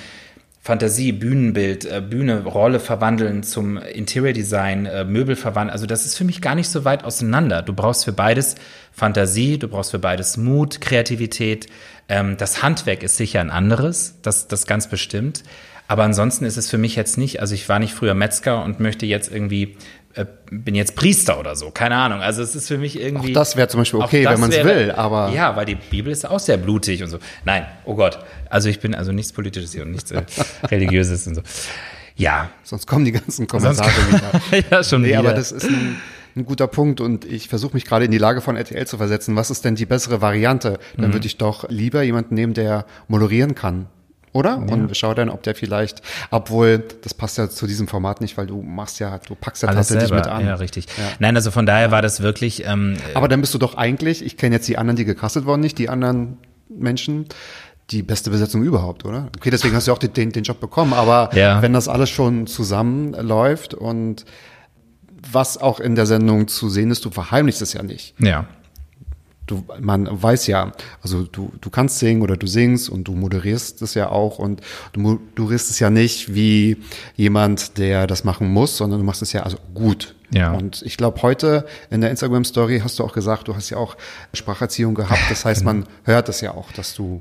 Fantasie, 0.64 1.10
Bühnenbild, 1.10 1.84
äh, 1.86 2.00
Bühne, 2.00 2.44
Rolle 2.44 2.78
verwandeln 2.78 3.42
zum 3.42 3.78
Interior 3.78 4.32
Design, 4.32 4.86
äh, 4.86 5.04
Möbel 5.04 5.34
verwandeln. 5.34 5.72
Also 5.72 5.86
das 5.86 6.06
ist 6.06 6.16
für 6.16 6.22
mich 6.22 6.40
gar 6.40 6.54
nicht 6.54 6.68
so 6.68 6.84
weit 6.84 7.02
auseinander. 7.02 7.62
Du 7.62 7.72
brauchst 7.72 8.04
für 8.04 8.12
beides 8.12 8.54
Fantasie, 8.92 9.58
du 9.58 9.66
brauchst 9.66 9.90
für 9.90 9.98
beides 9.98 10.36
Mut, 10.36 10.80
Kreativität. 10.80 11.66
Ähm, 12.08 12.36
das 12.36 12.62
Handwerk 12.62 13.02
ist 13.02 13.16
sicher 13.16 13.40
ein 13.40 13.50
anderes, 13.50 14.20
das, 14.22 14.46
das 14.46 14.68
ganz 14.68 14.88
bestimmt. 14.88 15.42
Aber 15.88 16.04
ansonsten 16.04 16.44
ist 16.44 16.56
es 16.56 16.70
für 16.70 16.78
mich 16.78 16.94
jetzt 16.94 17.18
nicht, 17.18 17.40
also 17.40 17.54
ich 17.54 17.68
war 17.68 17.80
nicht 17.80 17.92
früher 17.92 18.14
Metzger 18.14 18.62
und 18.62 18.78
möchte 18.78 19.04
jetzt 19.04 19.32
irgendwie, 19.32 19.76
äh, 20.14 20.26
bin 20.50 20.74
jetzt 20.74 20.94
Priester 20.96 21.38
oder 21.40 21.56
so, 21.56 21.70
keine 21.70 21.96
Ahnung. 21.96 22.20
Also 22.20 22.42
es 22.42 22.54
ist 22.54 22.68
für 22.68 22.78
mich 22.78 23.00
irgendwie. 23.00 23.30
Auch 23.32 23.34
das 23.34 23.56
wäre 23.56 23.68
zum 23.68 23.80
Beispiel 23.80 24.00
okay, 24.00 24.24
wenn 24.26 24.40
man 24.40 24.50
es 24.52 24.64
will, 24.64 24.90
aber. 24.92 25.30
Ja, 25.34 25.56
weil 25.56 25.64
die 25.66 25.74
Bibel 25.76 26.12
ist 26.12 26.28
auch 26.28 26.38
sehr 26.40 26.56
blutig 26.56 27.02
und 27.02 27.08
so. 27.08 27.18
Nein, 27.44 27.66
oh 27.84 27.94
Gott. 27.94 28.18
Also 28.50 28.68
ich 28.68 28.80
bin 28.80 28.94
also 28.94 29.12
nichts 29.12 29.32
Politisches 29.32 29.72
hier 29.72 29.82
und 29.82 29.92
nichts 29.92 30.10
äh, 30.10 30.22
Religiöses 30.70 31.26
und 31.26 31.36
so. 31.36 31.42
Ja. 32.16 32.50
Sonst 32.62 32.86
kommen 32.86 33.04
die 33.04 33.12
ganzen 33.12 33.46
Kommentare 33.46 33.90
wieder. 34.50 34.64
ja, 34.70 34.84
schon 34.84 35.02
Nee, 35.02 35.08
wieder. 35.08 35.18
aber 35.20 35.32
das 35.32 35.50
ist 35.52 35.64
ein, 35.64 35.96
ein 36.36 36.44
guter 36.44 36.66
Punkt 36.66 37.00
und 37.00 37.24
ich 37.24 37.48
versuche 37.48 37.74
mich 37.74 37.84
gerade 37.86 38.04
in 38.04 38.10
die 38.10 38.18
Lage 38.18 38.40
von 38.42 38.56
RTL 38.56 38.86
zu 38.86 38.98
versetzen. 38.98 39.34
Was 39.36 39.50
ist 39.50 39.64
denn 39.64 39.74
die 39.76 39.86
bessere 39.86 40.20
Variante? 40.20 40.78
Dann 40.96 41.08
Mhm. 41.10 41.12
würde 41.14 41.26
ich 41.26 41.38
doch 41.38 41.68
lieber 41.70 42.02
jemanden 42.02 42.34
nehmen, 42.34 42.52
der 42.54 42.84
moderieren 43.08 43.54
kann. 43.54 43.86
Oder? 44.34 44.56
Und 44.56 44.96
schau 44.96 45.12
dann, 45.12 45.28
ob 45.28 45.42
der 45.42 45.54
vielleicht, 45.54 46.00
obwohl, 46.30 46.82
das 47.02 47.12
passt 47.12 47.36
ja 47.36 47.50
zu 47.50 47.66
diesem 47.66 47.86
Format 47.86 48.20
nicht, 48.22 48.38
weil 48.38 48.46
du 48.46 48.62
machst 48.62 48.98
ja, 48.98 49.18
du 49.18 49.34
packst 49.34 49.62
ja 49.62 49.68
alles 49.68 49.88
tatsächlich 49.88 50.08
selber. 50.08 50.24
mit 50.24 50.32
an. 50.32 50.46
Ja, 50.46 50.54
richtig. 50.54 50.86
Nein, 51.18 51.36
also 51.36 51.50
von 51.50 51.66
daher 51.66 51.90
war 51.90 52.00
das 52.00 52.22
wirklich, 52.22 52.64
ähm, 52.66 52.96
Aber 53.14 53.28
dann 53.28 53.42
bist 53.42 53.52
du 53.52 53.58
doch 53.58 53.74
eigentlich, 53.76 54.24
ich 54.24 54.38
kenne 54.38 54.54
jetzt 54.56 54.66
die 54.68 54.78
anderen, 54.78 54.96
die 54.96 55.04
gecastet 55.04 55.44
worden, 55.44 55.60
nicht 55.60 55.76
die 55.78 55.90
anderen 55.90 56.38
Menschen, 56.70 57.26
die 57.90 58.02
beste 58.02 58.30
Besetzung 58.30 58.62
überhaupt, 58.62 59.04
oder? 59.04 59.28
Okay, 59.36 59.50
deswegen 59.50 59.74
hast 59.74 59.86
du 59.88 59.92
auch 59.92 59.98
den, 59.98 60.14
den, 60.14 60.32
den 60.32 60.44
Job 60.44 60.60
bekommen, 60.60 60.94
aber 60.94 61.28
Ja. 61.34 61.60
wenn 61.60 61.74
das 61.74 61.88
alles 61.88 62.08
schon 62.08 62.46
zusammenläuft 62.46 63.74
und 63.74 64.24
was 65.30 65.58
auch 65.58 65.78
in 65.78 65.94
der 65.94 66.06
Sendung 66.06 66.48
zu 66.48 66.68
sehen 66.70 66.90
ist, 66.90 67.04
du 67.04 67.10
verheimlichst 67.10 67.60
es 67.62 67.74
ja 67.74 67.82
nicht. 67.82 68.14
ja. 68.18 68.46
Du, 69.46 69.64
man 69.80 70.08
weiß 70.10 70.46
ja, 70.46 70.70
also 71.02 71.24
du, 71.24 71.52
du 71.60 71.68
kannst 71.68 71.98
singen 71.98 72.22
oder 72.22 72.36
du 72.36 72.46
singst 72.46 72.88
und 72.88 73.04
du 73.04 73.12
moderierst 73.14 73.82
es 73.82 73.94
ja 73.94 74.08
auch 74.08 74.38
und 74.38 74.60
du 74.92 75.00
moderierst 75.00 75.68
es 75.70 75.80
ja 75.80 75.90
nicht 75.90 76.32
wie 76.34 76.76
jemand, 77.16 77.76
der 77.76 78.06
das 78.06 78.22
machen 78.22 78.48
muss, 78.48 78.76
sondern 78.76 79.00
du 79.00 79.04
machst 79.04 79.20
es 79.20 79.32
ja 79.32 79.42
also 79.42 79.56
gut. 79.74 80.14
Ja. 80.32 80.52
Und 80.52 80.82
ich 80.82 80.96
glaube, 80.96 81.20
heute 81.22 81.66
in 81.90 82.00
der 82.00 82.10
Instagram-Story 82.10 82.80
hast 82.84 82.98
du 83.00 83.04
auch 83.04 83.12
gesagt, 83.12 83.48
du 83.48 83.56
hast 83.56 83.68
ja 83.68 83.78
auch 83.78 83.96
Spracherziehung 84.32 84.94
gehabt. 84.94 85.22
Das 85.28 85.44
heißt, 85.44 85.64
man 85.64 85.86
hört 86.04 86.28
es 86.28 86.40
ja 86.40 86.52
auch, 86.52 86.70
dass 86.72 86.94
du 86.94 87.20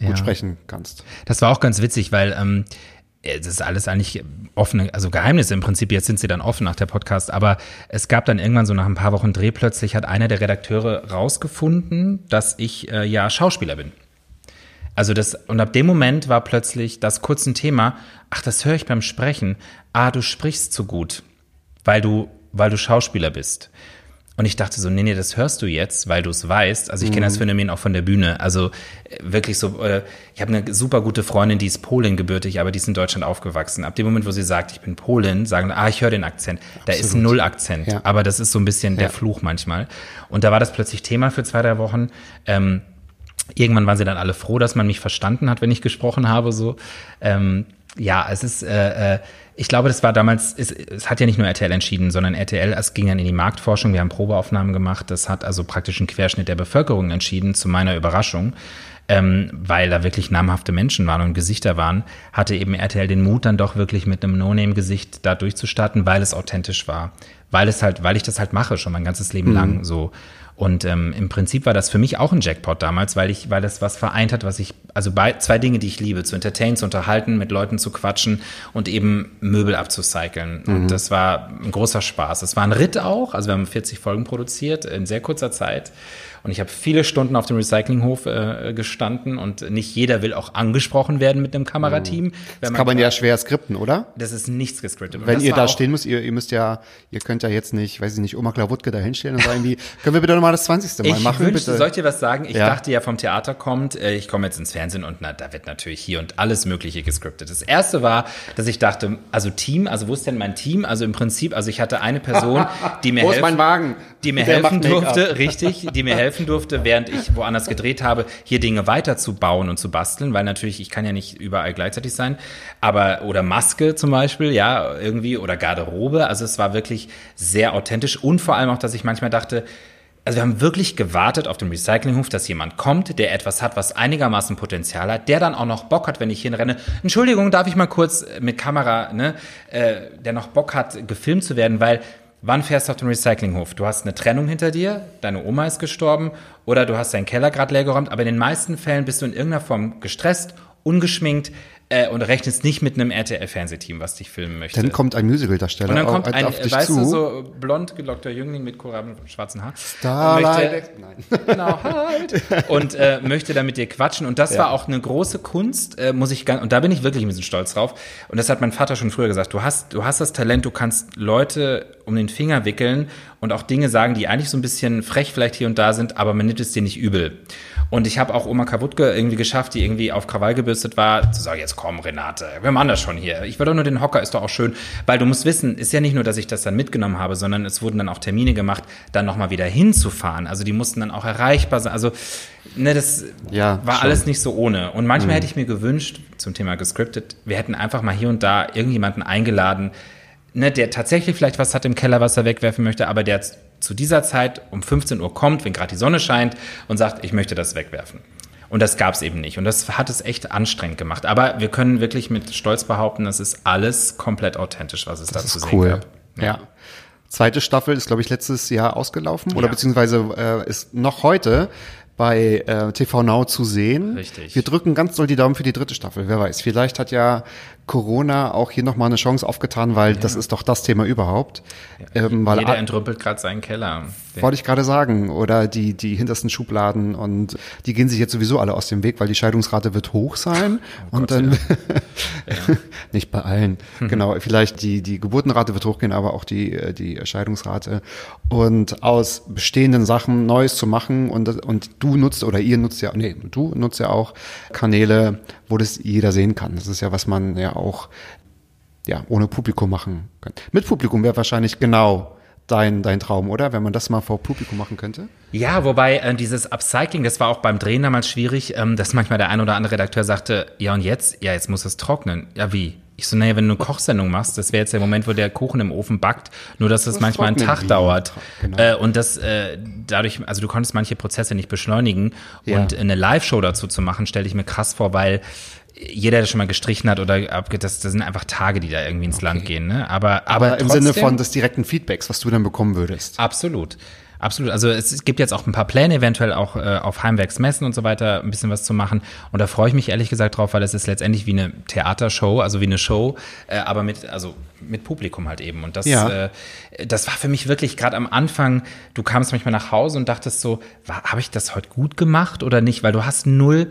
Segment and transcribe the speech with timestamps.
[0.00, 0.16] gut Ja.
[0.16, 1.04] sprechen kannst.
[1.26, 2.64] Das war auch ganz witzig, weil ähm,
[3.24, 4.22] das ist alles eigentlich
[4.54, 5.92] offene, also Geheimnisse im Prinzip.
[5.92, 7.32] Jetzt sind sie dann offen nach der Podcast.
[7.32, 7.56] Aber
[7.88, 11.10] es gab dann irgendwann so nach ein paar Wochen Dreh plötzlich hat einer der Redakteure
[11.10, 13.92] rausgefunden, dass ich äh, ja Schauspieler bin.
[14.94, 17.96] Also das, und ab dem Moment war plötzlich das kurz ein Thema,
[18.30, 19.56] ach, das höre ich beim Sprechen.
[19.92, 21.22] Ah, du sprichst so gut,
[21.84, 23.70] weil du, weil du Schauspieler bist.
[24.36, 26.90] Und ich dachte so, nee, nee, das hörst du jetzt, weil du es weißt.
[26.90, 28.40] Also ich kenne das Phänomen auch von der Bühne.
[28.40, 28.72] Also
[29.04, 30.02] äh, wirklich so, äh,
[30.34, 33.24] ich habe eine super gute Freundin, die ist Polin gebürtig, aber die ist in Deutschland
[33.24, 33.84] aufgewachsen.
[33.84, 36.58] Ab dem Moment, wo sie sagt, ich bin Polin, sagen, ah, ich höre den Akzent.
[36.84, 37.86] Da ist null Akzent.
[37.86, 38.00] Ja.
[38.02, 39.10] Aber das ist so ein bisschen der Ja.
[39.10, 39.86] Fluch manchmal.
[40.28, 42.10] Und da war das plötzlich Thema für zwei, drei Wochen.
[42.46, 42.82] Ähm,
[43.54, 46.50] Irgendwann waren sie dann alle froh, dass man mich verstanden hat, wenn ich gesprochen habe.
[46.50, 46.76] So,
[47.20, 47.66] ähm,
[47.98, 49.18] ja, es ist, äh, äh,
[49.56, 52.72] ich glaube, das war damals, es, es hat ja nicht nur RTL entschieden, sondern RTL,
[52.72, 53.92] es ging dann in die Marktforschung.
[53.92, 55.10] Wir haben Probeaufnahmen gemacht.
[55.10, 58.54] Das hat also praktisch einen Querschnitt der Bevölkerung entschieden, zu meiner Überraschung.
[59.06, 63.44] Ähm, weil da wirklich namhafte Menschen waren und Gesichter waren, hatte eben RTL den Mut,
[63.44, 67.12] dann doch wirklich mit einem No-Name-Gesicht da durchzustarten, weil es authentisch war.
[67.50, 70.10] Weil es halt, weil ich das halt mache, schon mein ganzes Leben lang so.
[70.56, 73.60] Und ähm, im Prinzip war das für mich auch ein Jackpot damals, weil ich, weil
[73.60, 76.76] das was vereint hat, was ich, also bei, zwei Dinge, die ich liebe, zu entertainen,
[76.76, 78.40] zu unterhalten, mit Leuten zu quatschen
[78.72, 80.64] und eben Möbel abzucyceln.
[80.64, 82.42] Und das war ein großer Spaß.
[82.42, 85.90] Es war ein Ritt auch, also wir haben 40 Folgen produziert in sehr kurzer Zeit.
[86.44, 90.52] Und ich habe viele Stunden auf dem Recyclinghof äh, gestanden und nicht jeder will auch
[90.52, 92.32] angesprochen werden mit einem Kamerateam.
[92.60, 94.12] Das kann man ja schwer skripten, oder?
[94.18, 95.22] das ist nichts gescriptet.
[95.22, 97.98] Und Wenn ihr da stehen müsst, ihr, ihr müsst ja, ihr könnt ja jetzt nicht,
[97.98, 100.64] weiß ich nicht, Oma Klawutke da hinstellen und sagen wie, können wir bitte nochmal das
[100.64, 100.98] 20.
[101.08, 101.78] Mal Ich machen, wünschte, bitte?
[101.78, 102.44] soll ich dir was sagen?
[102.44, 102.66] Ich Ja.
[102.66, 105.66] dachte ja, vom Theater kommt, äh, ich komme jetzt ins Fernsehen und na, da wird
[105.66, 107.48] natürlich hier und alles Mögliche gescriptet.
[107.50, 108.26] Das erste war,
[108.56, 110.84] dass ich dachte, also Team, also wo ist denn mein Team?
[110.84, 112.66] Also im Prinzip, also ich hatte eine Person,
[113.04, 113.96] die mir helfen, mein Wagen?
[114.22, 118.26] die mir Der helfen durfte, richtig, die mir helfen durfte, während ich woanders gedreht habe,
[118.44, 122.36] hier Dinge weiterzubauen und zu basteln, weil natürlich, ich kann ja nicht überall gleichzeitig sein,
[122.80, 128.22] aber, oder Maske zum Beispiel, ja, irgendwie, oder Garderobe, also es war wirklich sehr authentisch
[128.22, 129.64] und vor allem auch, dass ich manchmal dachte,
[130.24, 133.94] also wir haben wirklich gewartet auf dem Recyclinghof, dass jemand kommt, der etwas hat, was
[133.94, 136.76] einigermaßen Potenzial hat, der dann auch noch Bock hat, wenn ich hinrenne.
[137.02, 139.34] Entschuldigung, darf ich mal kurz äh, mit Kamera, ne,
[139.70, 142.00] äh, der noch Bock hat, gefilmt zu werden, weil
[142.40, 143.74] wann fährst du auf den Recyclinghof?
[143.74, 146.30] Du hast eine Trennung hinter dir, deine Oma ist gestorben
[146.64, 149.34] oder du hast deinen Keller gerade leergeräumt, aber in den meisten Fällen bist du in
[149.34, 151.52] irgendeiner Form gestresst, ungeschminkt
[151.90, 154.80] äh, und rechnest nicht mit einem RTL-Fernsehteam, was dich filmen möchte.
[154.80, 156.96] Dann kommt ein Musical-Darsteller Und dann kommt ein, weißt zu.
[156.96, 159.74] du, so blond gelockter Jüngling mit korabeln schwarzen Haar.
[159.76, 160.90] Starlight.
[160.96, 161.40] Und möchte, Nein.
[161.46, 162.42] genau, halt.
[162.68, 164.26] Und äh, möchte da mit dir quatschen.
[164.26, 167.02] Und das war auch eine große Kunst, äh, muss ich ganz, und da bin ich
[167.02, 167.94] wirklich ein bisschen stolz drauf.
[168.28, 169.52] Und das hat mein Vater schon früher gesagt.
[169.52, 173.08] Du hast, du hast das Talent, du kannst Leute um den Finger wickeln
[173.40, 176.16] und auch Dinge sagen, die eigentlich so ein bisschen frech vielleicht hier und da sind,
[176.16, 177.38] aber man nimmt es dir nicht übel.
[177.94, 181.40] Und ich habe auch Oma Kawutke irgendwie geschafft, die irgendwie auf Krawall gebürstet war, zu
[181.40, 183.44] sagen, jetzt komm, Renate, wir machen das schon hier.
[183.44, 184.74] Ich will doch nur den Hocker, ist doch auch schön.
[185.06, 187.64] Weil du musst wissen, ist ja nicht nur, dass ich das dann mitgenommen habe, sondern
[187.64, 190.48] es wurden dann auch Termine gemacht, dann nochmal wieder hinzufahren.
[190.48, 191.92] Also die mussten dann auch erreichbar sein.
[191.92, 192.10] Also,
[192.74, 194.02] ne, das Ja, war schon.
[194.02, 194.90] alles nicht so ohne.
[194.90, 198.42] Und manchmal hätte ich mir gewünscht, zum Thema gescriptet, wir hätten einfach mal hier und
[198.42, 199.92] da irgendjemanden eingeladen,
[200.54, 203.40] ne, der tatsächlich vielleicht was hat im Keller, was er wegwerfen möchte, aber der
[203.80, 206.56] zu dieser Zeit um 15 Uhr kommt, wenn gerade die Sonne scheint
[206.88, 208.20] und sagt, ich möchte das wegwerfen.
[208.70, 209.58] Und das gab es eben nicht.
[209.58, 211.26] Und das hat es echt anstrengend gemacht.
[211.26, 215.40] Aber wir können wirklich mit Stolz behaupten, das ist alles komplett authentisch, was es da
[215.40, 215.88] Das zu ist sehen cool.
[215.90, 216.06] gab.
[216.42, 216.58] Ja.
[217.28, 221.68] Zweite Staffel ist, glaube ich, letztes Jahr ausgelaufen oder beziehungsweise äh, ist noch heute
[222.16, 224.16] bei äh, TV Now zu sehen.
[224.16, 224.54] Richtig.
[224.54, 226.28] Wir drücken ganz doll die Daumen für die dritte Staffel.
[226.28, 227.42] Wer weiß, vielleicht hat ja
[227.86, 231.62] Corona auch hier nochmal eine Chance aufgetan, weil das ist doch das Thema überhaupt.
[232.14, 234.04] Ähm, weil Jeder entrümpelt gerade seinen Keller.
[234.40, 235.28] wollte ich gerade sagen.
[235.28, 239.20] Oder die, die hintersten Schubladen und die gehen sich jetzt sowieso alle aus dem Weg,
[239.20, 240.78] weil die Scheidungsrate wird hoch sein.
[241.10, 241.58] und Oh Gott, dann
[243.12, 243.78] nicht bei allen.
[244.14, 248.02] Genau, vielleicht die, die Geburtenrate wird hochgehen, aber auch die, äh, die Scheidungsrate.
[248.48, 253.12] Und aus bestehenden Sachen Neues zu machen und, und du nutzt oder ihr nutzt ja,
[253.14, 254.34] nee, du nutzt ja auch
[254.72, 255.40] Kanäle,
[255.74, 256.76] wo das jeder sehen kann.
[256.76, 258.08] Das ist ja, was man ja auch
[259.08, 260.52] ja, ohne Publikum machen kann.
[260.70, 262.36] Mit Publikum wäre wahrscheinlich genau
[262.68, 263.72] dein, dein Traum, oder?
[263.72, 265.28] Wenn man das mal vor Publikum machen könnte?
[265.50, 269.38] Ja, wobei äh, dieses Upcycling, das war auch beim Drehen damals schwierig, ähm, dass manchmal
[269.38, 271.42] der ein oder andere Redakteur sagte, ja und jetzt?
[271.42, 272.46] Ja, jetzt muss es trocknen.
[272.54, 272.94] Ja, wie?
[273.16, 275.48] Ich so, naja, wenn du eine Kochsendung machst, das wäre jetzt der Moment, wo der
[275.48, 278.32] Kuchen im Ofen backt, nur dass es Das manchmal einen Tag dauert.
[278.60, 278.76] Genau.
[278.76, 282.32] Äh, und das äh, dadurch, also du konntest manche Prozesse nicht beschleunigen.
[282.64, 282.80] Ja.
[282.80, 285.42] Und eine Live-Show dazu zu machen, stelle ich mir krass vor, weil
[285.96, 289.04] jeder, der schon mal gestrichen hat oder abge das, das sind einfach Tage, die da
[289.04, 289.86] irgendwie ins Land gehen.
[289.86, 290.10] Ne?
[290.10, 293.38] Aber, aber, Aber im Sinne trotzdem- von des direkten Feedbacks, was du dann bekommen würdest.
[293.38, 293.96] Absolut.
[294.44, 294.72] Absolut.
[294.72, 297.94] Also es gibt jetzt auch ein paar Pläne, eventuell auch äh, auf Heimwerks Messen und
[297.94, 299.22] so weiter ein bisschen was zu machen.
[299.52, 302.60] Und da freue ich mich ehrlich gesagt drauf, weil es ist letztendlich wie eine Theatershow,
[302.60, 303.36] also wie eine Show,
[303.68, 305.82] äh, aber mit, also mit Publikum halt eben.
[305.82, 306.28] Und das, Ja.
[306.28, 306.48] äh,
[307.06, 308.82] das war für mich wirklich gerade am Anfang,
[309.14, 312.82] du kamst manchmal nach Hause und dachtest so, habe ich das heute gut gemacht oder
[312.82, 313.02] nicht?
[313.02, 313.90] Weil du hast null,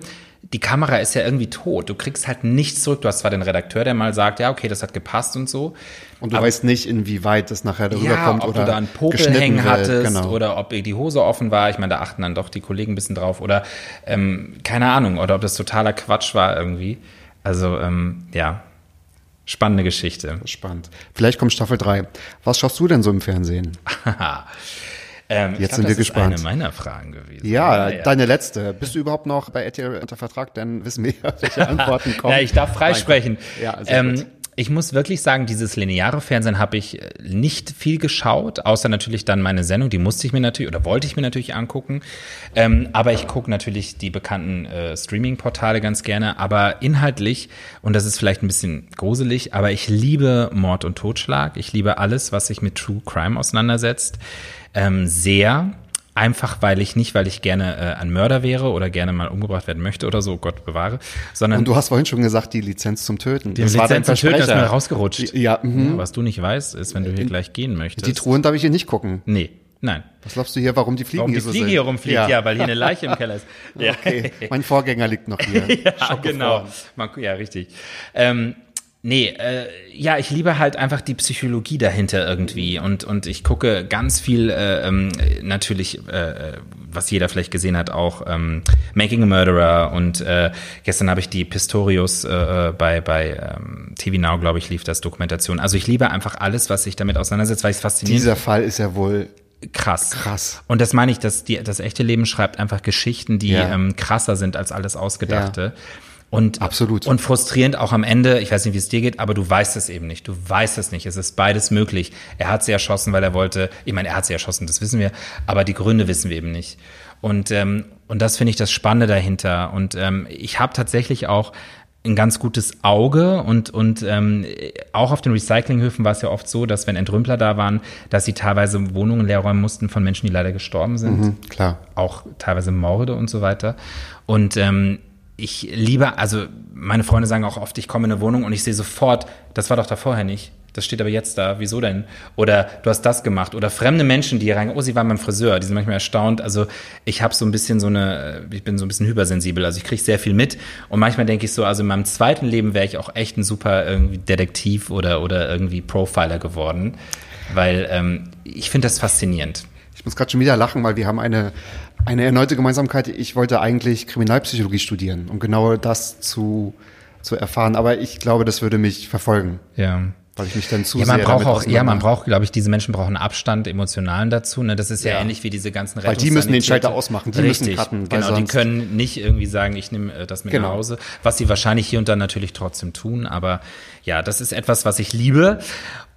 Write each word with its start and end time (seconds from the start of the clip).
die 0.53 0.59
Kamera 0.59 0.97
ist 0.97 1.15
ja 1.15 1.23
irgendwie 1.23 1.49
tot. 1.49 1.89
Du 1.89 1.95
kriegst 1.95 2.27
halt 2.27 2.43
nichts 2.43 2.83
zurück. 2.83 3.01
Du 3.01 3.07
hast 3.07 3.19
zwar 3.19 3.31
den 3.31 3.41
Redakteur, 3.41 3.83
der 3.83 3.95
mal 3.95 4.13
sagt, 4.13 4.39
ja, 4.39 4.51
okay, 4.51 4.67
das 4.67 4.83
hat 4.83 4.93
gepasst 4.93 5.35
und 5.35 5.49
so. 5.49 5.73
Und 6.19 6.31
du 6.31 6.39
weißt 6.39 6.63
nicht, 6.63 6.87
inwieweit 6.87 7.49
das 7.49 7.63
nachher 7.63 7.89
darüber 7.89 8.13
Ja, 8.13 8.25
kommt 8.25 8.43
ob 8.43 8.49
oder 8.49 8.61
du 8.61 8.67
da 8.67 8.77
einen 8.77 8.87
Popel 8.87 9.33
hängen 9.33 9.63
hattest 9.63 10.13
genau. 10.13 10.29
oder 10.29 10.57
ob 10.57 10.69
die 10.69 10.93
Hose 10.93 11.23
offen 11.23 11.49
war. 11.49 11.71
Ich 11.71 11.79
meine, 11.79 11.95
da 11.95 12.01
achten 12.01 12.21
dann 12.21 12.35
doch 12.35 12.49
die 12.49 12.61
Kollegen 12.61 12.91
ein 12.91 12.95
bisschen 12.95 13.15
drauf. 13.15 13.41
Oder 13.41 13.63
ähm, 14.05 14.53
keine 14.63 14.91
Ahnung, 14.91 15.17
oder 15.17 15.35
ob 15.35 15.41
das 15.41 15.55
totaler 15.55 15.91
Quatsch 15.91 16.35
war 16.35 16.55
irgendwie. 16.55 16.99
Also 17.43 17.79
ähm, 17.79 18.27
ja, 18.31 18.61
spannende 19.45 19.83
Geschichte. 19.83 20.39
Spannend. 20.45 20.91
Vielleicht 21.15 21.39
kommt 21.39 21.51
Staffel 21.51 21.79
3. 21.79 22.07
Was 22.43 22.59
schaust 22.59 22.79
du 22.79 22.87
denn 22.87 23.01
so 23.01 23.09
im 23.09 23.21
Fernsehen? 23.21 23.75
ähm, 25.29 25.51
Jetzt 25.51 25.59
glaub, 25.59 25.71
sind 25.71 25.83
wir 25.83 25.89
das 25.89 25.97
gespannt. 25.97 26.35
Ist 26.35 26.45
eine 26.45 26.57
meiner 26.57 26.71
Fragen 26.71 27.11
gewesen. 27.11 27.45
Ja, 27.47 27.89
ja. 27.89 28.03
deine 28.03 28.25
letzte. 28.25 28.73
Bist 28.73 28.95
du 28.95 28.99
überhaupt 28.99 29.25
noch 29.25 29.49
bei 29.49 29.63
RTL 29.63 29.99
unter 29.99 30.17
Vertrag? 30.17 30.53
Dann 30.53 30.85
wissen 30.85 31.03
wir 31.03 31.13
welche 31.39 31.67
Antworten 31.67 32.17
kommen. 32.17 32.33
Ja, 32.33 32.39
ich 32.39 32.51
darf 32.51 32.73
freisprechen. 32.73 33.37
Ja, 33.61 33.83
sehr 33.83 33.99
ähm, 33.99 34.15
gut. 34.15 34.25
Ich 34.55 34.69
muss 34.69 34.93
wirklich 34.93 35.21
sagen, 35.21 35.45
dieses 35.45 35.75
lineare 35.75 36.21
Fernsehen 36.21 36.59
habe 36.59 36.77
ich 36.77 37.01
äh, 37.01 37.09
nicht 37.21 37.71
viel 37.71 37.97
geschaut, 37.97 38.65
außer 38.65 38.89
natürlich 38.89 39.25
dann 39.25 39.41
meine 39.41 39.63
Sendung, 39.63 39.89
die 39.89 39.97
musste 39.97 40.27
ich 40.27 40.33
mir 40.33 40.39
natürlich 40.39 40.73
oder 40.73 40.85
wollte 40.85 41.07
ich 41.07 41.15
mir 41.15 41.21
natürlich 41.21 41.55
angucken. 41.55 42.01
Ähm, 42.55 42.89
aber 42.93 43.13
ich 43.13 43.27
gucke 43.27 43.49
natürlich 43.49 43.97
die 43.97 44.09
bekannten 44.09 44.65
äh, 44.65 44.95
Streaming-Portale 44.95 45.81
ganz 45.81 46.03
gerne. 46.03 46.39
Aber 46.39 46.81
inhaltlich, 46.81 47.49
und 47.81 47.93
das 47.93 48.05
ist 48.05 48.17
vielleicht 48.17 48.43
ein 48.43 48.47
bisschen 48.47 48.87
gruselig, 48.95 49.53
aber 49.53 49.71
ich 49.71 49.89
liebe 49.89 50.49
Mord 50.53 50.85
und 50.85 50.97
Totschlag. 50.97 51.57
Ich 51.57 51.73
liebe 51.73 51.97
alles, 51.97 52.31
was 52.31 52.47
sich 52.47 52.61
mit 52.61 52.75
True 52.75 53.01
Crime 53.05 53.39
auseinandersetzt. 53.39 54.19
Ähm, 54.73 55.07
sehr. 55.07 55.73
Einfach 56.15 56.61
weil 56.61 56.79
ich 56.79 56.95
nicht, 56.95 57.15
weil 57.15 57.25
ich 57.25 57.41
gerne 57.41 57.75
äh, 57.75 58.01
ein 58.01 58.11
Mörder 58.11 58.43
wäre 58.43 58.69
oder 58.69 58.91
gerne 58.91 59.13
mal 59.13 59.27
umgebracht 59.27 59.65
werden 59.65 59.81
möchte 59.81 60.05
oder 60.05 60.21
so, 60.21 60.37
Gott 60.37 60.63
bewahre, 60.63 60.99
sondern 61.33 61.59
Und 61.59 61.67
du 61.67 61.75
hast 61.75 61.87
vorhin 61.87 62.05
schon 62.05 62.21
gesagt, 62.21 62.53
die 62.53 62.61
Lizenz 62.61 63.03
zum 63.03 63.17
Töten. 63.17 63.55
die 63.55 63.63
Das 63.63 63.75
war 63.75 63.87
dein 63.87 64.01
Lizenz 64.01 64.19
zum 64.19 64.29
Töten 64.29 64.41
ist 64.43 64.47
mir 64.47 64.63
rausgerutscht. 64.63 65.33
Ja, 65.33 65.59
mhm. 65.63 65.91
Ja, 65.93 65.97
was 65.97 66.11
du 66.11 66.21
nicht 66.21 66.39
weißt, 66.39 66.75
ist, 66.75 66.93
wenn 66.93 67.03
du 67.03 67.11
hier 67.11 67.25
gleich 67.25 67.53
gehen 67.53 67.75
möchtest. 67.75 68.05
Die 68.05 68.13
Truhen 68.13 68.43
darf 68.43 68.53
ich 68.53 68.61
hier 68.61 68.69
nicht 68.69 68.85
gucken. 68.85 69.23
Nee, 69.25 69.49
nein. 69.81 70.03
Was 70.23 70.33
glaubst 70.33 70.55
du 70.55 70.59
hier, 70.59 70.75
warum 70.75 70.97
die 70.97 71.03
Fliegen 71.03 71.21
Warum 71.21 71.31
hier 71.31 71.39
die 71.39 71.45
so 71.45 71.49
Fliege 71.49 71.65
sind? 71.65 71.71
hier 71.71 71.81
rumfliegt, 71.81 72.29
ja. 72.29 72.45
weil 72.45 72.55
hier 72.55 72.63
eine 72.65 72.75
Leiche 72.75 73.07
im 73.07 73.15
Keller 73.15 73.35
ist. 73.35 73.47
Ja, 73.73 73.93
Okay, 73.99 74.31
mein 74.51 74.61
Vorgänger 74.61 75.07
liegt 75.07 75.27
noch 75.27 75.39
hier. 75.39 75.67
ja 75.83 76.15
genau. 76.21 76.67
Man, 76.95 77.09
ja, 77.17 77.33
richtig. 77.33 77.69
Ähm, 78.13 78.55
nee, 79.03 79.27
äh, 79.27 79.67
ja, 79.93 80.17
ich 80.17 80.31
liebe 80.31 80.57
halt 80.57 80.75
einfach 80.77 81.01
die 81.01 81.13
Psychologie 81.13 81.77
dahinter 81.77 82.27
irgendwie 82.27 82.79
und, 82.79 83.03
und 83.03 83.27
ich 83.27 83.43
gucke 83.43 83.85
ganz 83.85 84.19
viel 84.19 84.49
äh, 84.49 84.87
ähm, 84.87 85.11
natürlich, 85.43 86.07
äh, 86.07 86.53
was 86.91 87.11
jeder 87.11 87.29
vielleicht 87.29 87.51
gesehen 87.51 87.77
hat, 87.77 87.91
auch 87.91 88.23
ähm, 88.25 88.63
Making 88.95 89.23
a 89.23 89.25
Murderer 89.25 89.91
und 89.91 90.21
äh, 90.21 90.51
gestern 90.83 91.09
habe 91.09 91.19
ich 91.19 91.29
die 91.29 91.45
Pistorius 91.45 92.23
äh, 92.23 92.73
bei, 92.77 93.01
bei 93.01 93.55
ähm, 93.57 93.93
TV 93.97 94.19
Now, 94.19 94.39
glaube 94.39 94.57
ich, 94.57 94.69
lief 94.69 94.83
das 94.83 95.01
Dokumentation. 95.01 95.59
Also 95.59 95.77
ich 95.77 95.85
liebe 95.85 96.09
einfach 96.09 96.35
alles, 96.39 96.69
was 96.69 96.83
sich 96.83 96.95
damit 96.95 97.17
auseinandersetzt, 97.17 97.63
weil 97.63 97.71
ich 97.71 97.77
es 97.77 97.81
faszinierend 97.81 98.21
Dieser 98.21 98.35
Fall 98.35 98.63
ist 98.63 98.79
ja 98.79 98.95
wohl 98.95 99.27
krass. 99.73 100.11
Krass. 100.11 100.63
Und 100.67 100.81
das 100.81 100.93
meine 100.93 101.11
ich, 101.11 101.19
dass 101.19 101.43
die, 101.43 101.61
das 101.61 101.79
echte 101.79 102.03
Leben 102.03 102.25
schreibt 102.25 102.59
einfach 102.59 102.81
Geschichten, 102.81 103.37
die 103.39 103.49
Ja. 103.51 103.73
ähm, 103.73 103.95
krasser 103.95 104.35
sind 104.35 104.55
als 104.55 104.71
alles 104.71 104.95
Ausgedachte. 104.95 105.73
Und, 106.33 106.63
Absolut. 106.63 107.05
Und 107.05 107.21
frustrierend 107.21 107.77
auch 107.77 107.93
am 107.93 108.03
Ende, 108.03 108.39
ich 108.39 108.51
weiß 108.51 108.65
nicht, 108.65 108.73
wie 108.73 108.79
es 108.79 108.89
dir 108.89 109.01
geht, 109.01 109.19
aber 109.19 109.35
du 109.35 109.47
weißt 109.47 109.77
es 109.77 109.87
eben 109.87 110.07
nicht. 110.07 110.27
Du 110.27 110.33
weißt 110.47 110.79
es 110.79 110.91
nicht. 110.91 111.05
Es 111.05 111.15
ist 111.15 111.35
beides 111.35 111.69
möglich. 111.69 112.11
Er 112.39 112.49
hat 112.49 112.63
sie 112.63 112.71
erschossen, 112.71 113.13
weil 113.13 113.21
er 113.21 113.35
wollte, 113.35 113.69
ich 113.85 113.93
meine, 113.93 114.07
er 114.07 114.15
hat 114.15 114.25
sie 114.25 114.33
erschossen, 114.33 114.65
das 114.65 114.81
wissen 114.81 114.99
wir, 114.99 115.11
aber 115.45 115.63
die 115.63 115.75
Gründe 115.75 116.07
wissen 116.07 116.31
wir 116.31 116.37
eben 116.37 116.51
nicht. 116.51 116.79
Und, 117.21 117.51
ähm, 117.51 117.85
und 118.07 118.19
das 118.19 118.35
finde 118.37 118.49
ich 118.49 118.55
das 118.55 118.71
Spannende 118.71 119.05
dahinter. 119.05 119.73
Und 119.73 119.93
ähm, 119.93 120.25
ich 120.27 120.59
habe 120.59 120.73
tatsächlich 120.73 121.27
auch 121.27 121.53
ein 122.03 122.15
ganz 122.15 122.39
gutes 122.39 122.83
Auge 122.83 123.43
und, 123.43 123.69
und 123.69 124.01
ähm, 124.01 124.43
auch 124.91 125.11
auf 125.11 125.21
den 125.21 125.33
Recyclinghöfen 125.33 126.03
war 126.03 126.13
es 126.13 126.23
ja 126.23 126.29
oft 126.29 126.49
so, 126.49 126.65
dass 126.65 126.87
wenn 126.87 126.95
Entrümpler 126.95 127.37
da 127.37 127.57
waren, 127.57 127.79
dass 128.09 128.25
sie 128.25 128.33
teilweise 128.33 128.95
Wohnungen 128.95 129.27
leer 129.27 129.39
räumen 129.39 129.61
mussten 129.61 129.87
von 129.87 130.03
Menschen, 130.03 130.25
die 130.25 130.33
leider 130.33 130.51
gestorben 130.51 130.97
sind 130.97 131.19
Mhm, 131.19 131.41
klar. 131.49 131.77
auch 131.93 132.23
teilweise 132.39 132.71
Morde 132.71 133.13
und 133.13 133.29
so 133.29 133.41
weiter. 133.41 133.75
Und 134.25 134.57
ähm, 134.57 134.97
ich 135.35 135.63
liebe, 135.73 136.17
also 136.17 136.45
meine 136.73 137.03
Freunde 137.03 137.27
sagen 137.27 137.43
auch 137.43 137.57
oft, 137.57 137.77
ich 137.77 137.87
komme 137.87 138.05
in 138.05 138.11
eine 138.11 138.21
Wohnung 138.21 138.43
und 138.43 138.53
ich 138.53 138.63
sehe 138.63 138.73
sofort, 138.73 139.25
das 139.53 139.69
war 139.69 139.77
doch 139.77 139.87
da 139.87 139.95
vorher 139.95 140.23
nicht. 140.23 140.51
Das 140.73 140.85
steht 140.85 140.99
aber 141.01 141.09
jetzt 141.09 141.37
da. 141.37 141.59
Wieso 141.59 141.79
denn? 141.81 142.05
Oder 142.35 142.67
du 142.81 142.89
hast 142.89 143.03
das 143.03 143.23
gemacht. 143.23 143.53
Oder 143.53 143.69
fremde 143.69 144.03
Menschen, 144.03 144.39
die 144.39 144.47
hier 144.47 144.57
rein, 144.57 144.71
oh, 144.71 144.81
sie 144.81 144.95
waren 144.95 145.07
beim 145.07 145.19
Friseur. 145.19 145.59
Die 145.59 145.67
sind 145.67 145.75
manchmal 145.75 145.93
erstaunt. 145.93 146.41
Also 146.41 146.65
ich 147.05 147.21
habe 147.21 147.33
so 147.33 147.45
ein 147.45 147.51
bisschen 147.51 147.79
so 147.79 147.87
eine, 147.87 148.47
ich 148.51 148.63
bin 148.63 148.79
so 148.79 148.85
ein 148.85 148.87
bisschen 148.87 149.05
hypersensibel. 149.05 149.63
Also 149.63 149.77
ich 149.77 149.83
kriege 149.83 150.01
sehr 150.01 150.17
viel 150.17 150.33
mit. 150.33 150.57
Und 150.89 150.99
manchmal 150.99 151.27
denke 151.27 151.45
ich 151.45 151.53
so, 151.53 151.63
also 151.63 151.83
in 151.83 151.87
meinem 151.87 152.05
zweiten 152.05 152.47
Leben 152.47 152.73
wäre 152.73 152.85
ich 152.85 152.97
auch 152.97 153.15
echt 153.15 153.37
ein 153.37 153.43
super 153.43 153.85
irgendwie 153.85 154.17
Detektiv 154.17 154.89
oder, 154.89 155.21
oder 155.21 155.47
irgendwie 155.47 155.81
Profiler 155.81 156.39
geworden. 156.39 156.95
Weil 157.53 157.87
ähm, 157.91 158.31
ich 158.43 158.71
finde 158.71 158.87
das 158.87 158.97
faszinierend. 158.97 159.65
Ich 159.95 160.05
muss 160.05 160.15
gerade 160.15 160.31
schon 160.31 160.39
wieder 160.39 160.57
lachen, 160.57 160.83
weil 160.83 160.95
wir 160.95 161.05
haben 161.05 161.19
eine, 161.19 161.51
eine 162.05 162.23
erneute 162.23 162.55
Gemeinsamkeit. 162.55 163.07
Ich 163.07 163.35
wollte 163.35 163.61
eigentlich 163.61 164.07
Kriminalpsychologie 164.07 164.79
studieren, 164.79 165.29
um 165.29 165.39
genau 165.39 165.77
das 165.77 166.19
zu, 166.19 166.73
zu 167.21 167.35
erfahren. 167.35 167.75
Aber 167.75 167.99
ich 167.99 168.19
glaube, 168.19 168.45
das 168.45 168.61
würde 168.61 168.77
mich 168.77 169.07
verfolgen, 169.09 169.59
Ja. 169.75 170.01
Weil 170.35 170.47
ich 170.47 170.55
mich 170.55 170.67
dann 170.67 170.83
zu 170.83 170.97
Ja, 170.99 171.05
man 171.05 171.21
braucht 171.21 171.45
auch, 171.45 171.63
ja, 171.65 171.83
man 171.83 171.99
braucht, 171.99 172.25
glaube 172.25 172.43
ich, 172.43 172.51
diese 172.51 172.69
Menschen 172.69 172.91
brauchen 172.91 173.17
Abstand, 173.17 173.67
emotionalen 173.67 174.29
dazu. 174.31 174.63
Ne? 174.63 174.75
Das 174.75 174.89
ist 174.89 175.03
ja, 175.03 175.13
Ja. 175.13 175.21
ähnlich 175.21 175.43
wie 175.43 175.49
diese 175.51 175.71
ganzen 175.71 176.03
Weil 176.03 176.15
die 176.15 176.31
müssen 176.31 176.51
den. 176.51 176.61
Schalter 176.63 176.91
ausmachen, 176.91 177.31
die 177.31 177.41
müssen 177.41 177.65
Richtig, 177.65 177.77
cutten, 177.77 178.11
weil 178.11 178.21
Genau, 178.21 178.35
die 178.35 178.45
können 178.45 178.95
nicht 178.95 179.17
irgendwie 179.17 179.45
sagen, 179.45 179.75
ich 179.75 179.91
nehme 179.91 180.11
äh, 180.13 180.25
das 180.27 180.43
mit 180.43 180.51
Genau. 180.53 180.69
nach 180.69 180.75
Hause, 180.75 180.97
was 181.21 181.37
sie 181.37 181.49
wahrscheinlich 181.49 181.87
hier 181.87 181.99
und 181.99 182.09
da 182.09 182.15
natürlich 182.15 182.53
trotzdem 182.53 182.93
tun. 182.93 183.27
Aber 183.27 183.61
ja, 184.03 184.21
das 184.23 184.41
ist 184.41 184.53
etwas, 184.53 184.85
was 184.85 184.97
ich 184.99 185.13
liebe. 185.13 185.59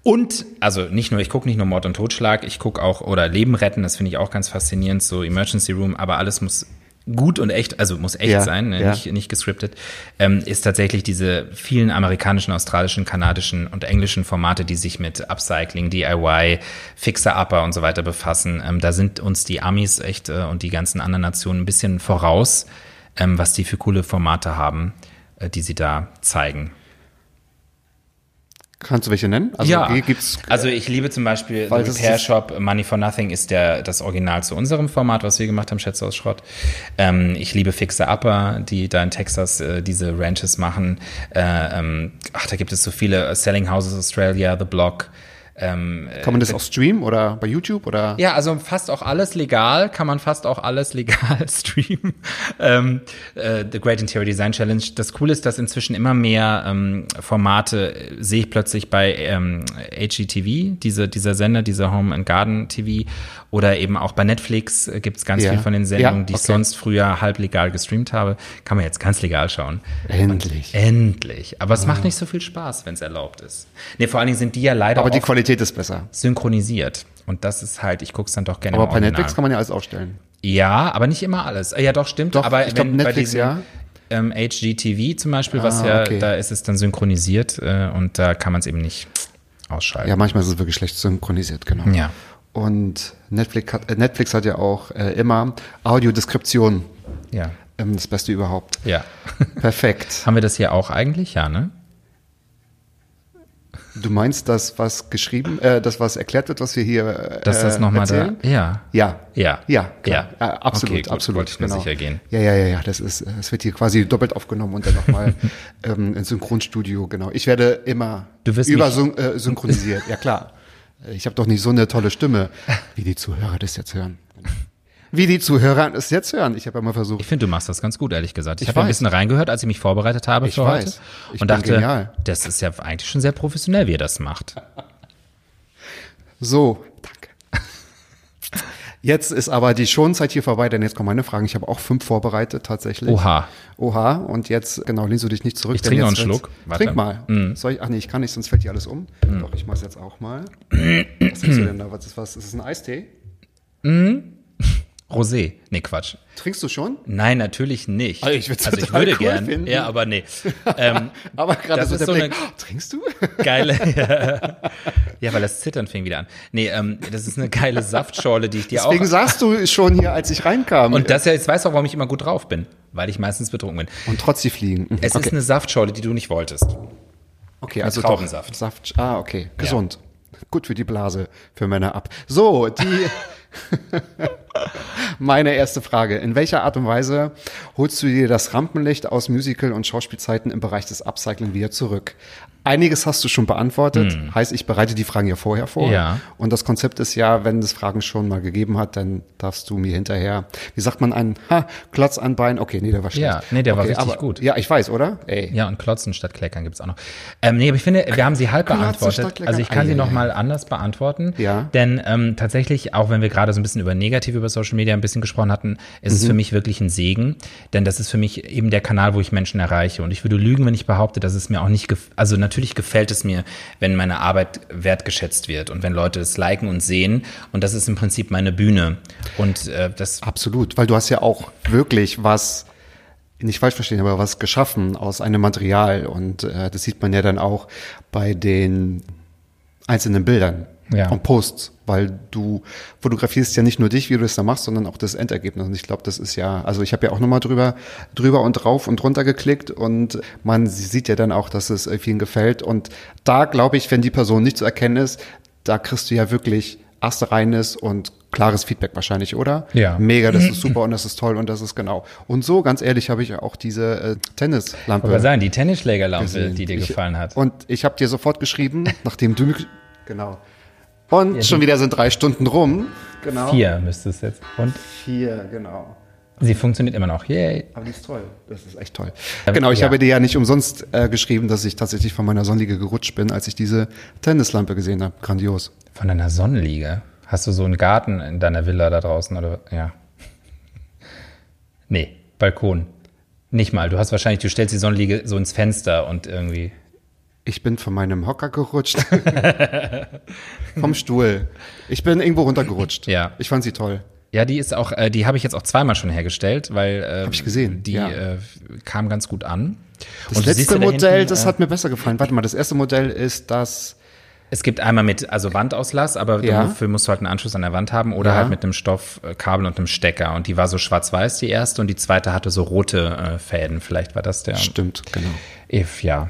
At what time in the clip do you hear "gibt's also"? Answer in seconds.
30.03-30.69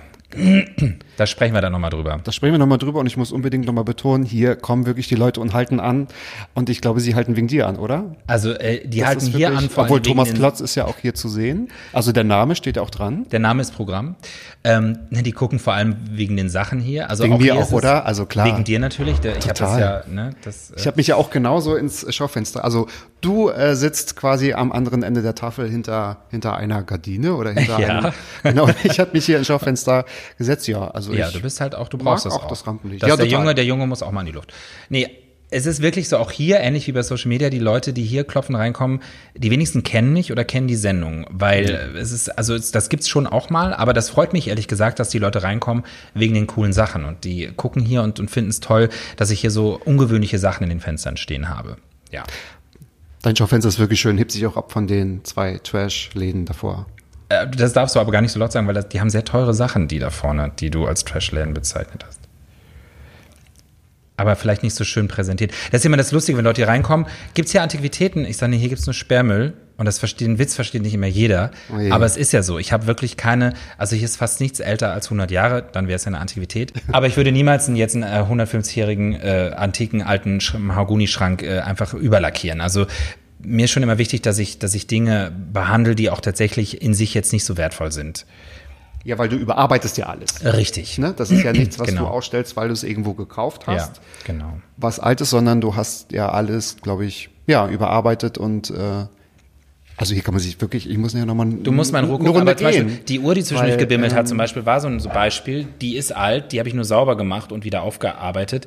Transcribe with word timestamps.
Da 1.17 1.27
sprechen 1.27 1.55
wir 1.55 1.61
dann 1.61 1.73
nochmal 1.73 1.91
drüber. 1.91 2.19
Da 2.23 2.33
sprechen 2.33 2.53
wir 2.53 2.59
nochmal 2.59 2.79
drüber 2.79 3.01
und 3.01 3.07
ich 3.07 3.17
muss 3.17 3.33
unbedingt 3.33 3.67
nochmal 3.67 3.85
betonen, 3.85 4.25
hier 4.25 4.57
kommen 4.57 4.87
wirklich 4.87 5.09
die 5.09 5.14
Leute 5.14 5.41
und 5.41 5.55
halten 5.55 5.81
an. 5.81 6.09
Und 6.55 6.69
ich 6.71 6.81
glaube, 6.81 7.01
sie 7.01 7.14
halten 7.14 7.37
wegen 7.37 7.49
dir 7.49 7.67
an, 7.67 7.77
oder? 7.77 8.17
Also 8.27 8.53
äh, 8.53 8.87
die 8.87 8.99
Das 9.01 9.09
halten 9.09 9.27
hier 9.27 9.39
wirklich- 9.51 9.59
an, 9.59 9.71
vor 9.71 9.85
Obwohl 9.85 10.03
Thomas 10.03 10.33
Klotz 10.35 10.61
ist 10.61 10.75
ja 10.75 10.85
auch 10.85 10.97
hier 11.01 11.14
zu 11.14 11.29
sehen. 11.29 11.69
Also 11.93 12.12
der 12.12 12.25
Name 12.25 12.55
steht 12.57 12.77
ja 12.77 12.83
auch 12.83 12.91
dran. 12.91 13.27
Der 13.31 13.39
Name 13.41 13.62
ist 13.62 13.75
Programm. 13.75 14.17
Ähm, 14.64 14.99
ne, 15.11 15.23
die 15.23 15.33
gucken 15.33 15.59
vor 15.59 15.75
allem 15.75 15.97
wegen 16.11 16.37
den 16.37 16.49
Sachen 16.49 16.81
hier. 16.81 17.09
Also 17.11 17.25
Wegen 17.25 17.35
auch 17.35 17.39
mir 17.39 17.55
auch, 17.57 17.73
oder? 17.73 18.05
Also 18.07 18.27
klar. 18.27 18.47
Wegen 18.47 18.64
dir 18.64 18.79
natürlich. 18.79 19.19
Der, 19.21 19.37
ich 19.37 19.49
habe 19.49 19.81
ja, 19.81 20.03
ne, 20.11 20.31
das, 20.45 20.71
äh, 20.71 20.75
Ich 20.79 20.87
habe 20.87 20.97
mich 20.97 21.07
ja 21.07 21.17
auch 21.17 21.31
genauso 21.31 21.77
ins 21.77 22.12
Schaufenster. 22.14 22.64
Also 22.64 22.87
du 23.21 23.49
äh, 23.49 23.75
sitzt 23.77 24.17
quasi 24.17 24.53
am 24.53 24.73
anderen 24.73 25.03
Ende 25.03 25.23
der 25.23 25.35
Tafel 25.35 25.69
hinter 25.69 26.19
hinter 26.31 26.57
einer 26.57 26.83
Gardine 26.83 27.35
oder 27.35 27.53
hinter 27.53 27.79
Ja. 27.81 27.89
einem. 27.99 28.12
Genau. 28.43 28.69
Ich 28.85 28.99
habe 29.01 29.11
mich 29.12 29.27
hier 29.27 29.39
ins 29.39 29.47
Schaufenster 29.47 30.05
gesetzt. 30.39 30.67
Ja, 30.69 30.89
also 30.89 31.06
Ja, 31.15 31.29
ich, 31.29 31.35
du 31.35 31.41
bist 31.41 31.61
halt 31.61 31.75
auch, 31.75 31.89
du 31.89 31.99
brauchst 31.99 32.27
das 32.27 32.33
auch 32.35 32.45
auch. 32.45 32.49
das 32.49 32.67
Rampenlicht. 32.67 33.03
Das 33.03 33.09
Ja, 33.09 33.17
der 33.17 33.27
total. 33.27 33.41
Junge, 33.41 33.55
der 33.55 33.65
Junge 33.65 33.87
muss 33.87 34.03
auch 34.03 34.13
mal 34.13 34.21
in 34.21 34.27
die 34.27 34.33
Luft. 34.33 34.53
Nee, 34.89 35.09
es 35.49 35.67
ist 35.67 35.81
wirklich 35.81 36.09
so, 36.09 36.19
auch 36.19 36.33
hier, 36.33 36.59
ähnlich 36.59 36.87
wie 36.89 36.93
bei 36.93 37.03
Social 37.03 37.29
Media, 37.29 37.51
die 37.51 37.61
Leute, 37.61 37.93
die 37.93 38.03
hier 38.03 38.25
klopfen, 38.25 38.57
reinkommen, 38.57 39.01
die 39.37 39.51
wenigsten 39.51 39.85
kennen 39.85 40.13
mich 40.13 40.33
oder 40.33 40.45
kennen 40.45 40.67
die 40.67 40.75
Sendung, 40.75 41.27
weil 41.31 41.95
es 41.97 42.11
ist, 42.11 42.37
also 42.37 42.55
es, 42.55 42.73
das 42.73 42.89
gibt's 42.89 43.09
schon 43.09 43.27
auch 43.27 43.49
mal, 43.49 43.73
aber 43.73 43.93
das 43.93 44.11
freut 44.11 44.33
mich 44.33 44.49
ehrlich 44.49 44.67
gesagt, 44.67 44.99
dass 44.99 45.09
die 45.11 45.19
Leute 45.19 45.45
reinkommen 45.45 45.85
wegen 46.15 46.35
den 46.35 46.49
coolen 46.49 46.73
Sachen 46.73 47.05
und 47.05 47.25
die 47.25 47.51
gucken 47.57 47.85
hier 47.85 48.03
und, 48.03 48.19
und 48.19 48.29
finden 48.29 48.51
es 48.51 48.61
toll, 48.61 48.89
dass 49.17 49.31
ich 49.31 49.41
hier 49.41 49.53
so 49.53 49.81
ungewöhnliche 49.85 50.39
Sachen 50.39 50.65
in 50.65 50.71
den 50.71 50.81
Fenstern 50.81 51.17
stehen 51.17 51.49
habe. 51.49 51.77
Ja. 52.11 52.25
Dein 53.23 53.37
Schaufenster 53.37 53.69
ist 53.69 53.79
wirklich 53.79 54.01
schön, 54.01 54.19
hebt 54.19 54.33
sich 54.33 54.47
auch 54.47 54.57
ab 54.57 54.73
von 54.73 54.87
den 54.87 55.25
zwei 55.25 55.59
Trash-Läden 55.59 56.45
davor. 56.45 56.87
Äh, 57.29 57.47
Das 57.49 57.72
darfst 57.72 57.95
du 57.97 58.01
aber 58.01 58.12
gar 58.12 58.20
nicht 58.22 58.33
so 58.33 58.39
laut 58.41 58.53
sagen, 58.53 58.66
weil 58.66 58.74
das, 58.74 58.89
die 58.89 59.01
haben 59.01 59.11
sehr 59.11 59.24
teure 59.24 59.55
Sachen, 59.55 59.89
die 59.89 59.99
da 59.99 60.11
vorne, 60.11 60.53
die 60.59 60.70
du 60.70 60.87
als 60.87 61.05
Trashläden 61.05 61.55
bezeichnet 61.55 62.05
hast. 62.07 62.20
Aber 64.18 64.35
vielleicht 64.35 64.62
nicht 64.62 64.74
so 64.74 64.83
schön 64.85 65.09
präsentiert. 65.09 65.53
Das 65.70 65.83
ist 65.83 65.85
immer 65.85 65.99
das 65.99 66.11
Lustige, 66.11 66.39
wenn 66.39 66.45
Leute 66.47 66.62
hier 66.62 66.68
reinkommen. 66.68 67.07
Gibt's 67.35 67.53
hier 67.53 67.61
Antiquitäten? 67.62 68.24
Ich 68.24 68.39
sage, 68.39 68.51
nee, 68.51 68.57
hier 68.59 68.70
gibt's 68.70 68.87
nur 68.87 68.95
Sperrmüll. 68.95 69.53
Und 69.77 69.85
das 69.85 69.99
versteht, 69.99 70.27
den 70.27 70.39
Witz 70.39 70.55
versteht 70.55 70.81
nicht 70.81 70.95
immer 70.95 71.07
jeder. 71.07 71.51
Oh. 71.70 71.93
Aber 71.93 72.07
es 72.07 72.16
ist 72.16 72.33
ja 72.33 72.43
so. 72.43 72.59
Ich 72.59 72.72
habe 72.72 72.87
wirklich 72.87 73.18
keine, 73.18 73.53
also 73.77 73.95
hier 73.95 74.07
ist 74.07 74.16
fast 74.16 74.41
nichts 74.41 74.59
älter 74.59 74.91
als 74.95 75.09
100 75.09 75.31
Jahre, 75.31 75.62
dann 75.70 75.87
wäre 75.87 75.97
es 75.97 76.05
ja 76.05 76.09
eine 76.09 76.18
Antiquität. 76.18 76.72
Aber 76.93 77.09
ich 77.09 77.18
würde 77.18 77.31
niemals 77.31 77.66
einen, 77.68 77.77
jetzt 77.77 77.95
einen 77.95 78.05
äh, 78.05 78.22
150-jährigen 78.27 79.12
äh, 79.20 79.51
antiken 79.55 80.01
alten 80.01 80.39
Sch- 80.39 80.57
Mahagoni-Schrank 80.59 81.43
äh, 81.43 81.59
einfach 81.59 81.93
überlackieren. 81.93 82.62
Also 82.62 82.87
mir 83.47 83.65
ist 83.65 83.71
schon 83.71 83.83
immer 83.83 83.99
wichtig, 83.99 84.23
dass 84.23 84.39
ich, 84.39 84.59
dass 84.59 84.75
ich 84.75 84.87
Dinge 84.87 85.33
behandle, 85.53 85.95
die 85.95 86.11
auch 86.11 86.21
tatsächlich 86.21 86.83
in 86.83 86.95
sich 86.95 87.15
jetzt 87.15 87.33
nicht 87.33 87.45
so 87.45 87.57
wertvoll 87.57 87.93
sind. 87.93 88.27
Ja, 89.05 89.19
weil 89.19 89.29
du 89.29 89.37
überarbeitest 89.37 89.97
ja 89.99 90.07
alles. 90.07 90.45
Richtig. 90.45 90.99
Ne? 90.99 91.15
Das 91.17 91.31
ist 91.31 91.45
ja 91.45 91.53
nichts, 91.53 91.79
was 91.79 91.87
Genau. 91.89 92.03
du 92.03 92.07
ausstellst, 92.09 92.57
weil 92.57 92.67
du 92.69 92.75
es 92.75 92.83
irgendwo 92.83 93.15
gekauft 93.15 93.63
Ja, 93.69 93.75
hast. 93.75 94.01
genau. 94.25 94.59
Was 94.77 94.99
Altes, 94.99 95.31
sondern 95.31 95.61
du 95.61 95.77
hast 95.77 96.11
ja 96.13 96.29
alles, 96.31 96.79
glaube 96.83 97.05
ich, 97.07 97.31
ja, 97.47 97.69
überarbeitet 97.69 98.37
und 98.37 98.71
äh, 98.71 99.07
also 99.99 100.13
hier 100.13 100.23
kann 100.25 100.35
man 100.35 100.43
sich 100.43 100.61
wirklich, 100.61 100.91
ich 100.91 100.99
muss 100.99 101.15
ja 101.15 101.25
nochmal 101.25 101.49
Du 101.63 101.71
musst 101.73 101.93
mal 101.93 102.01
in 102.01 102.07
Ruhe 102.07 102.19
gucken, 102.19 102.43
aber 102.43 102.57
zum 102.57 102.65
Beispiel 102.67 102.85
gehen. 102.85 102.99
die 103.09 103.21
Uhr, 103.21 103.35
die 103.35 103.43
zwischendurch 103.45 103.75
Weil, 103.75 103.79
gebimmelt 103.79 104.13
hat, 104.13 104.21
ähm, 104.23 104.27
zum 104.27 104.39
Beispiel, 104.39 104.67
war 104.67 104.81
so 104.81 104.89
ein 104.89 104.99
Beispiel, 105.15 105.69
die 105.81 105.97
ist 105.97 106.11
alt, 106.15 106.51
die 106.53 106.59
habe 106.59 106.69
ich 106.69 106.75
nur 106.75 106.85
sauber 106.85 107.17
gemacht 107.17 107.53
und 107.53 107.65
wieder 107.65 107.83
aufgearbeitet, 107.83 108.67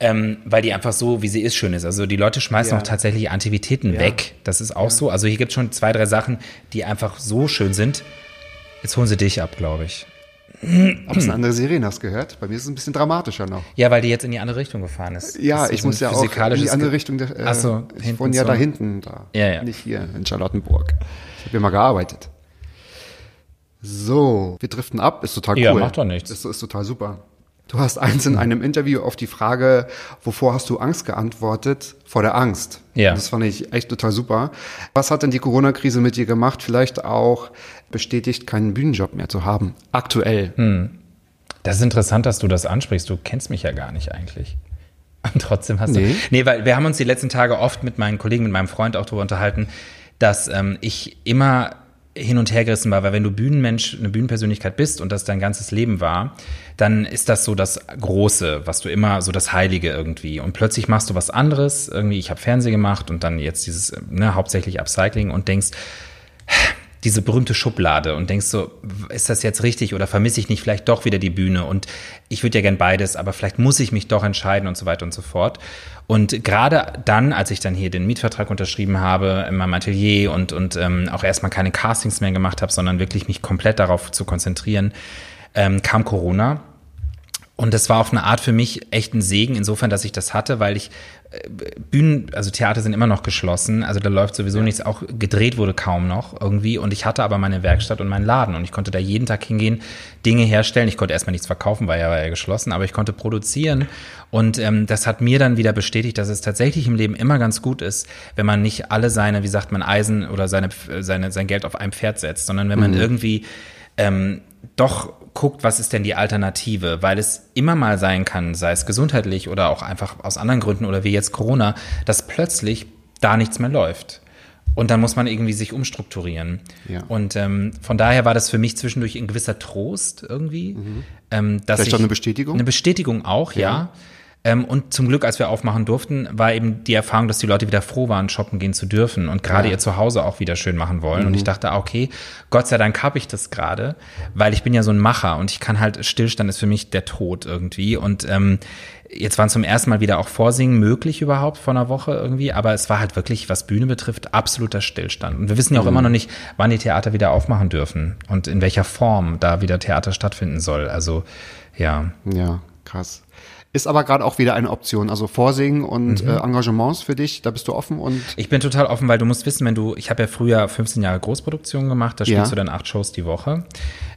ähm, 0.00 0.38
weil 0.44 0.62
die 0.62 0.72
einfach 0.72 0.92
so, 0.92 1.22
wie 1.22 1.28
sie 1.28 1.42
ist, 1.42 1.56
schön 1.56 1.72
ist. 1.72 1.84
Also 1.84 2.06
die 2.06 2.16
Leute 2.16 2.40
schmeißen 2.40 2.72
Ja. 2.72 2.78
auch 2.78 2.82
tatsächlich 2.82 3.30
Antiquitäten 3.30 3.98
weg. 3.98 4.34
Das 4.44 4.60
ist 4.60 4.74
auch 4.76 4.90
so. 4.90 5.10
Also 5.10 5.26
hier 5.26 5.38
gibt 5.38 5.50
es 5.50 5.54
schon 5.54 5.72
zwei, 5.72 5.92
drei 5.92 6.06
Sachen, 6.06 6.38
die 6.72 6.84
einfach 6.84 7.18
so 7.18 7.48
schön 7.48 7.74
sind. 7.74 8.04
Jetzt 8.82 8.96
holen 8.96 9.08
sie 9.08 9.16
dich 9.16 9.42
ab, 9.42 9.56
glaube 9.56 9.84
ich. 9.84 10.06
Ob 11.06 11.16
es 11.16 11.24
eine 11.24 11.34
andere 11.34 11.52
Sirene 11.52 11.86
hast 11.86 12.00
gehört? 12.00 12.40
Bei 12.40 12.48
mir 12.48 12.56
ist 12.56 12.62
es 12.62 12.68
ein 12.68 12.74
bisschen 12.74 12.92
dramatischer 12.92 13.46
noch. 13.46 13.62
Ja, 13.76 13.90
weil 13.90 14.02
die 14.02 14.08
jetzt 14.08 14.24
in 14.24 14.30
die 14.32 14.40
andere 14.40 14.58
Richtung 14.58 14.82
gefahren 14.82 15.14
ist. 15.14 15.38
Ja, 15.38 15.64
ist 15.66 15.72
ich 15.72 15.82
so 15.82 15.88
muss 15.88 16.00
ja 16.00 16.10
auch 16.10 16.22
in 16.22 16.54
die 16.62 16.70
andere 16.70 16.90
Richtung. 16.90 17.18
Der, 17.18 17.30
äh, 17.36 17.42
Ach 17.44 17.54
so, 17.54 17.86
ich 18.00 18.18
wohne 18.18 18.34
ja 18.34 18.42
so. 18.42 18.48
da 18.48 18.54
hinten, 18.54 19.00
da. 19.00 19.26
Ja, 19.34 19.46
ja. 19.52 19.62
Nicht 19.62 19.78
hier 19.84 20.08
in 20.16 20.26
Charlottenburg. 20.26 20.94
Ich 21.38 21.42
habe 21.44 21.50
hier 21.52 21.60
mal 21.60 21.70
gearbeitet. 21.70 22.28
So, 23.80 24.56
wir 24.58 24.68
driften 24.68 24.98
ab, 24.98 25.22
ist 25.22 25.34
total 25.34 25.54
cool. 25.56 25.62
Ja, 25.62 25.74
macht 25.74 25.96
doch 25.96 26.04
nichts. 26.04 26.30
Ist, 26.30 26.44
ist 26.44 26.58
total 26.58 26.84
super. 26.84 27.18
Du 27.68 27.78
hast 27.78 27.98
eins 27.98 28.24
in 28.24 28.36
einem 28.38 28.62
Interview 28.62 29.00
auf 29.02 29.14
die 29.14 29.26
Frage, 29.26 29.86
wovor 30.22 30.54
hast 30.54 30.70
du 30.70 30.78
Angst 30.78 31.04
geantwortet? 31.04 31.96
Vor 32.06 32.22
der 32.22 32.34
Angst. 32.34 32.80
Ja. 32.94 33.12
Das 33.14 33.28
fand 33.28 33.44
ich 33.44 33.72
echt 33.74 33.90
total 33.90 34.10
super. 34.10 34.50
Was 34.94 35.10
hat 35.10 35.22
denn 35.22 35.30
die 35.30 35.38
Corona-Krise 35.38 36.00
mit 36.00 36.16
dir 36.16 36.24
gemacht? 36.24 36.62
Vielleicht 36.62 37.04
auch 37.04 37.50
bestätigt, 37.90 38.46
keinen 38.46 38.72
Bühnenjob 38.72 39.12
mehr 39.14 39.28
zu 39.28 39.44
haben. 39.44 39.74
Aktuell. 39.92 40.52
Hm. 40.56 40.98
Das 41.62 41.76
ist 41.76 41.82
interessant, 41.82 42.24
dass 42.24 42.38
du 42.38 42.48
das 42.48 42.64
ansprichst. 42.64 43.10
Du 43.10 43.18
kennst 43.22 43.50
mich 43.50 43.62
ja 43.64 43.72
gar 43.72 43.92
nicht 43.92 44.12
eigentlich. 44.12 44.56
Und 45.34 45.42
trotzdem 45.42 45.78
hast 45.78 45.90
Nee. 45.90 46.08
du. 46.08 46.14
Nee, 46.30 46.46
weil 46.46 46.64
wir 46.64 46.74
haben 46.74 46.86
uns 46.86 46.96
die 46.96 47.04
letzten 47.04 47.28
Tage 47.28 47.58
oft 47.58 47.82
mit 47.84 47.98
meinen 47.98 48.16
Kollegen, 48.16 48.44
mit 48.44 48.52
meinem 48.52 48.68
Freund 48.68 48.96
auch 48.96 49.04
darüber 49.04 49.20
unterhalten, 49.22 49.68
dass 50.18 50.48
ähm, 50.48 50.78
ich 50.80 51.18
immer 51.24 51.72
hin 52.18 52.38
und 52.38 52.52
her 52.52 52.64
gerissen 52.64 52.90
war, 52.90 53.02
weil 53.02 53.12
wenn 53.12 53.22
du 53.22 53.30
Bühnenmensch, 53.30 53.96
eine 53.98 54.08
Bühnenpersönlichkeit 54.08 54.76
bist 54.76 55.00
und 55.00 55.12
das 55.12 55.24
dein 55.24 55.38
ganzes 55.38 55.70
Leben 55.70 56.00
war, 56.00 56.36
dann 56.76 57.04
ist 57.04 57.28
das 57.28 57.44
so 57.44 57.54
das 57.54 57.80
Große, 58.00 58.66
was 58.66 58.80
du 58.80 58.88
immer, 58.88 59.22
so 59.22 59.32
das 59.32 59.52
Heilige 59.52 59.90
irgendwie. 59.90 60.40
Und 60.40 60.52
plötzlich 60.52 60.88
machst 60.88 61.10
du 61.10 61.14
was 61.14 61.30
anderes, 61.30 61.88
irgendwie, 61.88 62.18
ich 62.18 62.30
habe 62.30 62.40
Fernsehen 62.40 62.72
gemacht 62.72 63.10
und 63.10 63.24
dann 63.24 63.38
jetzt 63.38 63.66
dieses, 63.66 63.92
ne, 64.10 64.34
hauptsächlich 64.34 64.80
Upcycling 64.80 65.30
und 65.30 65.48
denkst, 65.48 65.68
diese 67.04 67.22
berühmte 67.22 67.54
Schublade 67.54 68.16
und 68.16 68.28
denkst 68.28 68.46
so, 68.46 68.72
ist 69.08 69.30
das 69.30 69.42
jetzt 69.42 69.62
richtig 69.62 69.94
oder 69.94 70.06
vermisse 70.06 70.40
ich 70.40 70.48
nicht 70.48 70.62
vielleicht 70.62 70.88
doch 70.88 71.04
wieder 71.04 71.18
die 71.18 71.30
Bühne 71.30 71.64
und 71.64 71.86
ich 72.28 72.42
würde 72.42 72.58
ja 72.58 72.62
gern 72.62 72.76
beides, 72.76 73.16
aber 73.16 73.32
vielleicht 73.32 73.58
muss 73.58 73.78
ich 73.80 73.92
mich 73.92 74.08
doch 74.08 74.24
entscheiden 74.24 74.68
und 74.68 74.76
so 74.76 74.84
weiter 74.86 75.04
und 75.04 75.14
so 75.14 75.22
fort. 75.22 75.58
Und 76.06 76.42
gerade 76.42 77.00
dann, 77.04 77.32
als 77.32 77.50
ich 77.50 77.60
dann 77.60 77.74
hier 77.74 77.90
den 77.90 78.06
Mietvertrag 78.06 78.50
unterschrieben 78.50 78.98
habe 78.98 79.46
in 79.48 79.56
meinem 79.56 79.74
Atelier 79.74 80.32
und, 80.32 80.52
und 80.52 80.76
ähm, 80.76 81.08
auch 81.12 81.22
erstmal 81.22 81.50
keine 81.50 81.70
Castings 81.70 82.20
mehr 82.20 82.32
gemacht 82.32 82.62
habe, 82.62 82.72
sondern 82.72 82.98
wirklich 82.98 83.28
mich 83.28 83.42
komplett 83.42 83.78
darauf 83.78 84.10
zu 84.10 84.24
konzentrieren, 84.24 84.92
ähm, 85.54 85.82
kam 85.82 86.04
Corona. 86.04 86.62
Und 87.56 87.74
das 87.74 87.88
war 87.88 87.98
auf 87.98 88.12
eine 88.12 88.22
Art 88.22 88.40
für 88.40 88.52
mich 88.52 88.92
echt 88.92 89.14
ein 89.14 89.20
Segen, 89.20 89.56
insofern, 89.56 89.90
dass 89.90 90.04
ich 90.04 90.12
das 90.12 90.32
hatte, 90.32 90.60
weil 90.60 90.76
ich 90.76 90.90
Bühnen, 91.90 92.30
also 92.32 92.50
Theater 92.50 92.80
sind 92.80 92.94
immer 92.94 93.06
noch 93.06 93.22
geschlossen, 93.22 93.82
also 93.82 94.00
da 94.00 94.08
läuft 94.08 94.34
sowieso 94.34 94.62
nichts, 94.62 94.80
auch 94.80 95.02
gedreht 95.06 95.58
wurde 95.58 95.74
kaum 95.74 96.08
noch 96.08 96.40
irgendwie. 96.40 96.78
Und 96.78 96.90
ich 96.94 97.04
hatte 97.04 97.22
aber 97.22 97.36
meine 97.36 97.62
Werkstatt 97.62 98.00
und 98.00 98.08
meinen 98.08 98.24
Laden 98.24 98.54
und 98.54 98.64
ich 98.64 98.72
konnte 98.72 98.90
da 98.90 98.98
jeden 98.98 99.26
Tag 99.26 99.44
hingehen, 99.44 99.82
Dinge 100.24 100.44
herstellen. 100.44 100.88
Ich 100.88 100.96
konnte 100.96 101.12
erstmal 101.12 101.32
nichts 101.32 101.46
verkaufen, 101.46 101.86
weil 101.86 102.00
er 102.00 102.08
war 102.08 102.22
ja 102.22 102.30
geschlossen, 102.30 102.72
aber 102.72 102.84
ich 102.84 102.94
konnte 102.94 103.12
produzieren. 103.12 103.88
Und 104.30 104.58
ähm, 104.58 104.86
das 104.86 105.06
hat 105.06 105.20
mir 105.20 105.38
dann 105.38 105.58
wieder 105.58 105.74
bestätigt, 105.74 106.16
dass 106.16 106.28
es 106.28 106.40
tatsächlich 106.40 106.86
im 106.86 106.94
Leben 106.94 107.14
immer 107.14 107.38
ganz 107.38 107.60
gut 107.60 107.82
ist, 107.82 108.08
wenn 108.34 108.46
man 108.46 108.62
nicht 108.62 108.90
alle 108.90 109.10
seine, 109.10 109.42
wie 109.42 109.48
sagt 109.48 109.70
man, 109.70 109.82
Eisen 109.82 110.26
oder 110.28 110.48
seine, 110.48 110.70
seine, 111.00 111.30
sein 111.30 111.46
Geld 111.46 111.66
auf 111.66 111.76
ein 111.76 111.92
Pferd 111.92 112.20
setzt, 112.20 112.46
sondern 112.46 112.70
wenn 112.70 112.80
man 112.80 112.94
irgendwie 112.94 113.44
ähm, 113.98 114.40
doch 114.76 115.12
guckt, 115.34 115.62
was 115.62 115.78
ist 115.80 115.92
denn 115.92 116.02
die 116.02 116.14
Alternative, 116.14 117.02
weil 117.02 117.18
es 117.18 117.50
immer 117.54 117.74
mal 117.74 117.98
sein 117.98 118.24
kann, 118.24 118.54
sei 118.54 118.72
es 118.72 118.86
gesundheitlich 118.86 119.48
oder 119.48 119.70
auch 119.70 119.82
einfach 119.82 120.22
aus 120.24 120.36
anderen 120.36 120.60
Gründen 120.60 120.84
oder 120.84 121.04
wie 121.04 121.12
jetzt 121.12 121.32
Corona, 121.32 121.74
dass 122.06 122.26
plötzlich 122.26 122.86
da 123.20 123.36
nichts 123.36 123.58
mehr 123.58 123.70
läuft. 123.70 124.20
Und 124.74 124.90
dann 124.90 125.00
muss 125.00 125.16
man 125.16 125.26
irgendwie 125.26 125.52
sich 125.52 125.72
umstrukturieren. 125.72 126.60
Ja. 126.88 127.02
Und 127.08 127.34
ähm, 127.34 127.72
von 127.82 127.98
daher 127.98 128.24
war 128.24 128.34
das 128.34 128.48
für 128.48 128.58
mich 128.58 128.76
zwischendurch 128.76 129.16
ein 129.16 129.26
gewisser 129.26 129.58
Trost 129.58 130.24
irgendwie. 130.28 130.76
Ähm, 131.30 131.60
dass 131.66 131.76
Vielleicht 131.76 131.88
ich, 131.88 131.94
auch 131.94 131.98
eine 131.98 132.08
Bestätigung? 132.08 132.54
Eine 132.54 132.64
Bestätigung 132.64 133.24
auch, 133.24 133.52
ja. 133.52 133.90
Ähm, 134.48 134.64
und 134.64 134.94
zum 134.94 135.08
Glück, 135.08 135.24
als 135.24 135.38
wir 135.38 135.48
aufmachen 135.48 135.84
durften, 135.84 136.28
war 136.32 136.52
eben 136.52 136.82
die 136.84 136.94
Erfahrung, 136.94 137.28
dass 137.28 137.38
die 137.38 137.46
Leute 137.46 137.66
wieder 137.66 137.82
froh 137.82 138.08
waren, 138.08 138.28
shoppen 138.28 138.58
gehen 138.58 138.72
zu 138.72 138.86
dürfen 138.86 139.28
und 139.28 139.42
gerade 139.42 139.68
Ja. 139.68 139.72
ihr 139.72 139.78
Zuhause 139.78 140.24
auch 140.24 140.40
wieder 140.40 140.56
schön 140.56 140.76
machen 140.76 141.02
wollen. 141.02 141.22
Mhm. 141.22 141.26
Und 141.28 141.34
ich 141.34 141.44
dachte, 141.44 141.70
ah, 141.70 141.76
okay, 141.76 142.08
Gott 142.50 142.66
sei 142.66 142.78
Dank 142.78 143.02
habe 143.02 143.18
ich 143.18 143.28
das 143.28 143.50
gerade, 143.50 143.94
weil 144.34 144.52
ich 144.54 144.62
bin 144.62 144.72
ja 144.74 144.82
so 144.82 144.90
ein 144.90 144.98
Macher 144.98 145.36
und 145.36 145.50
ich 145.50 145.60
kann 145.60 145.78
halt, 145.80 146.04
Stillstand 146.04 146.48
ist 146.48 146.58
für 146.58 146.66
mich 146.66 146.90
der 146.90 147.04
Tod 147.04 147.44
irgendwie. 147.46 147.96
Und 147.96 148.26
ähm, 148.28 148.58
jetzt 149.10 149.38
waren 149.38 149.48
zum 149.48 149.64
ersten 149.64 149.90
Mal 149.90 150.00
wieder 150.00 150.18
auch 150.18 150.28
Vorsingen 150.28 150.78
möglich 150.78 151.20
überhaupt 151.22 151.58
vor 151.58 151.72
einer 151.72 151.88
Woche 151.88 152.12
irgendwie, 152.12 152.52
aber 152.52 152.72
es 152.74 152.88
war 152.90 153.00
halt 153.00 153.16
wirklich, 153.16 153.48
was 153.48 153.66
Bühne 153.66 153.86
betrifft, 153.86 154.34
absoluter 154.34 154.80
Stillstand. 154.80 155.38
Und 155.38 155.48
wir 155.48 155.56
wissen 155.58 155.74
ja 155.74 155.80
auch 155.80 155.84
Mhm. 155.84 155.90
immer 155.90 156.02
noch 156.02 156.10
nicht, 156.10 156.30
wann 156.56 156.70
die 156.70 156.78
Theater 156.78 157.12
wieder 157.12 157.30
aufmachen 157.32 157.68
dürfen 157.68 158.16
und 158.28 158.46
in 158.48 158.60
welcher 158.60 158.84
Form 158.84 159.38
da 159.40 159.60
wieder 159.60 159.78
Theater 159.78 160.12
stattfinden 160.12 160.60
soll. 160.60 160.88
Also 160.88 161.24
ja. 161.76 162.12
Ja, 162.24 162.60
krass. 162.84 163.22
Ist 163.74 163.86
aber 163.86 164.02
gerade 164.04 164.24
auch 164.24 164.38
wieder 164.38 164.54
eine 164.54 164.70
Option. 164.70 165.10
Also 165.10 165.26
Vorsingen 165.26 165.84
und 165.84 166.22
Mhm. 166.24 166.28
äh, 166.30 166.36
Engagements 166.38 167.02
für 167.02 167.14
dich, 167.14 167.42
da 167.42 167.50
bist 167.50 167.68
du 167.68 167.74
offen 167.74 167.98
und 167.98 168.22
Ich 168.36 168.48
bin 168.48 168.60
total 168.60 168.86
offen, 168.86 169.08
weil 169.08 169.18
du 169.18 169.26
musst 169.26 169.44
wissen, 169.44 169.66
wenn 169.66 169.74
du, 169.74 169.94
ich 169.96 170.08
habe 170.08 170.22
ja 170.22 170.26
früher 170.26 170.66
15 170.68 171.02
Jahre 171.02 171.20
Großproduktion 171.20 171.86
gemacht, 171.88 172.18
da 172.18 172.24
spielst 172.24 172.44
Ja. 172.44 172.48
du 172.50 172.56
dann 172.56 172.70
acht 172.70 172.88
Shows 172.88 173.12
die 173.12 173.26
Woche. 173.26 173.64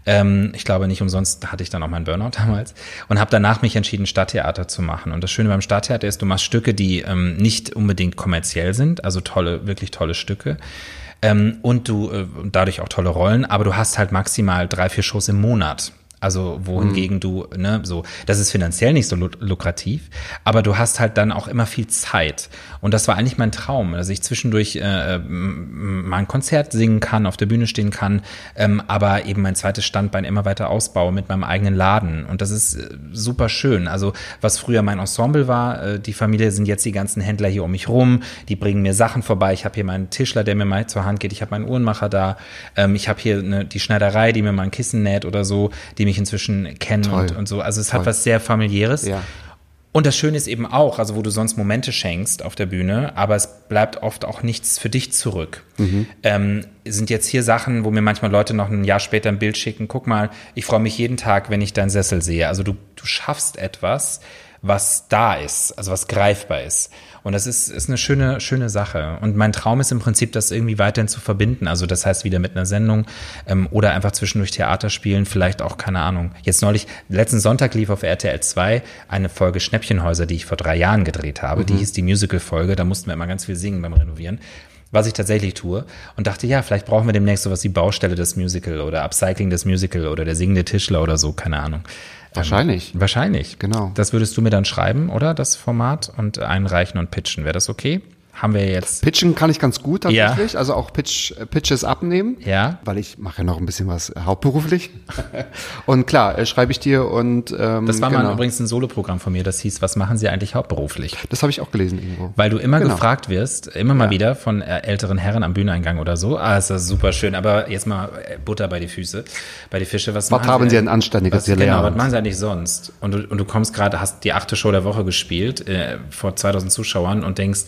Ähm, 0.06 0.54
ich 0.56 0.64
glaube 0.64 0.88
nicht 0.88 1.02
umsonst 1.02 1.52
hatte 1.52 1.64
ich 1.64 1.70
dann 1.70 1.84
auch 1.84 1.90
meinen 1.90 2.06
Burnout 2.06 2.30
damals 2.38 2.74
und 3.10 3.20
habe 3.20 3.30
danach 3.30 3.62
mich 3.62 3.76
entschieden, 3.76 4.06
Stadttheater 4.06 4.70
zu 4.70 4.82
machen. 4.82 5.12
Und 5.12 5.22
das 5.22 5.32
Schöne 5.32 5.50
beim 5.50 5.62
Stadttheater 5.62 6.08
ist, 6.08 6.22
du 6.22 6.26
machst 6.26 6.46
Stücke, 6.46 6.74
die 6.74 7.02
ähm, 7.02 7.36
nicht 7.36 7.76
unbedingt 7.76 8.16
kommerziell 8.16 8.74
sind, 8.74 9.04
also 9.04 9.20
tolle, 9.20 9.68
wirklich 9.68 9.92
tolle 9.92 10.14
Stücke. 10.14 10.58
Ähm, 11.22 11.58
und 11.62 11.88
du 11.90 12.10
äh, 12.10 12.26
dadurch 12.52 12.80
auch 12.82 12.90
tolle 12.90 13.10
Rollen, 13.10 13.44
aber 13.46 13.64
du 13.66 13.76
hast 13.76 13.98
halt 14.00 14.12
maximal 14.14 14.68
drei, 14.68 14.88
vier 14.90 15.04
Shows 15.04 15.28
im 15.28 15.40
Monat. 15.42 15.92
Also 16.22 16.62
wohingegen 16.64 17.20
du, 17.20 17.48
ne, 17.58 17.82
so, 17.84 18.04
das 18.28 18.40
ist 18.40 18.52
finanziell 18.52 18.94
nicht 18.94 19.08
so 19.08 19.16
lu- 19.16 19.30
lukrativ, 19.40 20.10
aber 20.46 20.62
du 20.62 20.78
hast 20.78 21.00
halt 21.00 21.18
dann 21.18 21.32
auch 21.32 21.48
immer 21.50 21.66
viel 21.66 21.88
Zeit. 21.88 22.50
Und 22.82 22.94
das 22.94 23.08
war 23.08 23.16
eigentlich 23.16 23.38
mein 23.38 23.52
Traum, 23.52 23.94
dass 23.94 24.10
ich 24.10 24.22
zwischendurch 24.24 24.76
äh, 24.76 25.16
m- 25.16 26.10
mal 26.10 26.18
ein 26.18 26.28
Konzert 26.28 26.72
singen 26.72 27.00
kann, 27.00 27.28
auf 27.28 27.38
der 27.38 27.46
Bühne 27.46 27.68
stehen 27.68 27.92
kann, 27.92 28.24
ähm, 28.56 28.82
aber 28.88 29.26
eben 29.26 29.42
mein 29.44 29.54
zweites 29.56 29.86
Standbein 29.86 30.24
immer 30.26 30.46
weiter 30.46 30.70
ausbaue 30.70 31.12
mit 31.12 31.30
meinem 31.30 31.44
eigenen 31.44 31.76
Laden. 31.76 32.26
Und 32.26 32.42
das 32.42 32.50
ist 32.50 32.74
äh, 32.76 32.90
super 33.12 33.50
schön. 33.50 33.88
Also 33.88 34.14
was 34.42 34.58
früher 34.58 34.82
mein 34.82 34.98
Ensemble 35.00 35.48
war, 35.48 35.84
äh, 35.84 36.00
die 36.00 36.14
Familie 36.14 36.52
sind 36.52 36.68
jetzt 36.68 36.84
die 36.84 36.92
ganzen 36.92 37.22
Händler 37.22 37.50
hier 37.50 37.64
um 37.64 37.72
mich 37.72 37.88
rum, 37.88 38.24
die 38.50 38.56
bringen 38.56 38.82
mir 38.82 38.94
Sachen 38.96 39.22
vorbei. 39.22 39.54
Ich 39.54 39.64
habe 39.64 39.76
hier 39.76 39.84
meinen 39.86 40.10
Tischler, 40.10 40.44
der 40.44 40.56
mir 40.56 40.66
mal 40.66 40.88
zur 40.88 41.06
Hand 41.06 41.20
geht, 41.20 41.32
ich 41.34 41.42
habe 41.42 41.52
meinen 41.52 41.70
Uhrenmacher 41.70 42.10
da, 42.10 42.38
ähm, 42.76 42.96
ich 42.96 43.08
habe 43.08 43.20
hier 43.22 43.38
eine, 43.40 43.64
die 43.64 43.80
Schneiderei, 43.80 44.32
die 44.32 44.42
mir 44.42 44.54
mal 44.54 44.64
ein 44.64 44.72
Kissen 44.72 45.04
näht 45.04 45.26
oder 45.26 45.46
so, 45.46 45.70
die 46.00 46.06
mich 46.06 46.18
inzwischen 46.18 46.80
kennen 46.80 47.12
und, 47.12 47.36
und 47.38 47.48
so. 47.48 47.62
Also 47.62 47.80
es 47.80 47.90
Toll. 47.90 48.00
hat 48.00 48.06
was 48.08 48.24
sehr 48.24 48.40
familiäres. 48.40 49.06
Ja. 49.06 49.22
Und 49.94 50.06
das 50.06 50.16
Schöne 50.16 50.38
ist 50.38 50.48
eben 50.48 50.66
auch, 50.66 51.00
also 51.00 51.16
wo 51.16 51.22
du 51.22 51.30
sonst 51.30 51.58
Momente 51.58 51.92
schenkst 51.92 52.46
auf 52.46 52.56
der 52.56 52.66
Bühne, 52.66 53.18
aber 53.18 53.36
es 53.36 53.68
bleibt 53.68 54.02
oft 54.04 54.24
auch 54.24 54.42
nichts 54.42 54.80
für 54.80 54.90
dich 54.90 55.12
zurück. 55.12 55.64
Ähm, 56.24 56.66
sind 56.86 57.10
jetzt 57.10 57.28
hier 57.28 57.44
Sachen, 57.44 57.84
wo 57.84 57.92
mir 57.92 58.02
manchmal 58.02 58.32
Leute 58.32 58.54
noch 58.54 58.70
ein 58.70 58.86
Jahr 58.86 59.02
später 59.02 59.28
ein 59.30 59.40
Bild 59.40 59.58
schicken, 59.58 59.90
guck 59.90 60.08
mal, 60.08 60.30
ich 60.56 60.64
freue 60.66 60.80
mich 60.80 60.98
jeden 60.98 61.18
Tag, 61.18 61.50
wenn 61.50 61.60
ich 61.60 61.74
deinen 61.74 61.90
Sessel 61.90 62.22
sehe. 62.22 62.48
Also 62.48 62.64
du, 62.64 62.74
du 62.96 63.06
schaffst 63.06 63.58
etwas, 63.58 64.22
was 64.62 65.08
da 65.10 65.34
ist, 65.34 65.74
also 65.74 65.92
was 65.92 66.08
greifbar 66.08 66.62
ist. 66.62 66.92
Und 67.24 67.34
das 67.34 67.46
ist, 67.46 67.70
ist 67.70 67.88
eine 67.88 67.98
schöne, 67.98 68.40
schöne 68.40 68.70
Sache. 68.70 69.18
Und 69.22 69.36
mein 69.36 69.54
Traum 69.54 69.80
ist 69.80 69.92
im 69.92 70.00
Prinzip, 70.00 70.32
das 70.32 70.52
irgendwie 70.52 70.80
weiterhin 70.80 71.08
zu 71.08 71.20
verbinden. 71.20 71.68
Also 71.68 71.86
das 71.86 72.06
heißt 72.06 72.24
wieder 72.24 72.40
mit 72.40 72.56
einer 72.56 72.66
Sendung 72.66 73.06
ähm, 73.48 73.68
oder 73.72 73.92
einfach 73.92 74.12
zwischendurch 74.12 74.52
Theater 74.52 74.90
spielen, 74.90 75.26
vielleicht 75.26 75.62
auch, 75.62 75.78
keine 75.78 76.00
Ahnung. 76.00 76.32
Jetzt 76.44 76.62
neulich, 76.62 76.88
letzten 77.10 77.40
Sonntag 77.40 77.74
lief 77.76 77.90
auf 77.90 78.04
RTL 78.04 78.40
2 78.40 78.82
eine 79.08 79.30
Folge 79.30 79.60
Schnäppchenhäuser, 79.60 80.26
die 80.26 80.36
ich 80.36 80.46
vor 80.46 80.58
drei 80.58 80.76
Jahren 80.76 81.04
gedreht 81.04 81.42
habe. 81.42 81.66
Die 81.66 81.76
hieß 81.76 81.92
die 81.94 82.02
Musical-Folge, 82.02 82.76
da 82.76 82.84
mussten 82.86 83.08
wir 83.08 83.14
immer 83.14 83.28
ganz 83.28 83.46
viel 83.46 83.56
singen 83.56 83.82
beim 83.82 83.94
Renovieren. 83.94 84.40
Was 84.94 85.08
ich 85.08 85.14
tatsächlich 85.14 85.54
tue 85.54 85.86
und 86.18 86.28
dachte, 86.28 86.48
ja, 86.48 86.62
vielleicht 86.62 86.86
brauchen 86.86 87.08
wir 87.08 87.14
demnächst 87.14 87.44
sowas 87.44 87.64
wie 87.64 87.70
Baustelle 87.70 88.16
des 88.16 88.36
Musical 88.36 88.82
oder 88.82 89.04
Upcycling 89.04 89.50
des 89.50 89.64
Musical 89.64 90.08
oder 90.08 90.26
der 90.26 90.36
singende 90.36 90.66
Tischler 90.66 91.02
oder 91.02 91.18
so, 91.18 91.32
keine 91.32 91.62
Ahnung. 91.62 91.84
Wahrscheinlich. 92.34 92.94
Wahrscheinlich. 93.00 93.60
Genau. 93.60 93.92
Das 93.96 94.14
würdest 94.14 94.38
du 94.38 94.42
mir 94.42 94.50
dann 94.50 94.66
schreiben, 94.66 95.10
oder? 95.10 95.34
Das 95.34 95.56
Format 95.56 96.12
und 96.18 96.40
einreichen 96.40 97.00
und 97.00 97.12
pitchen. 97.12 97.44
Wäre 97.44 97.54
das 97.54 97.70
okay? 97.70 98.02
Haben 98.34 98.54
wir 98.54 98.66
jetzt. 98.66 99.04
Pitchen 99.04 99.36
kann 99.36 99.50
ich 99.52 99.60
ganz 99.60 99.84
gut 99.84 100.04
tatsächlich, 100.04 100.58
also 100.58 100.74
auch 100.74 100.94
Pitch, 100.94 101.32
äh, 101.32 101.46
Pitches 101.46 101.84
abnehmen. 101.84 102.38
Ja. 102.44 102.80
Weil 102.86 102.98
ich 102.98 103.18
mache 103.18 103.40
ja 103.40 103.44
noch 103.44 103.58
ein 103.58 103.66
bisschen 103.66 103.88
was 103.88 104.10
äh, 104.10 104.22
hauptberuflich. 104.26 104.90
und 105.86 106.08
klar, 106.08 106.38
äh, 106.40 106.46
schreibe 106.46 106.72
ich 106.72 106.80
dir 106.80 107.06
und 107.10 107.52
ähm, 107.58 107.86
Das 107.86 108.02
war 108.02 108.10
genau. 108.10 108.24
mal 108.24 108.34
übrigens 108.34 108.60
ein 108.60 108.68
Soloprogramm 108.68 109.20
von 109.20 109.34
mir, 109.34 109.44
das 109.44 109.60
hieß, 109.60 109.82
was 109.82 109.96
machen 109.96 110.18
Sie 110.18 110.30
eigentlich 110.30 110.56
hauptberuflich? 110.56 111.18
Das 111.30 111.44
habe 111.44 111.50
ich 111.52 111.62
auch 111.62 111.72
gelesen 111.72 112.00
irgendwo. 112.00 112.34
Weil 112.36 112.50
du 112.50 112.58
immer 112.58 112.80
Genau. 112.80 112.94
gefragt 112.94 113.30
wirst, 113.30 113.68
immer 113.68 113.94
mal 113.94 114.10
wieder 114.10 114.34
von 114.36 114.62
älteren 114.62 115.18
Herren 115.18 115.44
am 115.44 115.54
Bühneneingang 115.54 116.00
oder 116.00 116.18
so. 116.18 116.38
Ah, 116.38 116.58
ist 116.58 116.70
das 116.70 116.88
super 116.88 117.12
schön. 117.12 117.36
Aber 117.36 117.70
jetzt 117.70 117.86
mal 117.86 118.10
Butter 118.44 118.68
bei 118.68 118.80
die 118.80 118.88
Füße, 118.88 119.24
bei 119.70 119.78
die 119.80 119.86
Fische. 119.86 120.16
Was, 120.16 120.32
Was 120.32 120.40
machen 120.40 120.48
haben 120.50 120.70
Sie 120.70 120.76
denn- 120.78 120.86
ein 120.88 120.94
anständiges 120.94 121.48
was, 121.48 121.58
Genau, 121.58 121.84
was 121.84 121.96
machen 121.96 122.10
Sie 122.12 122.18
eigentlich 122.18 122.38
sonst? 122.38 122.94
Und 123.02 123.12
du, 123.14 123.28
und 123.28 123.38
du 123.38 123.46
kommst 123.46 123.74
gerade, 123.74 124.00
hast 124.02 124.24
die 124.24 124.34
achte 124.34 124.56
Show 124.56 124.72
der 124.72 124.84
Woche 124.84 125.04
gespielt 125.06 125.68
äh, 125.68 125.98
vor 126.10 126.36
2000 126.36 126.72
Zuschauern 126.72 127.24
und 127.24 127.38
denkst, 127.38 127.62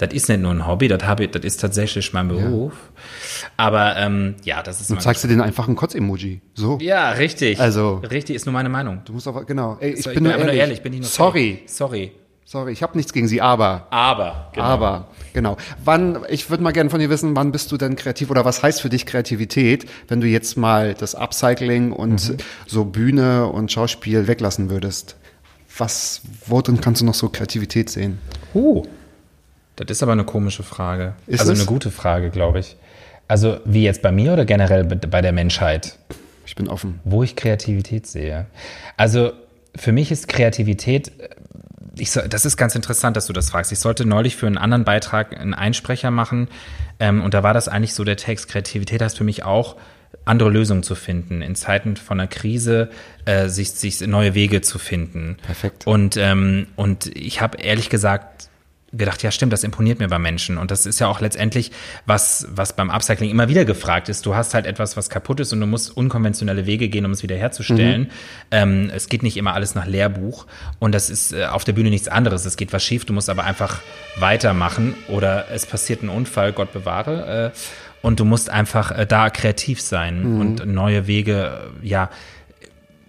das 0.00 0.12
ist 0.14 0.28
nicht 0.28 0.40
nur 0.40 0.50
ein 0.50 0.66
Hobby, 0.66 0.88
das, 0.88 1.02
hab 1.04 1.20
ich, 1.20 1.30
das 1.30 1.44
ist 1.44 1.58
tatsächlich 1.60 2.12
mein 2.12 2.28
Beruf. 2.28 2.72
Aber 3.56 3.96
ähm, 3.96 4.34
ja, 4.44 4.62
das 4.62 4.80
ist 4.80 4.90
Und 4.90 5.00
zeigst 5.02 5.22
du 5.24 5.28
denen 5.28 5.40
einfach 5.40 5.68
ein 5.68 5.76
Kotz-Emoji. 5.76 6.40
So. 6.54 6.78
Ja, 6.80 7.10
richtig. 7.10 7.60
Also- 7.60 7.96
richtig 8.10 8.36
ist 8.36 8.46
nur 8.46 8.52
meine 8.52 8.68
Meinung. 8.68 9.02
Du 9.04 9.12
musst 9.12 9.28
aber, 9.28 9.44
genau. 9.44 9.76
Ey, 9.80 9.90
ich 9.92 10.02
So, 10.04 10.10
bin 10.12 10.24
nur 10.24 10.34
einfach 10.34 10.52
ehrlich. 10.52 10.82
bin 10.82 10.92
ich 10.94 11.00
nur 11.00 11.08
Sorry. 11.08 11.60
Sorry. 11.66 12.12
Sorry, 12.46 12.72
ich 12.72 12.82
habe 12.82 12.96
nichts 12.96 13.12
gegen 13.12 13.28
Sie, 13.28 13.40
aber. 13.40 13.86
Aber. 13.90 14.50
Genau. 14.54 14.66
Aber, 14.66 15.08
genau. 15.32 15.56
Wann, 15.84 16.18
ich 16.30 16.50
würde 16.50 16.64
mal 16.64 16.72
gerne 16.72 16.90
von 16.90 16.98
dir 16.98 17.08
wissen, 17.08 17.36
wann 17.36 17.52
bist 17.52 17.70
du 17.70 17.76
denn 17.76 17.94
kreativ 17.94 18.28
oder 18.28 18.44
was 18.44 18.62
heißt 18.64 18.80
für 18.82 18.88
dich 18.88 19.06
Kreativität, 19.06 19.86
wenn 20.08 20.20
du 20.20 20.26
jetzt 20.26 20.56
mal 20.56 20.94
das 20.94 21.14
Upcycling 21.14 21.92
und 21.92 22.28
Mhm. 22.30 22.36
so 22.66 22.84
Bühne 22.86 23.46
und 23.46 23.70
Schauspiel 23.70 24.26
weglassen 24.26 24.68
würdest? 24.68 25.14
Was, 25.78 26.22
worin 26.46 26.80
kannst 26.80 27.02
du 27.02 27.04
noch 27.04 27.14
so 27.14 27.28
Kreativität 27.28 27.88
sehen? 27.88 28.18
Uh, 28.52 28.82
das 29.84 29.98
ist 29.98 30.02
aber 30.02 30.12
eine 30.12 30.24
komische 30.24 30.62
Frage. 30.62 31.14
Ist 31.26 31.40
also 31.40 31.52
es? 31.52 31.58
eine 31.60 31.66
gute 31.66 31.90
Frage, 31.90 32.30
glaube 32.30 32.60
ich. 32.60 32.76
Also 33.28 33.60
wie 33.64 33.84
jetzt 33.84 34.02
bei 34.02 34.10
mir 34.12 34.32
oder 34.32 34.44
generell 34.44 34.84
bei- 34.84 35.22
der 35.22 35.32
Menschheit, 35.32 35.98
Ich 36.46 36.54
bin 36.56 36.68
offen. 36.68 36.98
wo 37.04 37.22
ich 37.22 37.36
Kreativität 37.36 38.06
sehe. 38.06 38.46
Also 38.96 39.32
für 39.76 39.92
mich 39.92 40.10
ist 40.10 40.26
Kreativität, 40.28 41.12
äh, 41.20 41.28
ich, 41.98 42.10
so- 42.10 42.22
das 42.28 42.44
ist 42.44 42.56
ganz 42.56 42.74
interessant, 42.74 43.16
dass 43.16 43.26
du 43.26 43.32
das 43.32 43.50
fragst. 43.50 43.70
Ich 43.72 43.78
sollte 43.78 44.04
neulich 44.04 44.34
für 44.36 44.46
einen 44.46 44.58
anderen 44.58 44.84
Beitrag 44.84 45.38
einen 45.38 45.54
Einsprecher 45.54 46.10
machen 46.10 46.48
ähm, 46.98 47.22
und 47.22 47.34
da 47.34 47.42
war 47.42 47.54
das 47.54 47.68
eigentlich 47.68 47.94
so 47.94 48.02
der 48.04 48.16
Text, 48.16 48.48
Kreativität 48.48 49.00
heißt 49.02 49.16
für 49.18 49.24
mich 49.24 49.44
auch, 49.44 49.76
andere 50.24 50.50
Lösungen 50.50 50.82
zu 50.82 50.94
finden, 50.96 51.40
in 51.40 51.54
Zeiten 51.54 51.96
von 51.96 52.20
einer 52.20 52.28
Krise 52.28 52.90
äh, 53.24 53.48
sich, 53.48 53.70
sich 53.72 54.00
neue 54.02 54.34
Wege 54.34 54.60
zu 54.60 54.78
finden. 54.78 55.36
Perfekt. 55.42 55.86
Und, 55.86 56.16
ähm, 56.16 56.66
und 56.76 57.06
ich 57.16 57.40
habe 57.40 57.58
ehrlich 57.58 57.88
gesagt 57.90 58.49
gedacht, 58.92 59.22
ja 59.22 59.30
stimmt, 59.30 59.52
das 59.52 59.62
imponiert 59.62 60.00
mir 60.00 60.08
bei 60.08 60.18
Menschen. 60.18 60.58
Und 60.58 60.70
das 60.70 60.86
ist 60.86 60.98
ja 60.98 61.06
auch 61.06 61.20
letztendlich, 61.20 61.70
was, 62.06 62.46
was 62.50 62.74
beim 62.74 62.90
Upcycling 62.90 63.30
immer 63.30 63.48
wieder 63.48 63.64
gefragt 63.64 64.08
ist. 64.08 64.26
Du 64.26 64.34
hast 64.34 64.54
halt 64.54 64.66
etwas, 64.66 64.96
was 64.96 65.08
kaputt 65.10 65.40
ist 65.40 65.52
und 65.52 65.60
du 65.60 65.66
musst 65.66 65.96
unkonventionelle 65.96 66.66
Wege 66.66 66.88
gehen, 66.88 67.04
um 67.04 67.12
es 67.12 67.22
wiederherzustellen. 67.22 68.10
Ähm, 68.50 68.90
es 68.92 69.08
geht 69.08 69.22
nicht 69.22 69.36
immer 69.36 69.54
alles 69.54 69.74
nach 69.74 69.86
Lehrbuch. 69.86 70.46
Und 70.80 70.92
das 70.92 71.08
ist 71.08 71.32
äh, 71.32 71.44
auf 71.44 71.64
der 71.64 71.72
Bühne 71.72 71.90
nichts 71.90 72.08
anderes. 72.08 72.44
Es 72.44 72.56
geht 72.56 72.72
was 72.72 72.82
schief, 72.82 73.04
du 73.04 73.12
musst 73.12 73.30
aber 73.30 73.44
einfach 73.44 73.80
weitermachen. 74.16 74.94
Oder 75.08 75.46
es 75.52 75.66
passiert 75.66 76.02
ein 76.02 76.08
Unfall, 76.08 76.52
Gott 76.52 76.72
bewahre. 76.72 77.52
Äh, 77.54 77.58
und 78.02 78.18
du 78.18 78.24
musst 78.24 78.50
einfach 78.50 78.90
äh, 78.90 79.06
da 79.06 79.30
kreativ 79.30 79.80
sein 79.80 80.40
und 80.40 80.66
neue 80.66 81.06
Wege, 81.06 81.70
äh, 81.82 81.86
ja, 81.86 82.10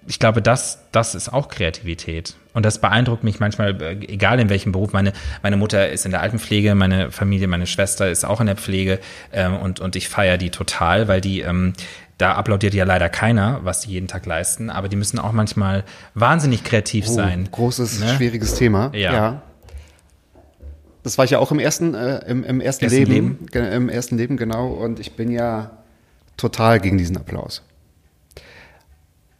ich 0.07 0.19
glaube, 0.19 0.41
das, 0.41 0.79
das 0.91 1.15
ist 1.15 1.31
auch 1.31 1.47
Kreativität. 1.47 2.35
Und 2.53 2.65
das 2.65 2.79
beeindruckt 2.81 3.23
mich 3.23 3.39
manchmal, 3.39 3.81
äh, 3.81 3.93
egal 4.07 4.39
in 4.39 4.49
welchem 4.49 4.71
Beruf. 4.71 4.91
Meine, 4.93 5.13
meine 5.41 5.57
Mutter 5.57 5.89
ist 5.89 6.05
in 6.05 6.11
der 6.11 6.21
Altenpflege, 6.21 6.75
meine 6.75 7.11
Familie, 7.11 7.47
meine 7.47 7.65
Schwester 7.67 8.09
ist 8.09 8.25
auch 8.25 8.41
in 8.41 8.47
der 8.47 8.57
Pflege 8.57 8.99
ähm, 9.31 9.55
und, 9.57 9.79
und 9.79 9.95
ich 9.95 10.09
feiere 10.09 10.37
die 10.37 10.49
total, 10.49 11.07
weil 11.07 11.21
die, 11.21 11.41
ähm, 11.41 11.73
da 12.17 12.33
applaudiert 12.33 12.73
ja 12.73 12.83
leider 12.83 13.09
keiner, 13.09 13.61
was 13.63 13.81
die 13.81 13.91
jeden 13.91 14.07
Tag 14.07 14.25
leisten, 14.25 14.69
aber 14.69 14.89
die 14.89 14.95
müssen 14.95 15.17
auch 15.17 15.31
manchmal 15.31 15.83
wahnsinnig 16.13 16.63
kreativ 16.63 17.05
Oh, 17.07 17.13
sein. 17.13 17.47
großes, 17.51 17.99
Ne? 18.01 18.09
schwieriges 18.15 18.55
Thema. 18.55 18.91
Ja. 18.93 19.41
Das 21.03 21.17
war 21.17 21.25
ich 21.25 21.31
ja 21.31 21.39
auch 21.39 21.51
im 21.51 21.57
ersten, 21.59 21.95
äh, 21.95 22.19
im, 22.29 22.43
im 22.43 22.61
ersten, 22.61 22.83
Ersten 22.85 22.99
Leben, 22.99 23.39
Leben? 23.51 23.73
Im 23.73 23.89
ersten 23.89 24.17
Leben, 24.17 24.37
genau. 24.37 24.67
Und 24.67 24.99
ich 24.99 25.13
bin 25.13 25.31
ja 25.31 25.71
total 26.37 26.79
gegen 26.79 26.97
diesen 26.99 27.17
Applaus. 27.17 27.63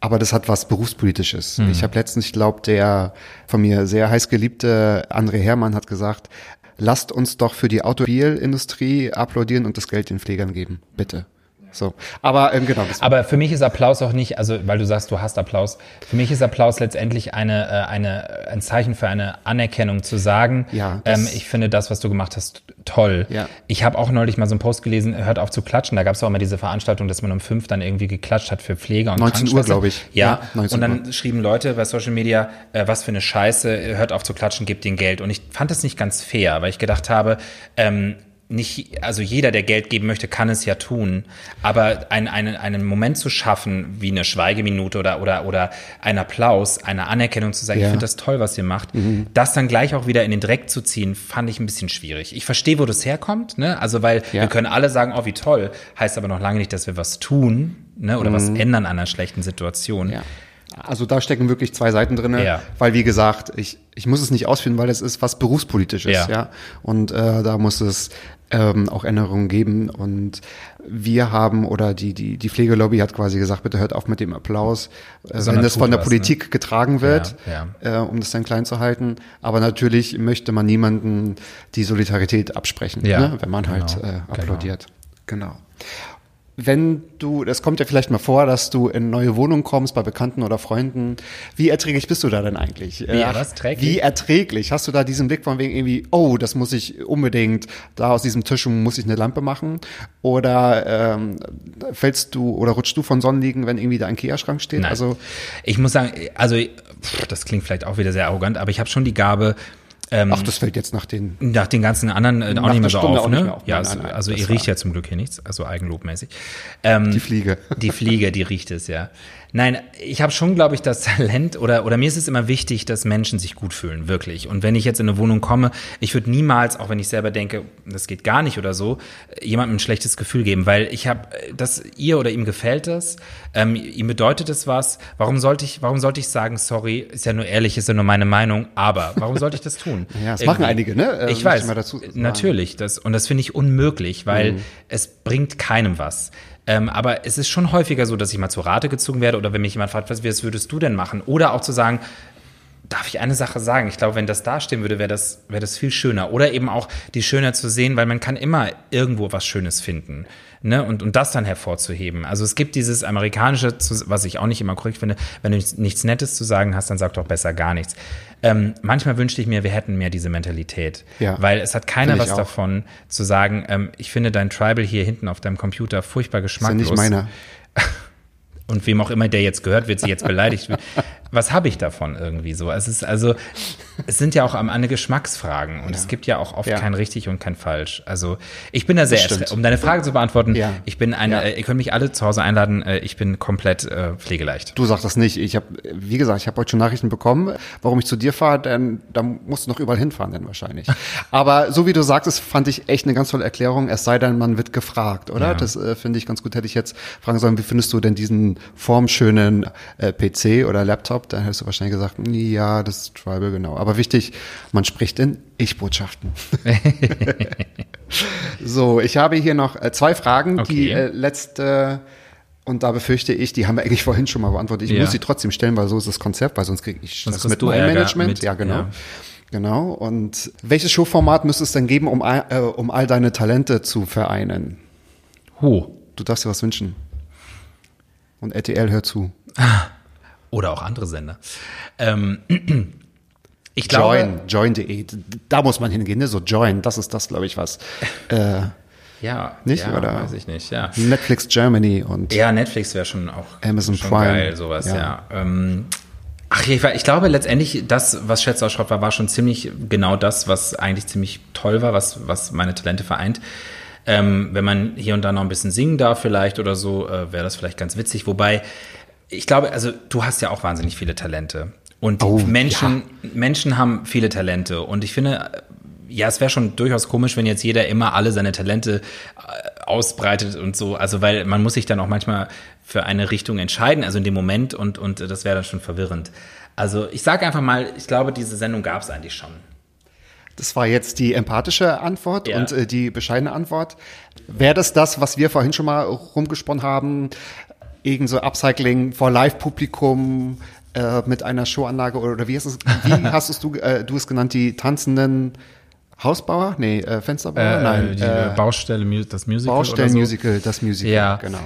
Aber 0.02 0.18
das 0.18 0.32
hat 0.32 0.48
was 0.48 0.66
Berufspolitisches. 0.66 1.58
Mhm. 1.58 1.70
Ich 1.70 1.84
habe 1.84 1.94
letztens, 1.94 2.26
ich 2.26 2.32
glaube, 2.32 2.60
der 2.60 3.14
von 3.46 3.62
mir 3.62 3.86
sehr 3.86 4.10
heiß 4.10 4.28
geliebte 4.28 5.06
André 5.10 5.38
Hermann 5.38 5.76
hat 5.76 5.86
gesagt, 5.86 6.28
lasst 6.76 7.12
uns 7.12 7.36
doch 7.36 7.54
für 7.54 7.68
die 7.68 7.82
Automobilindustrie 7.82 9.12
applaudieren 9.12 9.64
und 9.64 9.76
das 9.76 9.86
Geld 9.86 10.10
den 10.10 10.18
Pflegern 10.18 10.52
geben. 10.52 10.80
Bitte. 10.96 11.26
So. 11.72 11.94
Aber 12.20 12.54
ähm, 12.54 12.66
genau, 12.66 12.82
Aber 13.00 13.24
für 13.24 13.36
mich 13.36 13.52
ist 13.52 13.62
Applaus 13.62 14.02
auch 14.02 14.12
nicht, 14.12 14.38
also 14.38 14.58
weil 14.66 14.78
du 14.78 14.86
sagst, 14.86 15.10
du 15.10 15.20
hast 15.20 15.38
Applaus. 15.38 15.78
Für 16.06 16.16
mich 16.16 16.30
ist 16.30 16.42
Applaus 16.42 16.80
letztendlich 16.80 17.34
eine, 17.34 17.66
äh, 17.66 17.90
eine, 17.90 18.48
ein 18.48 18.60
Zeichen 18.60 18.94
für 18.94 19.08
eine 19.08 19.44
Anerkennung 19.46 20.02
zu 20.02 20.18
sagen, 20.18 20.66
Ja, 20.72 21.02
ähm, 21.04 21.26
ich 21.34 21.48
finde 21.48 21.68
das, 21.68 21.90
was 21.90 22.00
du 22.00 22.08
gemacht 22.08 22.36
hast, 22.36 22.62
toll. 22.84 23.26
Ja. 23.28 23.48
Ich 23.66 23.84
habe 23.84 23.98
auch 23.98 24.10
neulich 24.10 24.36
mal 24.36 24.46
so 24.46 24.52
einen 24.52 24.60
Post 24.60 24.82
gelesen, 24.82 25.16
hört 25.16 25.38
auf 25.38 25.50
zu 25.50 25.62
klatschen. 25.62 25.96
Da 25.96 26.02
gab 26.02 26.14
es 26.14 26.22
auch 26.22 26.28
immer 26.28 26.38
diese 26.38 26.58
Veranstaltung, 26.58 27.08
dass 27.08 27.22
man 27.22 27.32
um 27.32 27.40
fünf 27.40 27.66
dann 27.66 27.80
irgendwie 27.80 28.08
geklatscht 28.08 28.50
hat 28.50 28.62
für 28.62 28.76
Pfleger 28.76 29.12
und 29.12 29.20
19 29.20 29.48
Uhr, 29.52 29.62
glaube 29.62 29.88
ich. 29.88 30.04
Ja, 30.12 30.26
Ja, 30.26 30.40
19 30.54 30.74
und 30.74 30.80
dann 30.80 31.12
schrieben 31.12 31.40
Leute 31.40 31.74
bei 31.74 31.84
Social 31.84 32.12
Media, 32.12 32.50
äh, 32.72 32.86
was 32.86 33.02
für 33.04 33.10
eine 33.10 33.20
Scheiße, 33.20 33.96
hört 33.96 34.12
auf 34.12 34.22
zu 34.22 34.34
klatschen, 34.34 34.66
gebt 34.66 34.84
ihnen 34.84 34.96
Geld. 34.96 35.20
Und 35.20 35.30
ich 35.30 35.42
fand 35.50 35.70
das 35.70 35.82
nicht 35.82 35.96
ganz 35.96 36.22
fair, 36.22 36.62
weil 36.62 36.70
ich 36.70 36.78
gedacht 36.78 37.10
habe, 37.10 37.38
ähm, 37.76 38.16
nicht, 38.52 39.02
also 39.02 39.22
jeder, 39.22 39.50
der 39.50 39.62
Geld 39.62 39.90
geben 39.90 40.06
möchte, 40.06 40.28
kann 40.28 40.48
es 40.48 40.64
ja 40.64 40.74
tun. 40.76 41.24
Aber 41.62 42.06
ein, 42.10 42.28
einen, 42.28 42.54
einen 42.56 42.84
Moment 42.84 43.16
zu 43.18 43.30
schaffen, 43.30 43.96
wie 44.00 44.10
eine 44.10 44.24
Schweigeminute 44.24 44.98
oder, 44.98 45.20
oder, 45.22 45.44
oder 45.46 45.70
ein 46.00 46.18
Applaus, 46.18 46.82
eine 46.84 47.06
Anerkennung 47.08 47.52
zu 47.52 47.64
sagen, 47.64 47.80
Ja. 47.80 47.86
ich 47.86 47.90
finde 47.90 48.04
das 48.04 48.16
toll, 48.16 48.38
was 48.40 48.56
ihr 48.58 48.64
macht, 48.64 48.90
das 49.34 49.54
dann 49.54 49.68
gleich 49.68 49.94
auch 49.94 50.06
wieder 50.06 50.24
in 50.24 50.30
den 50.30 50.40
Dreck 50.40 50.68
zu 50.70 50.82
ziehen, 50.82 51.14
fand 51.14 51.48
ich 51.50 51.58
ein 51.58 51.66
bisschen 51.66 51.88
schwierig. 51.88 52.36
Ich 52.36 52.44
verstehe, 52.44 52.78
wo 52.78 52.84
das 52.84 53.04
herkommt, 53.04 53.58
ne? 53.58 53.80
Also, 53.80 54.02
weil 54.02 54.22
Ja. 54.32 54.42
wir 54.42 54.48
können 54.48 54.66
alle 54.66 54.90
sagen, 54.90 55.12
oh, 55.16 55.24
wie 55.24 55.32
toll, 55.32 55.70
heißt 55.98 56.18
aber 56.18 56.28
noch 56.28 56.40
lange 56.40 56.58
nicht, 56.58 56.72
dass 56.72 56.86
wir 56.86 56.96
was 56.96 57.18
tun, 57.18 57.76
ne? 57.96 58.18
Oder 58.18 58.32
was 58.32 58.48
ändern 58.48 58.86
an 58.86 58.98
einer 58.98 59.06
schlechten 59.06 59.42
Situation. 59.42 60.10
Ja. 60.10 60.22
Also 60.78 61.06
da 61.06 61.20
stecken 61.20 61.48
wirklich 61.48 61.74
zwei 61.74 61.90
Seiten 61.90 62.16
drin, 62.16 62.36
Ja. 62.38 62.62
weil 62.78 62.92
wie 62.94 63.04
gesagt, 63.04 63.52
ich, 63.56 63.78
ich 63.94 64.06
muss 64.06 64.20
es 64.22 64.30
nicht 64.30 64.46
ausführen, 64.46 64.78
weil 64.78 64.88
es 64.88 65.00
ist 65.00 65.22
was 65.22 65.38
berufspolitisches, 65.38 66.12
ja. 66.12 66.28
Ja. 66.28 66.48
Und 66.82 67.10
äh, 67.10 67.42
da 67.42 67.58
muss 67.58 67.80
es 67.80 68.10
ähm, 68.50 68.88
auch 68.90 69.04
Änderungen 69.04 69.48
geben. 69.48 69.88
Und 69.90 70.40
wir 70.86 71.32
haben 71.32 71.64
oder 71.66 71.94
die 71.94 72.12
die 72.14 72.36
die 72.36 72.48
Pflegelobby 72.50 72.98
hat 72.98 73.14
quasi 73.14 73.38
gesagt, 73.38 73.62
bitte 73.62 73.78
hört 73.78 73.94
auf 73.94 74.08
mit 74.08 74.20
dem 74.20 74.34
Applaus, 74.34 74.90
äh, 75.28 75.44
wenn 75.46 75.62
das 75.62 75.76
von 75.76 75.90
der 75.90 76.00
was, 76.00 76.04
Politik 76.06 76.50
getragen 76.50 77.00
wird, 77.00 77.34
Ja, 77.46 77.68
Äh, 77.80 77.98
um 78.06 78.20
das 78.20 78.30
dann 78.30 78.44
klein 78.44 78.64
zu 78.66 78.78
halten. 78.78 79.16
Aber 79.40 79.60
natürlich 79.60 80.18
möchte 80.18 80.52
man 80.52 80.66
niemanden 80.66 81.36
die 81.74 81.84
Solidarität 81.84 82.56
absprechen, 82.56 83.04
Ja, 83.06 83.20
ne? 83.20 83.36
wenn 83.40 83.50
man 83.50 83.68
halt 83.68 83.96
genau, 84.00 84.08
äh, 84.08 84.20
applaudiert. 84.28 84.86
Genau. 85.26 85.56
Wenn 86.56 87.02
du, 87.18 87.44
das 87.44 87.62
kommt 87.62 87.80
ja 87.80 87.86
vielleicht 87.86 88.10
mal 88.10 88.18
vor, 88.18 88.44
dass 88.44 88.68
du 88.68 88.88
in 88.88 89.08
neue 89.08 89.36
Wohnungen 89.36 89.64
kommst 89.64 89.94
bei 89.94 90.02
Bekannten 90.02 90.42
oder 90.42 90.58
Freunden. 90.58 91.16
Wie 91.56 91.70
erträglich 91.70 92.08
bist 92.08 92.22
du 92.24 92.28
da 92.28 92.42
denn 92.42 92.58
eigentlich? 92.58 93.00
Wie, 93.08 93.24
Ach, 93.24 93.34
was, 93.34 93.54
träglich? 93.54 93.88
Wie 93.88 93.98
erträglich? 94.00 94.70
Hast 94.70 94.86
du 94.86 94.92
da 94.92 95.02
diesen 95.02 95.28
Blick 95.28 95.44
von 95.44 95.58
wegen 95.58 95.74
irgendwie, 95.74 96.06
oh, 96.10 96.36
das 96.36 96.54
muss 96.54 96.74
ich 96.74 97.06
unbedingt, 97.06 97.68
da 97.96 98.10
aus 98.10 98.20
diesem 98.20 98.44
Tisch 98.44 98.66
muss 98.66 98.98
ich 98.98 99.06
eine 99.06 99.14
Lampe 99.14 99.40
machen? 99.40 99.80
Oder 100.20 101.16
ähm, 101.16 101.36
fällst 101.92 102.34
du 102.34 102.50
oder 102.50 102.72
rutschst 102.72 102.98
du 102.98 103.02
von 103.02 103.22
Sonnenliegen, 103.22 103.66
wenn 103.66 103.78
irgendwie 103.78 103.98
der 103.98 104.10
Ikea-Schrank 104.10 104.60
steht? 104.60 104.80
Nein. 104.82 104.90
Also 104.90 105.16
ich 105.64 105.78
muss 105.78 105.92
sagen, 105.92 106.12
also 106.34 106.56
pff, 106.56 107.26
das 107.28 107.46
klingt 107.46 107.64
vielleicht 107.64 107.86
auch 107.86 107.96
wieder 107.96 108.12
sehr 108.12 108.26
arrogant, 108.26 108.58
aber 108.58 108.70
ich 108.70 108.78
habe 108.78 108.90
schon 108.90 109.04
die 109.04 109.14
Gabe, 109.14 109.56
Ach, 110.12 110.42
das 110.42 110.58
fällt 110.58 110.76
jetzt 110.76 110.92
nach 110.92 111.06
den. 111.06 111.36
nach 111.40 111.66
den 111.66 111.82
ganzen 111.82 112.10
anderen 112.10 112.42
äh, 112.42 112.60
auch 112.60 112.70
nicht 112.70 112.80
mehr 112.80 112.90
so 112.90 112.98
auf, 112.98 113.18
auch 113.18 113.28
nicht 113.28 113.38
ne? 113.38 113.44
mehr 113.44 113.54
auf. 113.56 113.62
Ja, 113.66 113.76
Nein, 113.76 113.82
es, 113.82 113.94
nein, 113.94 114.04
nein, 114.04 114.14
also 114.14 114.32
ihr 114.32 114.48
riecht 114.48 114.66
ja 114.66 114.76
zum 114.76 114.92
Glück 114.92 115.06
hier 115.06 115.16
nichts, 115.16 115.44
also 115.44 115.64
eigenlobmäßig. 115.66 116.28
Ähm, 116.82 117.10
Die 117.10 117.20
Fliege. 117.20 117.58
Die 117.78 117.90
Fliege, 117.90 118.32
die 118.32 118.42
riecht 118.42 118.70
es, 118.70 118.86
ja. 118.86 119.10
Nein, 119.54 119.78
ich 120.02 120.22
habe 120.22 120.32
schon, 120.32 120.54
glaube 120.54 120.74
ich, 120.74 120.80
das 120.80 121.02
Talent 121.02 121.58
oder, 121.58 121.84
oder 121.84 121.98
mir 121.98 122.08
ist 122.08 122.16
es 122.16 122.26
immer 122.26 122.48
wichtig, 122.48 122.86
dass 122.86 123.04
Menschen 123.04 123.38
sich 123.38 123.54
gut 123.54 123.74
fühlen, 123.74 124.08
wirklich. 124.08 124.48
Und 124.48 124.62
wenn 124.62 124.74
ich 124.74 124.86
jetzt 124.86 124.98
in 124.98 125.08
eine 125.10 125.18
Wohnung 125.18 125.42
komme, 125.42 125.70
ich 126.00 126.14
würde 126.14 126.30
niemals, 126.30 126.80
auch 126.80 126.88
wenn 126.88 126.98
ich 126.98 127.08
selber 127.08 127.30
denke, 127.30 127.62
das 127.84 128.06
geht 128.06 128.24
gar 128.24 128.42
nicht 128.42 128.56
oder 128.56 128.72
so, 128.72 128.96
jemandem 129.42 129.76
ein 129.76 129.78
schlechtes 129.78 130.16
Gefühl 130.16 130.42
geben, 130.42 130.64
weil 130.64 130.88
ich 130.90 131.06
habe, 131.06 131.28
dass 131.54 131.82
ihr 131.98 132.18
oder 132.18 132.30
ihm 132.30 132.46
gefällt 132.46 132.86
das, 132.86 133.16
ähm, 133.52 133.76
ihm 133.76 134.06
bedeutet 134.06 134.48
es 134.48 134.66
was. 134.66 134.98
Warum 135.18 135.38
sollte 135.38 135.66
ich, 135.66 135.82
warum 135.82 135.98
sollte 135.98 136.20
ich 136.20 136.28
sagen, 136.28 136.56
sorry, 136.56 137.00
ist 137.00 137.26
ja 137.26 137.34
nur 137.34 137.44
ehrlich, 137.44 137.76
ist 137.76 137.88
ja 137.88 137.94
nur 137.94 138.04
meine 138.04 138.24
Meinung, 138.24 138.68
aber 138.74 139.12
warum 139.16 139.36
sollte 139.36 139.56
ich 139.56 139.62
das 139.62 139.76
tun? 139.76 140.06
Ja, 140.22 140.32
das 140.32 140.44
machen 140.44 140.64
einige, 140.64 140.94
ne? 140.94 141.18
Äh, 141.18 141.32
ich 141.32 141.44
weiß, 141.44 141.68
ich 141.68 142.14
natürlich, 142.14 142.76
das, 142.76 142.98
und 142.98 143.12
das 143.12 143.26
finde 143.26 143.40
ich 143.40 143.56
unmöglich, 143.56 144.24
weil 144.24 144.56
es 144.88 145.08
bringt 145.08 145.58
keinem 145.58 145.98
was. 145.98 146.30
Ähm, 146.66 146.88
aber 146.88 147.26
es 147.26 147.38
ist 147.38 147.48
schon 147.48 147.72
häufiger 147.72 148.06
so, 148.06 148.16
dass 148.16 148.32
ich 148.32 148.38
mal 148.38 148.48
zur 148.48 148.66
Rate 148.66 148.88
gezogen 148.88 149.20
werde 149.20 149.38
oder 149.38 149.52
wenn 149.52 149.62
mich 149.62 149.74
jemand 149.74 149.90
fragt, 149.90 150.10
was, 150.10 150.22
was 150.22 150.44
würdest 150.44 150.70
du 150.70 150.78
denn 150.78 150.94
machen? 150.94 151.20
Oder 151.22 151.52
auch 151.54 151.60
zu 151.60 151.72
sagen, 151.72 152.00
darf 152.88 153.08
ich 153.08 153.20
eine 153.20 153.34
Sache 153.34 153.58
sagen? 153.58 153.88
Ich 153.88 153.96
glaube, 153.96 154.14
wenn 154.14 154.26
das 154.26 154.42
dastehen 154.42 154.82
würde, 154.82 154.98
wäre 154.98 155.08
das, 155.08 155.42
wäre 155.48 155.60
das 155.60 155.78
viel 155.78 155.90
schöner. 155.90 156.32
Oder 156.32 156.52
eben 156.52 156.68
auch 156.68 156.88
die 157.14 157.22
Schöner 157.22 157.52
zu 157.52 157.68
sehen, 157.68 157.96
weil 157.96 158.06
man 158.06 158.20
kann 158.20 158.36
immer 158.36 158.68
irgendwo 158.90 159.32
was 159.32 159.44
Schönes 159.44 159.80
finden. 159.80 160.26
Ne? 160.62 160.84
Und, 160.84 161.02
und 161.02 161.16
das 161.16 161.32
dann 161.32 161.44
hervorzuheben. 161.44 162.24
Also 162.24 162.44
es 162.44 162.54
gibt 162.54 162.74
dieses 162.74 163.02
amerikanische, 163.02 163.74
was 164.06 164.24
ich 164.24 164.38
auch 164.38 164.46
nicht 164.46 164.60
immer 164.60 164.76
korrekt 164.76 164.98
finde, 164.98 165.16
wenn 165.42 165.52
du 165.52 165.58
nichts 165.76 166.04
Nettes 166.04 166.36
zu 166.36 166.44
sagen 166.44 166.76
hast, 166.76 166.90
dann 166.90 166.98
sag 166.98 167.14
doch 167.14 167.26
besser 167.26 167.52
gar 167.52 167.74
nichts. 167.74 167.96
Ähm, 168.42 168.74
manchmal 168.82 169.16
wünschte 169.16 169.40
ich 169.40 169.46
mir, 169.46 169.62
wir 169.62 169.70
hätten 169.70 169.96
mehr 169.96 170.10
diese 170.10 170.28
Mentalität. 170.28 171.04
Ja. 171.20 171.40
Weil 171.40 171.60
es 171.60 171.74
hat 171.74 171.86
keiner 171.86 172.18
was 172.18 172.32
auch. 172.32 172.38
davon 172.38 172.84
zu 173.08 173.24
sagen, 173.24 173.64
ähm, 173.68 173.90
ich 173.98 174.10
finde 174.10 174.32
dein 174.32 174.50
Tribal 174.50 174.84
hier 174.84 175.04
hinten 175.04 175.28
auf 175.28 175.40
deinem 175.40 175.56
Computer 175.56 176.02
furchtbar 176.02 176.38
Ist 176.38 176.60
ja 176.60 176.68
geschmacklos 176.68 176.90
nicht 176.90 176.96
meiner. 176.96 177.28
und 178.66 178.86
wem 178.86 179.00
auch 179.00 179.10
immer 179.10 179.28
der 179.28 179.42
jetzt 179.42 179.62
gehört, 179.62 179.86
wird 179.86 180.00
sie 180.00 180.08
jetzt 180.08 180.26
beleidigt. 180.26 180.68
Was 181.32 181.50
habe 181.50 181.66
ich 181.68 181.78
davon 181.78 182.14
irgendwie 182.14 182.52
so? 182.52 182.70
Es 182.70 182.86
ist 182.88 183.04
also, 183.04 183.34
es 184.06 184.18
sind 184.18 184.34
ja 184.34 184.44
auch 184.44 184.54
am 184.54 184.68
Ende 184.68 184.86
Geschmacksfragen 184.86 185.80
und 185.84 185.94
es 185.96 186.06
gibt 186.06 186.26
ja 186.26 186.36
auch 186.36 186.52
oft 186.56 186.68
Ja. 186.68 186.78
kein 186.78 186.92
richtig 186.92 187.26
und 187.28 187.40
kein 187.40 187.56
falsch. 187.56 188.02
Also 188.04 188.36
ich 188.70 188.86
bin 188.86 188.98
da 188.98 189.06
sehr, 189.06 189.18
um 189.50 189.62
deine 189.62 189.78
Frage 189.78 190.02
zu 190.02 190.12
beantworten, 190.12 190.54
Ja. 190.54 190.72
ich 190.84 190.98
bin 190.98 191.14
eine, 191.14 191.48
Ja. 191.50 191.56
ihr 191.56 191.62
könnt 191.64 191.78
mich 191.78 191.92
alle 191.94 192.12
zu 192.12 192.26
Hause 192.26 192.42
einladen, 192.42 192.82
äh, 192.82 192.98
ich 192.98 193.16
bin 193.16 193.38
komplett 193.38 193.84
äh, 193.84 194.12
pflegeleicht. 194.16 194.78
Du 194.78 194.84
sagst 194.84 195.06
das 195.06 195.16
nicht. 195.16 195.38
Ich 195.38 195.56
habe, 195.56 195.64
wie 195.94 196.18
gesagt, 196.18 196.38
ich 196.42 196.46
habe 196.46 196.58
heute 196.60 196.70
schon 196.72 196.78
Nachrichten 196.80 197.08
bekommen, 197.08 197.56
warum 197.80 197.98
ich 197.98 198.04
zu 198.04 198.16
dir 198.16 198.34
fahre, 198.34 198.60
denn 198.60 199.00
da 199.14 199.22
musst 199.22 199.66
du 199.66 199.70
noch 199.70 199.80
überall 199.80 199.98
hinfahren, 199.98 200.32
denn 200.32 200.46
wahrscheinlich. 200.46 200.86
Aber 201.30 201.72
so 201.72 201.86
wie 201.86 201.94
du 201.94 202.02
sagtest, 202.02 202.40
fand 202.40 202.68
ich 202.68 202.90
echt 202.90 203.06
eine 203.06 203.14
ganz 203.14 203.30
tolle 203.30 203.44
Erklärung. 203.44 203.88
Es 203.88 204.04
sei 204.04 204.18
denn, 204.18 204.36
man 204.36 204.58
wird 204.58 204.74
gefragt, 204.74 205.30
oder? 205.30 205.48
Ja. 205.48 205.54
Das 205.54 205.76
äh, 205.76 205.94
finde 205.96 206.18
ich 206.18 206.26
ganz 206.26 206.42
gut. 206.42 206.54
Hätte 206.54 206.66
ich 206.66 206.74
jetzt 206.74 206.94
fragen 207.22 207.38
sollen, 207.38 207.56
wie 207.56 207.62
findest 207.62 207.90
du 207.94 208.00
denn 208.00 208.14
diesen 208.14 208.58
formschönen 208.74 209.66
äh, 209.96 210.12
PC 210.12 210.68
oder 210.68 210.84
Laptop? 210.84 211.21
Dann 211.28 211.42
hättest 211.42 211.62
du 211.62 211.66
wahrscheinlich 211.66 211.94
gesagt, 211.94 212.16
ja, 212.28 212.82
das 212.82 212.98
ist 213.02 213.14
Tribal, 213.14 213.50
genau. 213.50 213.76
Aber 213.76 213.96
wichtig, 213.96 214.32
man 214.72 214.84
spricht 214.84 215.18
in 215.18 215.38
Ich-Botschaften. 215.58 216.30
so, 218.64 219.00
ich 219.00 219.16
habe 219.16 219.36
hier 219.36 219.54
noch 219.54 219.80
äh, 219.80 219.92
zwei 219.92 220.14
Fragen. 220.14 220.56
Die 220.58 220.62
Okay. 220.62 220.90
äh, 220.92 221.06
letzte 221.08 222.00
und 222.64 222.84
da 222.84 222.92
befürchte 222.92 223.32
ich, 223.32 223.52
die 223.52 223.66
haben 223.66 223.76
wir 223.76 223.82
eigentlich 223.82 224.04
vorhin 224.04 224.26
schon 224.28 224.40
mal 224.42 224.50
beantwortet. 224.50 224.88
Ich 224.88 224.94
Ja. 224.96 225.02
muss 225.02 225.10
sie 225.10 225.18
trotzdem 225.18 225.50
stellen, 225.50 225.76
weil 225.76 225.88
so 225.88 225.98
ist 225.98 226.06
das 226.06 226.20
Konzept, 226.20 226.56
weil 226.56 226.64
sonst 226.64 226.82
kriege 226.82 227.00
ich 227.02 227.24
Sonst 227.24 227.40
kriegst 227.40 227.48
mit 227.50 227.62
meinem 227.62 227.86
Management. 227.92 228.28
mit- 228.28 228.42
ja, 228.42 228.54
genau. 228.54 228.74
ja. 228.74 228.90
Genau. 229.50 229.90
Und 229.92 230.52
welches 230.62 230.92
Showformat 230.92 231.44
müsste 231.44 231.64
es 231.64 231.72
denn 231.72 231.86
geben, 231.86 232.06
um, 232.08 232.22
all- 232.22 232.46
äh, 232.50 232.58
um 232.60 232.90
all 232.90 233.06
deine 233.06 233.32
Talente 233.32 233.82
zu 233.82 234.06
vereinen? 234.06 234.78
Ho. 235.60 235.98
Du 236.16 236.24
darfst 236.24 236.44
dir 236.44 236.48
was 236.50 236.62
wünschen. 236.62 236.94
Und 238.40 238.54
RTL 238.54 238.90
hört 238.90 239.06
zu. 239.06 239.30
Oder 240.52 240.70
auch 240.70 240.82
andere 240.82 241.06
Sender. 241.06 241.38
Ähm, 241.98 242.38
ich 243.74 243.88
glaube, 243.88 244.18
Join, 244.46 244.74
join.de. 244.74 245.06
Da 245.48 245.62
muss 245.62 245.80
man 245.80 245.90
hingehen, 245.90 246.18
ne? 246.18 246.28
So 246.28 246.38
join, 246.40 246.82
das 246.82 246.98
ist 246.98 247.12
das, 247.14 247.28
glaube 247.28 247.46
ich, 247.46 247.56
was. 247.56 247.78
Äh, 248.28 248.60
ja, 249.22 249.56
Nicht, 249.64 249.86
ja, 249.86 249.96
oder? 249.96 250.14
weiß 250.14 250.32
ich 250.34 250.46
nicht, 250.46 250.70
ja. 250.70 250.90
Netflix 250.96 251.48
Germany 251.48 252.02
und 252.02 252.34
Ja, 252.34 252.52
Netflix 252.52 252.94
wäre 252.94 253.06
schon 253.06 253.30
auch 253.30 253.46
Amazon 253.64 253.96
schon 253.96 254.10
Prime. 254.10 254.24
geil, 254.26 254.56
sowas, 254.56 254.86
Ja. 254.86 254.96
ja. 254.96 255.22
Ähm, 255.30 255.86
ach, 256.50 256.66
ich, 256.68 256.84
ich 256.84 257.02
glaube 257.04 257.28
letztendlich, 257.28 257.84
das, 257.88 258.28
was 258.28 258.42
Schätzer 258.42 258.68
Schrott 258.68 258.90
war, 258.90 259.00
war 259.00 259.10
schon 259.10 259.28
ziemlich 259.28 259.72
genau 259.88 260.16
das, 260.16 260.48
was 260.48 260.74
eigentlich 260.74 261.06
ziemlich 261.06 261.40
toll 261.54 261.80
war, 261.80 261.94
was, 261.94 262.28
was 262.28 262.52
meine 262.52 262.74
Talente 262.74 263.04
vereint. 263.04 263.40
Ähm, 264.04 264.50
wenn 264.52 264.64
man 264.64 264.94
hier 264.96 265.14
und 265.14 265.22
da 265.22 265.30
noch 265.32 265.42
ein 265.42 265.48
bisschen 265.48 265.70
singen 265.70 265.96
darf 265.96 266.20
vielleicht 266.20 266.58
oder 266.58 266.74
so, 266.74 267.08
äh, 267.08 267.32
wäre 267.32 267.44
das 267.44 267.54
vielleicht 267.56 267.78
ganz 267.78 267.96
witzig. 267.96 268.26
Wobei, 268.26 268.62
ich 269.32 269.46
glaube, 269.46 269.72
also 269.72 269.92
du 270.08 270.24
hast 270.24 270.40
ja 270.42 270.50
auch 270.50 270.62
wahnsinnig 270.62 270.96
viele 270.96 271.14
Talente. 271.14 271.72
Und 272.00 272.22
Oh, 272.22 272.38
Menschen, 272.38 273.02
Menschen 273.22 273.78
haben 273.78 274.04
viele 274.06 274.28
Talente. 274.28 274.82
Und 274.82 275.04
ich 275.04 275.12
finde, 275.12 275.50
ja, 276.08 276.26
es 276.28 276.40
wäre 276.40 276.50
schon 276.50 276.76
durchaus 276.76 277.08
komisch, 277.08 277.36
wenn 277.36 277.46
jetzt 277.46 277.62
jeder 277.62 277.86
immer 277.88 278.14
alle 278.14 278.32
seine 278.32 278.52
Talente 278.52 279.00
äh, 279.36 279.80
ausbreitet 279.86 280.56
und 280.56 280.76
so. 280.76 280.96
Also, 280.96 281.22
weil 281.22 281.44
man 281.44 281.62
muss 281.62 281.74
sich 281.74 281.86
dann 281.86 282.00
auch 282.00 282.08
manchmal 282.08 282.48
für 282.84 283.04
eine 283.04 283.30
Richtung 283.30 283.58
entscheiden, 283.58 284.04
also 284.04 284.18
in 284.18 284.24
dem 284.24 284.34
Moment 284.34 284.74
und, 284.74 284.98
und 284.98 285.20
äh, 285.20 285.26
das 285.28 285.44
wäre 285.44 285.54
dann 285.54 285.64
schon 285.64 285.80
verwirrend. 285.80 286.30
Also, 286.76 287.08
ich 287.10 287.22
sage 287.22 287.46
einfach 287.46 287.60
mal, 287.60 287.86
ich 287.96 288.06
glaube, 288.08 288.32
diese 288.32 288.56
Sendung 288.56 288.82
gab 288.82 289.02
es 289.02 289.10
eigentlich 289.10 289.34
schon. 289.34 289.50
Das 290.56 290.76
war 290.76 290.86
jetzt 290.86 291.18
die 291.18 291.32
empathische 291.34 292.00
Antwort 292.00 292.48
Ja. 292.48 292.58
und 292.58 292.72
äh, 292.72 292.86
die 292.86 293.10
bescheidene 293.10 293.52
Antwort. 293.52 293.96
Wäre 294.48 294.74
das 294.74 294.92
das, 294.92 295.20
was 295.20 295.38
wir 295.38 295.48
vorhin 295.50 295.72
schon 295.72 295.86
mal 295.86 296.02
rumgesponnen 296.02 296.82
haben? 296.82 297.30
Irgend 298.02 298.28
so 298.28 298.40
Upcycling 298.40 299.12
vor 299.12 299.30
Live-Publikum 299.30 300.58
äh, 300.94 301.22
mit 301.26 301.42
einer 301.42 301.66
Showanlage 301.66 302.18
oder, 302.18 302.32
oder 302.32 302.48
wie 302.48 302.56
hast, 302.56 302.66
es, 302.66 302.78
wie 303.04 303.12
hast 303.28 303.62
du, 303.62 303.74
äh, 303.74 304.04
du 304.04 304.16
es 304.16 304.26
genannt, 304.26 304.54
die 304.54 304.76
tanzenden 304.76 305.52
Hausbauer? 306.22 306.74
Nee, 306.78 307.00
äh, 307.00 307.20
Fensterbauer? 307.20 307.80
Nein, 307.80 308.16
die 308.16 308.22
äh, 308.22 308.52
Baustelle, 308.56 309.04
das 309.24 309.46
Musical 309.46 309.74
oder 309.76 309.84
so. 309.84 309.92
Baustellenmusical, 309.92 310.60
das 310.60 310.82
Musical, 310.82 311.12
Ja. 311.12 311.36
genau. 311.36 311.58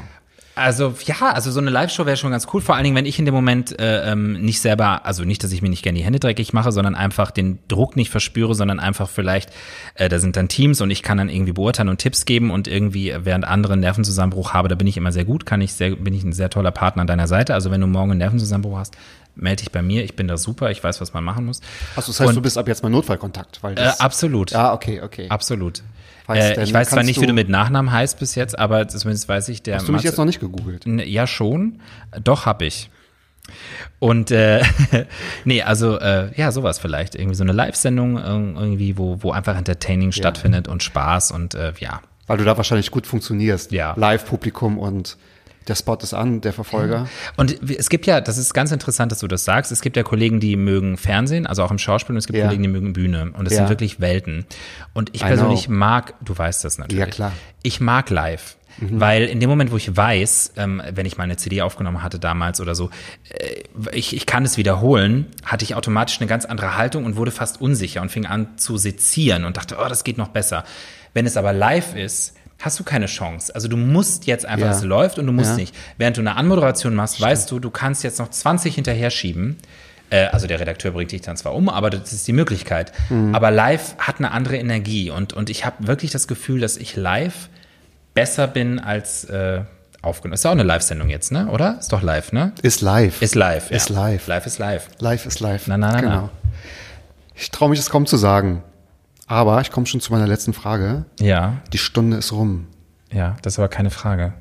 Also 0.57 0.95
ja, 1.05 1.33
also 1.33 1.51
so 1.51 1.61
eine 1.61 1.69
Live-Show 1.69 2.07
wäre 2.07 2.17
schon 2.17 2.31
ganz 2.31 2.47
cool. 2.53 2.63
Vor 2.63 2.75
allen 2.77 2.85
Dingen, 2.85 2.97
wenn 2.97 3.05
ich 3.05 3.19
in 3.19 3.27
dem 3.27 3.35
Moment 3.35 3.79
äh, 3.79 4.11
ähm, 4.11 4.33
nicht 4.41 4.61
selber, 4.61 5.05
also 5.05 5.23
nicht, 5.25 5.45
dass 5.45 5.53
ich 5.53 5.61
mir 5.61 5.69
nicht 5.69 5.83
gerne 5.83 5.99
die 5.99 6.05
Hände 6.05 6.19
dreckig 6.19 6.55
mache, 6.55 6.73
sondern 6.73 6.95
einfach 6.95 7.31
den 7.31 7.59
Druck 7.69 7.95
nicht 7.95 8.09
verspüre, 8.11 8.55
sondern 8.55 8.81
einfach 8.81 9.09
vielleicht, 9.09 9.51
äh, 9.97 10.09
da 10.09 10.19
sind 10.19 10.35
dann 10.37 10.49
Teams 10.49 10.81
und 10.81 10.91
ich 10.91 11.03
kann 11.03 11.19
dann 11.19 11.29
irgendwie 11.29 11.53
beurteilen 11.53 11.91
und 11.91 11.99
Tipps 11.99 12.25
geben 12.25 12.51
und 12.51 12.69
irgendwie 12.69 13.11
äh, 13.11 13.25
während 13.25 13.45
andere 13.47 13.75
einen 13.75 13.83
Nervenzusammenbruch 13.83 14.55
habe, 14.55 14.69
da 14.69 14.75
bin 14.77 14.87
ich 14.87 14.97
immer 14.97 15.13
sehr 15.13 15.27
gut, 15.27 15.45
kann 15.45 15.61
ich 15.61 15.75
sehr, 15.75 15.95
bin 15.95 16.15
ich 16.15 16.25
ein 16.25 16.33
sehr 16.33 16.49
toller 16.49 16.71
Partner 16.71 17.03
an 17.03 17.07
deiner 17.07 17.29
Seite. 17.29 17.53
Also 17.53 17.71
wenn 17.71 17.83
du 17.83 17.87
morgen 17.87 18.13
einen 18.13 18.19
Nervenzusammenbruch 18.19 18.79
hast, 18.79 18.97
melde 19.35 19.57
dich 19.63 19.71
bei 19.73 19.83
mir. 19.83 20.05
Ich 20.05 20.17
bin 20.17 20.27
da 20.27 20.39
super, 20.39 20.71
ich 20.71 20.83
weiß, 20.83 21.03
was 21.03 21.13
man 21.13 21.23
machen 21.23 21.45
muss. 21.45 21.61
Achso, 21.97 22.13
das 22.13 22.21
heißt, 22.21 22.29
Und- 22.31 22.35
du 22.37 22.41
bist 22.41 22.57
ab 22.57 22.67
jetzt 22.67 22.83
mein 22.83 22.93
Notfallkontakt, 22.93 23.63
weil 23.63 23.73
Äh, 23.75 23.77
das, 23.77 24.01
absolut. 24.01 24.55
Ah, 24.55 24.73
okay, 24.73 25.03
okay. 25.03 25.29
Absolut. 25.29 25.83
Äh, 26.29 26.63
ich 26.65 26.73
weiß 26.73 26.91
zwar 26.91 27.03
nicht, 27.03 27.21
wie 27.21 27.27
du 27.27 27.33
mit 27.33 27.49
Nachnamen 27.49 27.93
heißt 27.93 28.19
bis 28.19 28.35
jetzt, 28.35 28.59
aber 28.59 28.89
zumindest 28.89 29.29
weiß 29.29 29.49
ich, 29.49 29.63
der 29.63 29.77
Hast 29.77 29.89
du 29.89 29.93
mich 29.93 30.01
Matze- 30.01 30.07
jetzt 30.09 30.19
noch 30.19 30.25
nicht 30.25 30.41
gegoogelt? 30.41 30.85
Ja, 30.87 31.27
schon. 31.27 31.81
Doch, 32.23 32.47
hab 32.47 32.63
ich. 32.63 32.91
Und 33.99 34.31
äh, 34.33 34.63
nee, 35.45 35.63
also 35.63 35.99
äh, 36.01 36.31
ja, 36.37 36.51
sowas 36.53 36.79
vielleicht. 36.79 37.15
Irgendwie 37.15 37.37
so 37.37 37.45
eine 37.45 37.53
Live-Sendung 37.53 38.19
irgendwie, 38.19 38.99
wo, 38.99 39.23
wo 39.23 39.31
einfach 39.33 39.57
Entertaining 39.57 40.13
stattfindet 40.13 40.69
und 40.69 40.83
Spaß 40.83 41.31
und 41.33 41.55
äh, 41.55 41.73
ja. 41.79 42.01
Weil 42.27 42.39
du 42.39 42.45
da 42.45 42.57
wahrscheinlich 42.57 42.91
gut 42.91 43.07
funktionierst. 43.07 43.71
Ja. 43.71 43.95
Live-Publikum 43.97 44.79
und 44.79 45.17
der 45.69 45.75
Spot 45.75 45.97
ist 46.03 46.15
an, 46.15 46.41
der 46.41 46.53
Verfolger. 46.53 47.09
Und 47.37 47.71
es 47.71 47.89
gibt 47.89 48.07
ja, 48.07 48.21
das 48.21 48.39
ist 48.39 48.55
ganz 48.55 48.73
interessant, 48.73 49.13
dass 49.13 49.19
du 49.21 49.29
das 49.29 49.45
sagst, 49.45 49.73
es 49.73 49.81
gibt 49.81 49.97
ja 49.97 50.03
Kollegen, 50.03 50.41
die 50.41 50.57
mögen 50.57 50.97
Fernsehen, 50.97 51.47
also 51.47 51.63
auch 51.63 51.71
im 51.71 51.79
Schauspiel, 51.79 52.15
und 52.15 52.19
es 52.19 52.27
gibt 52.27 52.39
Ja. 52.39 52.45
Kollegen, 52.47 52.63
die 52.63 52.69
mögen 52.69 52.93
Bühne. 52.93 53.31
Und 53.37 53.45
das 53.45 53.53
Ja. 53.55 53.59
sind 53.61 53.69
wirklich 53.69 54.01
Welten. 54.01 54.47
Und 54.93 55.11
ich 55.15 55.23
I 55.23 55.27
persönlich 55.27 55.67
know. 55.67 55.77
mag, 55.77 56.15
du 56.25 56.37
weißt 56.37 56.65
das 56.65 56.79
natürlich. 56.79 56.99
Ja, 57.01 57.07
klar. 57.07 57.31
Mhm. 57.31 57.35
Ich 57.63 57.81
mag 57.81 58.11
live. 58.11 58.57
Weil 58.79 59.25
in 59.25 59.41
dem 59.41 59.49
Moment, 59.49 59.73
wo 59.73 59.79
ich 59.79 59.97
weiß, 59.97 60.53
ähm, 60.59 60.83
wenn 60.93 61.07
ich 61.07 61.17
meine 61.17 61.39
CD 61.39 61.63
aufgenommen 61.63 62.03
hatte 62.03 62.19
damals 62.19 62.61
oder 62.61 62.75
so, 62.75 62.91
äh, 63.31 63.63
ich, 63.93 64.15
ich 64.15 64.27
kann 64.27 64.45
es 64.45 64.59
wiederholen, 64.59 65.29
hatte 65.47 65.65
ich 65.65 65.75
automatisch 65.75 66.21
eine 66.21 66.29
ganz 66.29 66.45
andere 66.45 66.77
Haltung 66.77 67.07
und 67.07 67.17
wurde 67.17 67.31
fast 67.31 67.59
unsicher 67.59 68.03
und 68.03 68.11
fing 68.11 68.27
an 68.27 68.59
zu 68.59 68.77
sezieren 68.77 69.47
und 69.47 69.57
dachte, 69.57 69.79
oh, 69.83 69.89
das 69.89 70.05
geht 70.05 70.19
noch 70.19 70.29
besser. 70.29 70.63
Wenn 71.15 71.25
es 71.25 71.39
aber 71.39 71.55
live 71.55 71.97
ist, 71.97 72.36
hast 72.59 72.79
du 72.81 72.85
keine 72.85 73.07
Chance. 73.07 73.55
Also 73.55 73.69
du 73.69 73.77
musst 73.77 74.27
jetzt 74.27 74.47
einfach, 74.47 74.67
Ja. 74.67 74.73
es 74.73 74.83
läuft 74.83 75.19
und 75.19 75.27
du 75.27 75.33
musst 75.33 75.51
Ja. 75.51 75.57
nicht. 75.57 75.75
Während 75.99 76.17
du 76.17 76.21
eine 76.23 76.37
Anmoderation 76.37 76.95
machst, 76.95 77.21
weißt 77.21 77.51
du, 77.51 77.59
du 77.59 77.71
kannst 77.71 78.03
jetzt 78.03 78.19
noch 78.19 78.31
20 78.31 78.75
hinterher 78.75 79.11
schieben. 79.11 79.57
Äh, 80.11 80.27
Also 80.27 80.47
der 80.47 80.61
Redakteur 80.61 80.93
bringt 80.93 81.13
dich 81.13 81.21
dann 81.23 81.37
zwar 81.37 81.55
um, 81.55 81.69
aber 81.69 81.91
das 81.91 82.13
ist 82.13 82.27
die 82.29 82.33
Möglichkeit. 82.33 82.93
Mhm. 83.11 83.35
Aber 83.35 83.51
live 83.51 83.97
hat 83.99 84.19
eine 84.19 84.31
andere 84.31 84.57
Energie 84.57 85.11
und, 85.11 85.33
und 85.33 85.51
ich 85.51 85.65
habe 85.67 85.87
wirklich 85.87 86.11
das 86.13 86.29
Gefühl, 86.29 86.61
dass 86.61 86.77
ich 86.77 86.97
live 86.97 87.49
besser 88.15 88.47
bin 88.47 88.79
als 88.79 89.25
äh, 89.25 89.61
aufgenommen. 90.03 90.35
Ist 90.35 90.45
ja 90.45 90.51
auch 90.51 90.55
eine 90.55 90.63
Live-Sendung 90.63 91.09
jetzt, 91.11 91.33
ne? 91.33 91.49
Oder? 91.49 91.77
Ist 91.81 91.93
doch 91.93 92.03
live, 92.03 92.33
ne? 92.33 92.53
Ist 92.63 92.81
live. 92.81 93.21
Ist 93.21 93.35
live. 93.35 93.71
Ist 93.71 93.91
ja. 93.91 93.97
live. 93.97 94.27
Live 94.29 94.47
ist 94.47 94.59
live. 94.59 94.89
Live 95.01 95.27
ist 95.27 95.41
live. 95.41 95.67
Na, 95.67 95.77
na, 95.77 95.93
na, 95.93 96.01
genau. 96.01 96.11
na. 96.23 96.31
Ich 97.35 97.51
traue 97.51 97.69
mich 97.69 97.79
es 97.81 97.91
kaum 97.91 98.07
zu 98.07 98.17
sagen. 98.17 98.63
Aber 99.27 99.61
ich 99.61 99.71
komme 99.71 99.87
schon 99.87 100.01
zu 100.01 100.13
meiner 100.13 100.27
letzten 100.27 100.53
Frage. 100.53 101.05
Ja, 101.21 101.55
Die 101.73 101.79
Stunde 101.79 102.17
ist 102.19 102.33
rum. 102.33 102.67
ja, 103.13 103.37
das 103.43 103.55
ist 103.55 103.59
aber 103.59 103.69
keine 103.69 103.91
Frage. 103.91 104.35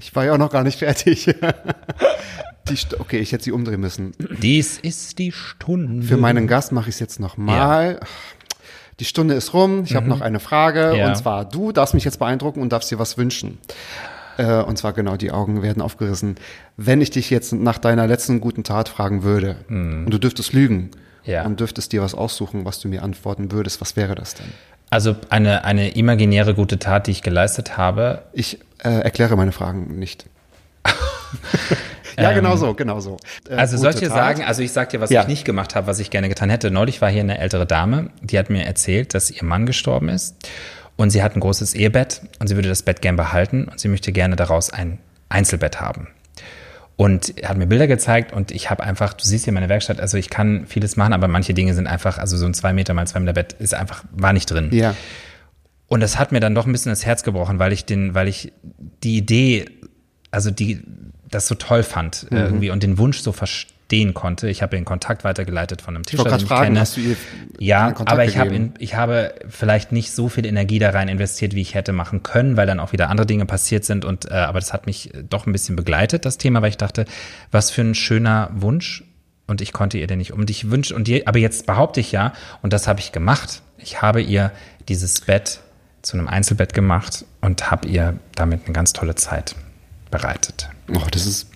Ich 0.00 0.14
war 0.14 0.24
ja 0.24 0.32
auch 0.34 0.38
noch 0.38 0.50
gar 0.50 0.62
nicht 0.64 0.78
fertig. 0.78 1.34
Okay, 2.98 3.18
ich 3.20 3.30
hätte 3.30 3.44
sie 3.44 3.52
umdrehen 3.52 3.80
müssen. 3.80 4.10
Dies 4.42 4.76
ist 4.78 5.20
die 5.20 5.30
Stunde. 5.30 6.04
Für 6.04 6.16
meinen 6.16 6.48
Gast 6.48 6.72
mache 6.72 6.88
ich 6.88 6.96
es 6.96 6.98
jetzt 6.98 7.20
nochmal. 7.20 8.00
Die 8.98 9.04
Stunde 9.04 9.34
ist 9.34 9.54
rum. 9.54 9.84
Ich 9.84 9.94
habe 9.94 10.08
noch 10.08 10.20
eine 10.20 10.40
Frage. 10.40 10.90
Mhm. 10.92 10.98
Ja. 10.98 11.08
Und 11.10 11.16
zwar, 11.16 11.44
du 11.44 11.70
darfst 11.70 11.94
mich 11.94 12.02
jetzt 12.04 12.18
beeindrucken 12.18 12.60
und 12.60 12.72
darfst 12.72 12.90
dir 12.90 12.98
was 12.98 13.18
wünschen. 13.18 13.58
Äh, 14.38 14.62
und 14.62 14.76
zwar 14.78 14.92
genau, 14.92 15.16
die 15.16 15.30
Augen 15.30 15.62
werden 15.62 15.82
aufgerissen. 15.82 16.36
Wenn 16.76 17.00
ich 17.00 17.10
dich 17.10 17.30
jetzt 17.30 17.52
nach 17.52 17.78
deiner 17.78 18.06
letzten 18.06 18.40
guten 18.40 18.64
Tat 18.64 18.88
fragen 18.88 19.22
würde 19.22 19.56
und 19.68 20.10
du 20.10 20.18
dürftest 20.18 20.52
lügen 20.52 20.76
Mhm. 20.76 20.90
Ja. 21.32 21.44
und 21.44 21.58
dürftest 21.58 21.92
dir 21.92 22.02
was 22.02 22.14
aussuchen, 22.14 22.64
was 22.64 22.78
du 22.78 22.88
mir 22.88 23.02
antworten 23.02 23.50
würdest, 23.50 23.80
was 23.80 23.96
wäre 23.96 24.14
das 24.14 24.34
denn? 24.34 24.46
Also 24.90 25.16
eine, 25.30 25.64
eine 25.64 25.90
imaginäre 25.96 26.54
gute 26.54 26.78
Tat, 26.78 27.08
die 27.08 27.10
ich 27.10 27.22
geleistet 27.22 27.76
habe. 27.76 28.22
Ich 28.32 28.60
äh, 28.84 28.88
erkläre 29.00 29.36
meine 29.36 29.50
Fragen 29.50 29.98
nicht. 29.98 30.26
ja, 32.18 32.32
genau 32.32 32.56
so, 32.56 32.74
genau 32.74 33.00
so. 33.00 33.16
Äh, 33.48 33.54
Also 33.56 33.76
gute 33.76 33.82
soll 33.82 33.90
ich 33.94 33.96
dir 34.00 34.08
Tat. 34.08 34.16
sagen, 34.16 34.44
also 34.44 34.62
ich 34.62 34.72
sag 34.72 34.90
dir, 34.90 35.00
was 35.00 35.10
Ja. 35.10 35.22
ich 35.22 35.28
nicht 35.28 35.44
gemacht 35.44 35.74
habe, 35.74 35.86
was 35.86 35.98
ich 35.98 36.10
gerne 36.10 36.28
getan 36.28 36.50
hätte. 36.50 36.70
Neulich 36.70 37.00
war 37.02 37.10
hier 37.10 37.20
eine 37.22 37.38
ältere 37.38 37.66
Dame, 37.66 38.10
die 38.22 38.38
hat 38.38 38.48
mir 38.50 38.64
erzählt, 38.64 39.14
dass 39.14 39.30
ihr 39.30 39.44
Mann 39.44 39.66
gestorben 39.66 40.08
ist 40.08 40.36
und 40.96 41.10
sie 41.10 41.22
hat 41.22 41.36
ein 41.36 41.40
großes 41.40 41.74
Ehebett 41.74 42.22
und 42.38 42.46
sie 42.48 42.56
würde 42.56 42.68
das 42.68 42.82
Bett 42.82 43.02
gern 43.02 43.16
behalten 43.16 43.64
und 43.68 43.78
sie 43.80 43.88
möchte 43.88 44.12
gerne 44.12 44.36
daraus 44.36 44.70
ein 44.70 44.98
Einzelbett 45.28 45.80
haben. 45.80 46.08
Und 46.96 47.36
er 47.38 47.50
hat 47.50 47.58
mir 47.58 47.66
Bilder 47.66 47.86
gezeigt 47.86 48.32
und 48.32 48.50
ich 48.50 48.70
habe 48.70 48.82
einfach, 48.82 49.12
du 49.12 49.24
siehst 49.26 49.44
hier 49.44 49.52
meine 49.52 49.68
Werkstatt, 49.68 50.00
also 50.00 50.16
ich 50.16 50.30
kann 50.30 50.66
vieles 50.66 50.96
machen, 50.96 51.12
aber 51.12 51.28
manche 51.28 51.52
Dinge 51.52 51.74
sind 51.74 51.86
einfach, 51.86 52.16
also 52.16 52.38
so 52.38 52.46
ein 52.46 52.54
zwei 52.54 52.72
Meter 52.72 52.94
mal 52.94 53.06
zwei 53.06 53.20
Meter 53.20 53.34
Bett 53.34 53.52
ist 53.58 53.74
einfach, 53.74 54.04
war 54.12 54.32
nicht 54.32 54.50
drin. 54.50 54.70
Ja, 54.72 54.94
Und 55.88 56.00
das 56.00 56.18
hat 56.18 56.32
mir 56.32 56.40
dann 56.40 56.54
doch 56.54 56.64
ein 56.64 56.72
bisschen 56.72 56.90
das 56.90 57.04
Herz 57.04 57.22
gebrochen, 57.22 57.58
weil 57.58 57.72
ich 57.74 57.84
den, 57.84 58.14
weil 58.14 58.28
ich 58.28 58.52
die 59.02 59.18
Idee, 59.18 59.66
also 60.30 60.50
die, 60.50 60.80
das 61.30 61.46
so 61.46 61.54
toll 61.54 61.82
fand 61.82 62.26
Mhm. 62.30 62.36
irgendwie 62.38 62.70
und 62.70 62.82
den 62.82 62.96
Wunsch 62.96 63.18
so 63.20 63.32
verstehen 63.86 64.14
konnte. 64.14 64.48
Ich 64.48 64.62
habe 64.62 64.76
den 64.76 64.84
Kontakt 64.84 65.22
weitergeleitet 65.24 65.80
von 65.80 65.94
einem 65.94 66.04
Tischler, 66.04 66.24
den 66.24 66.38
ich 66.38 66.44
fragen, 66.46 66.64
kenne. 66.64 66.80
hast 66.80 66.96
du 66.96 67.00
ihr 67.00 67.16
ja, 67.58 67.94
aber 68.04 68.24
ich 68.24 68.36
habe, 68.36 68.70
ich 68.78 68.94
habe 68.96 69.34
vielleicht 69.48 69.92
nicht 69.92 70.12
so 70.12 70.28
viel 70.28 70.44
Energie 70.44 70.78
da 70.78 70.90
rein 70.90 71.08
investiert, 71.08 71.54
wie 71.54 71.62
ich 71.62 71.74
hätte 71.74 71.92
machen 71.92 72.22
können, 72.22 72.56
weil 72.56 72.66
dann 72.66 72.80
auch 72.80 72.92
wieder 72.92 73.10
andere 73.10 73.26
Dinge 73.26 73.46
passiert 73.46 73.84
sind. 73.84 74.04
Und 74.04 74.30
äh, 74.30 74.34
aber 74.34 74.58
das 74.58 74.72
hat 74.72 74.86
mich 74.86 75.12
doch 75.28 75.46
ein 75.46 75.52
bisschen 75.52 75.76
begleitet, 75.76 76.24
das 76.24 76.36
Thema, 76.36 76.62
weil 76.62 76.70
ich 76.70 76.76
dachte, 76.76 77.04
was 77.50 77.70
für 77.70 77.82
ein 77.82 77.94
schöner 77.94 78.50
Wunsch. 78.54 79.04
Und 79.46 79.60
ich 79.60 79.72
konnte 79.72 79.98
ihr 79.98 80.08
den 80.08 80.18
nicht 80.18 80.32
um 80.32 80.44
dich 80.44 80.70
wünschen. 80.70 80.96
Und 80.96 81.06
die, 81.06 81.26
aber 81.26 81.38
jetzt 81.38 81.66
behaupte 81.66 82.00
ich 82.00 82.10
ja, 82.10 82.32
und 82.62 82.72
das 82.72 82.88
habe 82.88 82.98
ich 82.98 83.12
gemacht. 83.12 83.62
Ich 83.78 84.02
habe 84.02 84.20
ihr 84.20 84.50
dieses 84.88 85.20
Bett 85.20 85.60
zu 86.02 86.16
einem 86.16 86.26
Einzelbett 86.26 86.74
gemacht 86.74 87.24
und 87.40 87.70
habe 87.70 87.86
ihr 87.86 88.18
damit 88.34 88.64
eine 88.64 88.72
ganz 88.72 88.92
tolle 88.92 89.14
Zeit 89.14 89.54
bereitet. 90.10 90.68
Oh, 90.92 91.06
das 91.10 91.26
ist. 91.26 91.48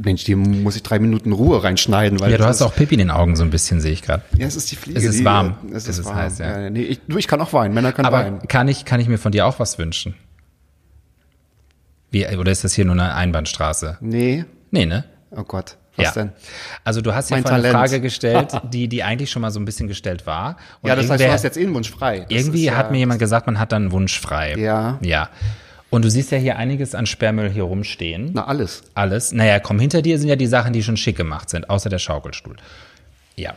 Mensch, 0.00 0.24
die 0.24 0.34
muss 0.34 0.74
ich 0.76 0.82
drei 0.82 0.98
Minuten 0.98 1.32
Ruhe 1.32 1.62
reinschneiden, 1.62 2.18
weil 2.20 2.32
Ja, 2.32 2.38
du 2.38 2.44
hast 2.44 2.56
ist, 2.56 2.62
auch 2.62 2.74
Pipi 2.74 2.94
in 2.94 2.98
den 2.98 3.10
Augen 3.10 3.36
so 3.36 3.44
ein 3.44 3.50
bisschen, 3.50 3.80
sehe 3.80 3.92
ich 3.92 4.02
gerade. 4.02 4.22
Ja, 4.36 4.46
es 4.46 4.56
ist 4.56 4.70
die 4.70 4.76
Fliege. 4.76 4.98
Es 4.98 5.04
ist 5.04 5.20
die, 5.20 5.24
warm. 5.24 5.56
Es 5.70 5.84
ist, 5.84 5.88
Es 5.88 5.98
ist 5.98 6.04
warm. 6.06 6.16
heiß, 6.16 6.38
ja. 6.38 6.70
nee, 6.70 6.82
ich, 6.82 7.00
du, 7.06 7.16
ich 7.18 7.28
kann 7.28 7.40
auch 7.40 7.52
weinen. 7.52 7.72
Männer 7.74 7.92
können 7.92 8.06
Aber 8.06 8.18
weinen. 8.18 8.40
kann 8.48 8.66
ich, 8.68 8.84
kann 8.84 8.98
ich 9.00 9.08
mir 9.08 9.18
von 9.18 9.32
dir 9.32 9.46
auch 9.46 9.58
was 9.60 9.78
wünschen? 9.78 10.14
Wie, 12.10 12.26
oder 12.36 12.52
ist 12.52 12.64
das 12.64 12.74
hier 12.74 12.84
nur 12.84 12.94
eine 12.94 13.14
Einbahnstraße? 13.14 13.98
Nee. 14.00 14.44
Nee, 14.70 14.86
ne? 14.86 15.04
Oh 15.30 15.42
Gott. 15.42 15.76
Was 15.96 16.06
ja. 16.06 16.12
denn? 16.12 16.32
Also 16.84 17.00
du 17.00 17.14
hast 17.14 17.30
ja 17.30 17.36
Mein 17.36 17.42
vorhin 17.44 17.64
eine. 17.64 17.72
Frage 17.72 18.00
gestellt, 18.00 18.52
die, 18.72 18.88
die 18.88 19.02
eigentlich 19.02 19.30
schon 19.30 19.42
mal 19.42 19.50
so 19.50 19.58
ein 19.60 19.64
bisschen 19.64 19.88
gestellt 19.88 20.26
war. 20.26 20.56
Und 20.82 20.88
Ja, 20.90 20.96
das 20.96 21.08
heißt, 21.08 21.22
du 21.22 21.32
hast 21.32 21.42
jetzt 21.44 21.56
eh 21.56 21.62
einen 21.64 21.74
Wunsch 21.74 21.90
frei. 21.90 22.20
Das 22.20 22.30
irgendwie 22.30 22.60
ist 22.66 22.72
ja, 22.72 22.76
hat 22.76 22.90
mir 22.90 22.98
jemand 22.98 23.18
gesagt, 23.18 23.46
man 23.46 23.58
hat 23.58 23.72
dann 23.72 23.84
einen 23.84 23.92
Wunsch 23.92 24.20
frei. 24.20 24.54
Ja. 24.58 24.98
Ja. 25.02 25.30
Und 25.96 26.04
du 26.04 26.10
siehst 26.10 26.30
ja 26.30 26.36
hier 26.36 26.58
einiges 26.58 26.94
an 26.94 27.06
Sperrmüll 27.06 27.48
hier 27.48 27.62
rumstehen. 27.62 28.32
Na, 28.34 28.46
alles. 28.46 28.82
Alles. 28.92 29.32
Naja, 29.32 29.60
komm, 29.60 29.80
hinter 29.80 30.02
dir 30.02 30.18
sind 30.18 30.28
ja 30.28 30.36
die 30.36 30.46
Sachen, 30.46 30.74
die 30.74 30.82
schon 30.82 30.98
schick 30.98 31.16
gemacht 31.16 31.48
sind, 31.48 31.70
außer 31.70 31.88
der 31.88 31.98
Schaukelstuhl. 31.98 32.56
Ja. 33.34 33.54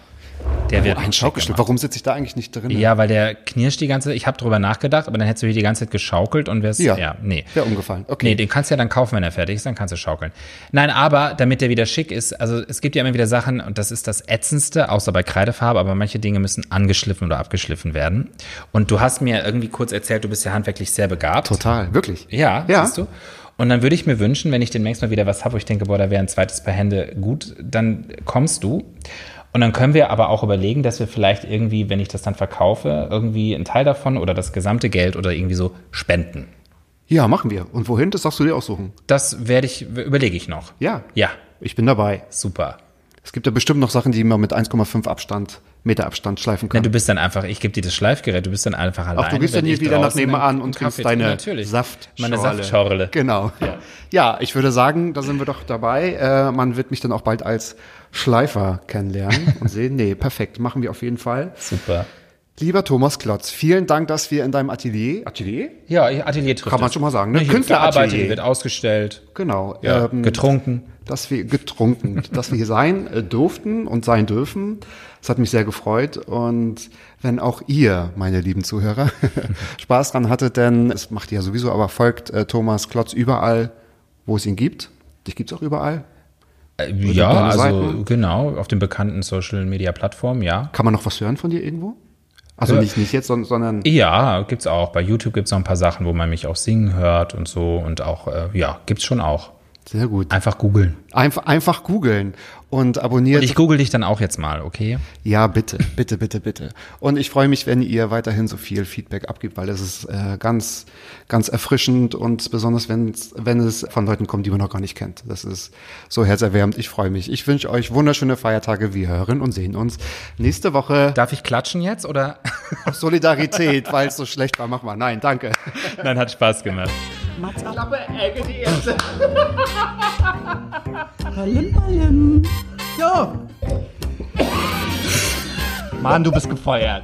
Der 0.69 0.83
wird 0.83 0.97
Oh, 0.97 1.01
Ein 1.01 1.11
Schaukelstuhl. 1.11 1.57
Warum 1.57 1.77
sitze 1.79 1.95
ich 1.97 2.03
da 2.03 2.13
eigentlich 2.13 2.35
nicht 2.35 2.55
drin? 2.55 2.69
Ja, 2.69 2.97
weil 2.97 3.07
der 3.07 3.33
knirscht 3.33 3.81
die 3.81 3.87
ganze 3.87 4.13
Ich 4.13 4.27
habe 4.27 4.37
drüber 4.37 4.59
nachgedacht, 4.59 5.07
aber 5.07 5.17
dann 5.17 5.25
hättest 5.25 5.41
du 5.43 5.47
hier 5.47 5.55
die 5.55 5.63
ganze 5.63 5.85
Zeit 5.85 5.91
geschaukelt 5.91 6.47
und 6.47 6.61
wärst. 6.61 6.79
Ja. 6.79 6.95
ja 6.97 7.15
nee. 7.23 7.43
Wäre 7.55 7.65
umgefallen. 7.65 8.05
Okay. 8.07 8.27
Nee, 8.27 8.35
den 8.35 8.47
kannst 8.47 8.69
du 8.69 8.73
ja 8.73 8.77
dann 8.77 8.89
kaufen, 8.89 9.15
wenn 9.15 9.23
er 9.23 9.31
fertig 9.31 9.55
ist, 9.55 9.65
dann 9.65 9.73
kannst 9.73 9.91
du 9.93 9.95
schaukeln. 9.97 10.31
Nein, 10.71 10.91
aber 10.91 11.33
damit 11.35 11.61
der 11.61 11.69
wieder 11.69 11.87
schick 11.87 12.11
ist, 12.11 12.39
also 12.39 12.61
es 12.67 12.81
gibt 12.81 12.95
ja 12.95 13.01
immer 13.01 13.13
wieder 13.15 13.25
Sachen, 13.25 13.61
und 13.61 13.77
das 13.79 13.91
ist 13.91 14.07
das 14.07 14.21
Ätzendste, 14.27 14.89
außer 14.89 15.11
bei 15.11 15.23
Kreidefarbe, 15.23 15.79
aber 15.79 15.95
manche 15.95 16.19
Dinge 16.19 16.39
müssen 16.39 16.71
angeschliffen 16.71 17.25
oder 17.25 17.39
abgeschliffen 17.39 17.95
werden. 17.95 18.29
Und 18.71 18.91
du 18.91 18.99
hast 18.99 19.21
mir 19.21 19.43
irgendwie 19.43 19.69
kurz 19.69 19.91
erzählt, 19.91 20.23
du 20.23 20.29
bist 20.29 20.45
ja 20.45 20.53
handwerklich 20.53 20.91
sehr 20.91 21.07
begabt. 21.07 21.47
Total. 21.47 21.93
Wirklich. 21.95 22.27
Ja, 22.29 22.65
Ja. 22.67 22.85
siehst 22.85 22.97
du? 22.99 23.07
Und 23.57 23.67
dann 23.69 23.81
würde 23.81 23.93
ich 23.95 24.05
mir 24.05 24.19
wünschen, 24.19 24.51
wenn 24.53 24.61
ich 24.61 24.69
demnächst 24.69 25.01
mal 25.01 25.09
wieder 25.11 25.25
was 25.25 25.43
habe, 25.43 25.53
wo 25.53 25.57
ich 25.57 25.65
denke, 25.65 25.85
boah, 25.85 25.97
da 25.97 26.09
wäre 26.09 26.21
ein 26.21 26.29
zweites 26.29 26.63
Paar 26.63 26.73
Hände 26.73 27.13
gut, 27.19 27.55
dann 27.59 28.05
kommst 28.23 28.63
du. 28.63 28.85
Und 29.51 29.61
dann 29.61 29.71
können 29.73 29.93
wir 29.93 30.11
aber 30.11 30.29
auch 30.29 30.43
überlegen, 30.43 30.83
dass 30.83 30.99
wir 30.99 31.07
vielleicht 31.07 31.43
irgendwie, 31.43 31.89
wenn 31.89 31.99
ich 31.99 32.07
das 32.07 32.21
dann 32.21 32.35
verkaufe, 32.35 33.07
irgendwie 33.09 33.55
einen 33.55 33.65
Teil 33.65 33.83
davon 33.83 34.17
oder 34.17 34.33
das 34.33 34.53
gesamte 34.53 34.89
Geld 34.89 35.15
oder 35.15 35.31
irgendwie 35.31 35.55
so 35.55 35.75
spenden. 35.91 36.47
Ja, 37.07 37.27
machen 37.27 37.49
wir. 37.49 37.65
Und 37.73 37.87
wohin? 37.87 38.11
Das 38.11 38.21
darfst 38.21 38.39
du 38.39 38.43
dir 38.43 38.55
aussuchen. 38.55 38.93
Das 39.07 39.47
werde 39.47 39.65
ich, 39.65 39.81
überlege 39.81 40.37
ich 40.37 40.47
noch. 40.47 40.73
Ja. 40.79 41.03
Ja, 41.15 41.29
Ich 41.59 41.75
bin 41.75 41.87
dabei. 41.87 42.23
super. 42.29 42.77
Es 43.29 43.33
gibt 43.33 43.45
ja 43.45 43.51
bestimmt 43.51 43.79
noch 43.79 43.91
Sachen, 43.91 44.11
die 44.11 44.23
man 44.23 44.41
mit 44.41 44.55
1,5 44.55 45.07
Abstand, 45.07 45.61
Meter 45.83 46.07
Abstand 46.07 46.39
schleifen 46.39 46.67
Ja, 46.67 46.73
kann. 46.73 46.81
du 46.81 46.89
bist 46.89 47.07
dann 47.09 47.19
einfach, 47.19 47.43
ich 47.43 47.59
gebe 47.59 47.71
dir 47.71 47.83
das 47.83 47.93
Schleifgerät, 47.93 48.43
du 48.43 48.49
bist 48.49 48.65
dann 48.65 48.73
einfach 48.73 49.05
alleine. 49.05 49.27
Auch 49.27 49.29
du 49.31 49.37
gehst 49.37 49.53
dann 49.53 49.65
hier 49.65 49.79
wieder 49.79 49.99
nach 49.99 50.15
nebenan 50.15 50.59
und 50.61 50.73
trinkst 50.73 51.05
deine. 51.05 51.25
Natürlich. 51.25 51.69
Saftschorle. 51.69 52.15
Meine 52.17 52.39
Saftschorle. 52.39 53.09
Genau. 53.11 53.51
Ja. 53.59 53.77
ja, 54.09 54.37
ich 54.41 54.55
würde 54.55 54.71
sagen, 54.71 55.13
da 55.13 55.21
sind 55.21 55.37
wir 55.37 55.45
doch 55.45 55.61
dabei. 55.61 56.13
Äh, 56.13 56.51
man 56.51 56.75
wird 56.75 56.89
mich 56.89 57.01
dann 57.01 57.11
auch 57.11 57.21
bald 57.21 57.43
als 57.43 57.75
Schleifer 58.09 58.81
kennenlernen 58.87 59.53
und 59.59 59.67
sehen. 59.67 59.95
Nee, 59.95 60.15
perfekt. 60.15 60.57
Machen 60.57 60.81
wir 60.81 60.89
auf 60.89 61.03
jeden 61.03 61.19
Fall. 61.19 61.51
Super. 61.55 62.07
Lieber 62.59 62.83
Thomas 62.83 63.19
Klotz, 63.19 63.49
vielen 63.49 63.87
Dank, 63.87 64.07
dass 64.09 64.31
wir 64.31 64.43
in 64.43 64.51
deinem 64.51 64.69
Atelier, 64.69 65.25
Atelier? 65.25 65.69
Ja, 65.87 66.05
Atelier 66.05 66.55
trifft 66.55 66.69
Kann 66.69 66.79
man 66.81 66.87
es. 66.87 66.93
schon 66.93 67.01
mal 67.01 67.11
sagen, 67.11 67.31
ne? 67.31 67.45
Künstleratelier. 67.45 68.27
wird 68.27 68.39
ausgestellt, 68.41 69.21
Genau. 69.33 69.77
ja, 69.81 70.09
ähm, 70.11 70.23
getrunken. 70.23 70.83
dass 71.05 71.31
wir 71.31 71.45
getrunken, 71.45 72.21
dass 72.33 72.51
wir 72.51 72.57
hier 72.57 72.65
sein 72.65 73.07
äh, 73.07 73.23
durften 73.23 73.87
und 73.87 74.03
sein 74.03 74.25
dürfen. 74.25 74.79
Das 75.21 75.29
hat 75.29 75.37
mich 75.39 75.49
sehr 75.51 75.63
gefreut. 75.63 76.17
Und 76.17 76.89
wenn 77.21 77.39
auch 77.39 77.61
ihr, 77.67 78.11
meine 78.17 78.41
lieben 78.41 78.63
Zuhörer, 78.65 79.09
Spaß 79.81 80.11
dran 80.11 80.27
hattet, 80.29 80.57
denn 80.57 80.91
es 80.91 81.11
macht 81.11 81.31
ihr 81.31 81.37
ja 81.37 81.41
sowieso, 81.41 81.71
aber 81.71 81.87
folgt 81.87 82.29
äh, 82.31 82.45
Thomas 82.45 82.89
Klotz 82.89 83.13
überall, 83.13 83.71
wo 84.25 84.35
es 84.35 84.45
ihn 84.45 84.57
gibt. 84.57 84.89
Dich 85.27 85.35
gibt's 85.35 85.53
auch 85.53 85.61
überall. 85.61 86.03
Äh, 86.77 86.91
ja, 86.93 87.29
also 87.45 87.57
Seiten? 87.57 88.05
genau, 88.05 88.55
auf 88.57 88.67
den 88.67 88.79
bekannten 88.79 89.21
Social 89.21 89.65
Media 89.65 89.93
Plattformen, 89.93 90.41
ja. 90.41 90.69
Kann 90.73 90.83
man 90.85 90.93
noch 90.93 91.05
was 91.05 91.21
hören 91.21 91.37
von 91.37 91.49
dir 91.51 91.63
irgendwo? 91.63 91.95
Also 92.59 92.75
Äh, 92.75 92.81
nicht, 92.81 92.97
nicht 92.97 93.13
jetzt, 93.13 93.27
sondern, 93.27 93.81
Ja, 93.85 94.41
gibt's 94.41 94.67
auch. 94.67 94.91
Bei 94.91 95.01
YouTube 95.01 95.33
gibt's 95.33 95.51
noch 95.51 95.57
ein 95.57 95.63
paar 95.63 95.75
Sachen, 95.77 96.05
wo 96.05 96.13
man 96.13 96.29
mich 96.29 96.47
auch 96.47 96.55
singen 96.55 96.93
hört 96.93 97.33
und 97.33 97.47
so 97.47 97.77
und 97.77 98.01
auch, 98.01 98.27
äh, 98.27 98.49
ja, 98.53 98.79
gibt's 98.85 99.03
schon 99.03 99.19
auch. 99.21 99.51
sehr 99.87 100.07
gut. 100.07 100.31
Einfach 100.31 100.57
googeln. 100.59 100.97
Einfach, 101.11 101.45
einfach 101.47 101.83
googeln 101.83 102.35
und 102.69 102.99
abonniert. 102.99 103.39
Und 103.39 103.43
ich 103.45 103.55
google 103.55 103.79
dich 103.79 103.89
dann 103.89 104.03
auch 104.03 104.21
jetzt 104.21 104.37
mal, 104.37 104.61
okay? 104.61 104.99
Ja, 105.23 105.47
bitte, 105.47 105.79
bitte, 105.95 106.17
bitte, 106.19 106.39
bitte. 106.39 106.69
Und 106.99 107.17
ich 107.17 107.31
freue 107.31 107.47
mich, 107.47 107.65
wenn 107.65 107.81
ihr 107.81 108.11
weiterhin 108.11 108.47
so 108.47 108.57
viel 108.57 108.85
Feedback 108.85 109.27
abgibt, 109.29 109.57
weil 109.57 109.67
es 109.69 109.81
ist 109.81 110.05
äh, 110.05 110.37
ganz, 110.37 110.85
ganz 111.29 111.47
erfrischend 111.47 112.15
und 112.15 112.51
besonders 112.51 112.89
wenn 112.89 113.09
es, 113.09 113.33
wenn 113.37 113.59
es 113.59 113.85
von 113.89 114.05
Leuten 114.05 114.27
kommt, 114.27 114.45
die 114.45 114.49
man 114.49 114.59
noch 114.59 114.69
gar 114.69 114.81
nicht 114.81 114.95
kennt. 114.95 115.23
Das 115.27 115.45
ist 115.45 115.73
so 116.09 116.25
herzerwärmend. 116.25 116.77
Ich 116.77 116.89
freue 116.89 117.11
mich. 117.11 117.31
Ich 117.31 117.47
wünsche 117.47 117.69
euch 117.69 117.93
wunderschöne 117.93 118.35
Feiertage. 118.35 118.93
Wir 118.93 119.07
hören 119.07 119.39
und 119.39 119.53
sehen 119.53 119.75
uns 119.75 119.97
nächste 120.37 120.73
Woche. 120.73 121.13
Darf 121.13 121.31
ich 121.31 121.43
klatschen 121.43 121.81
jetzt 121.81 122.05
oder? 122.05 122.39
Auf 122.85 122.95
Solidarität, 122.95 123.93
weil 123.93 124.09
es 124.09 124.17
so 124.17 124.25
schlecht 124.25 124.59
war. 124.59 124.67
Mach 124.67 124.81
mal. 124.83 124.97
Nein, 124.97 125.19
danke. 125.19 125.51
Nein, 126.03 126.17
hat 126.17 126.31
Spaß 126.31 126.63
gemacht. 126.63 126.91
Mats. 127.39 127.61
Klappe, 127.61 127.99
Ecke, 128.19 128.43
die 128.47 128.59
erste. 128.59 128.97
Ballim, 131.35 131.73
ballim. 131.73 132.43
Ja. 132.97 133.33
Mann, 136.01 136.23
du 136.23 136.31
bist 136.31 136.49
gefeuert. 136.49 137.03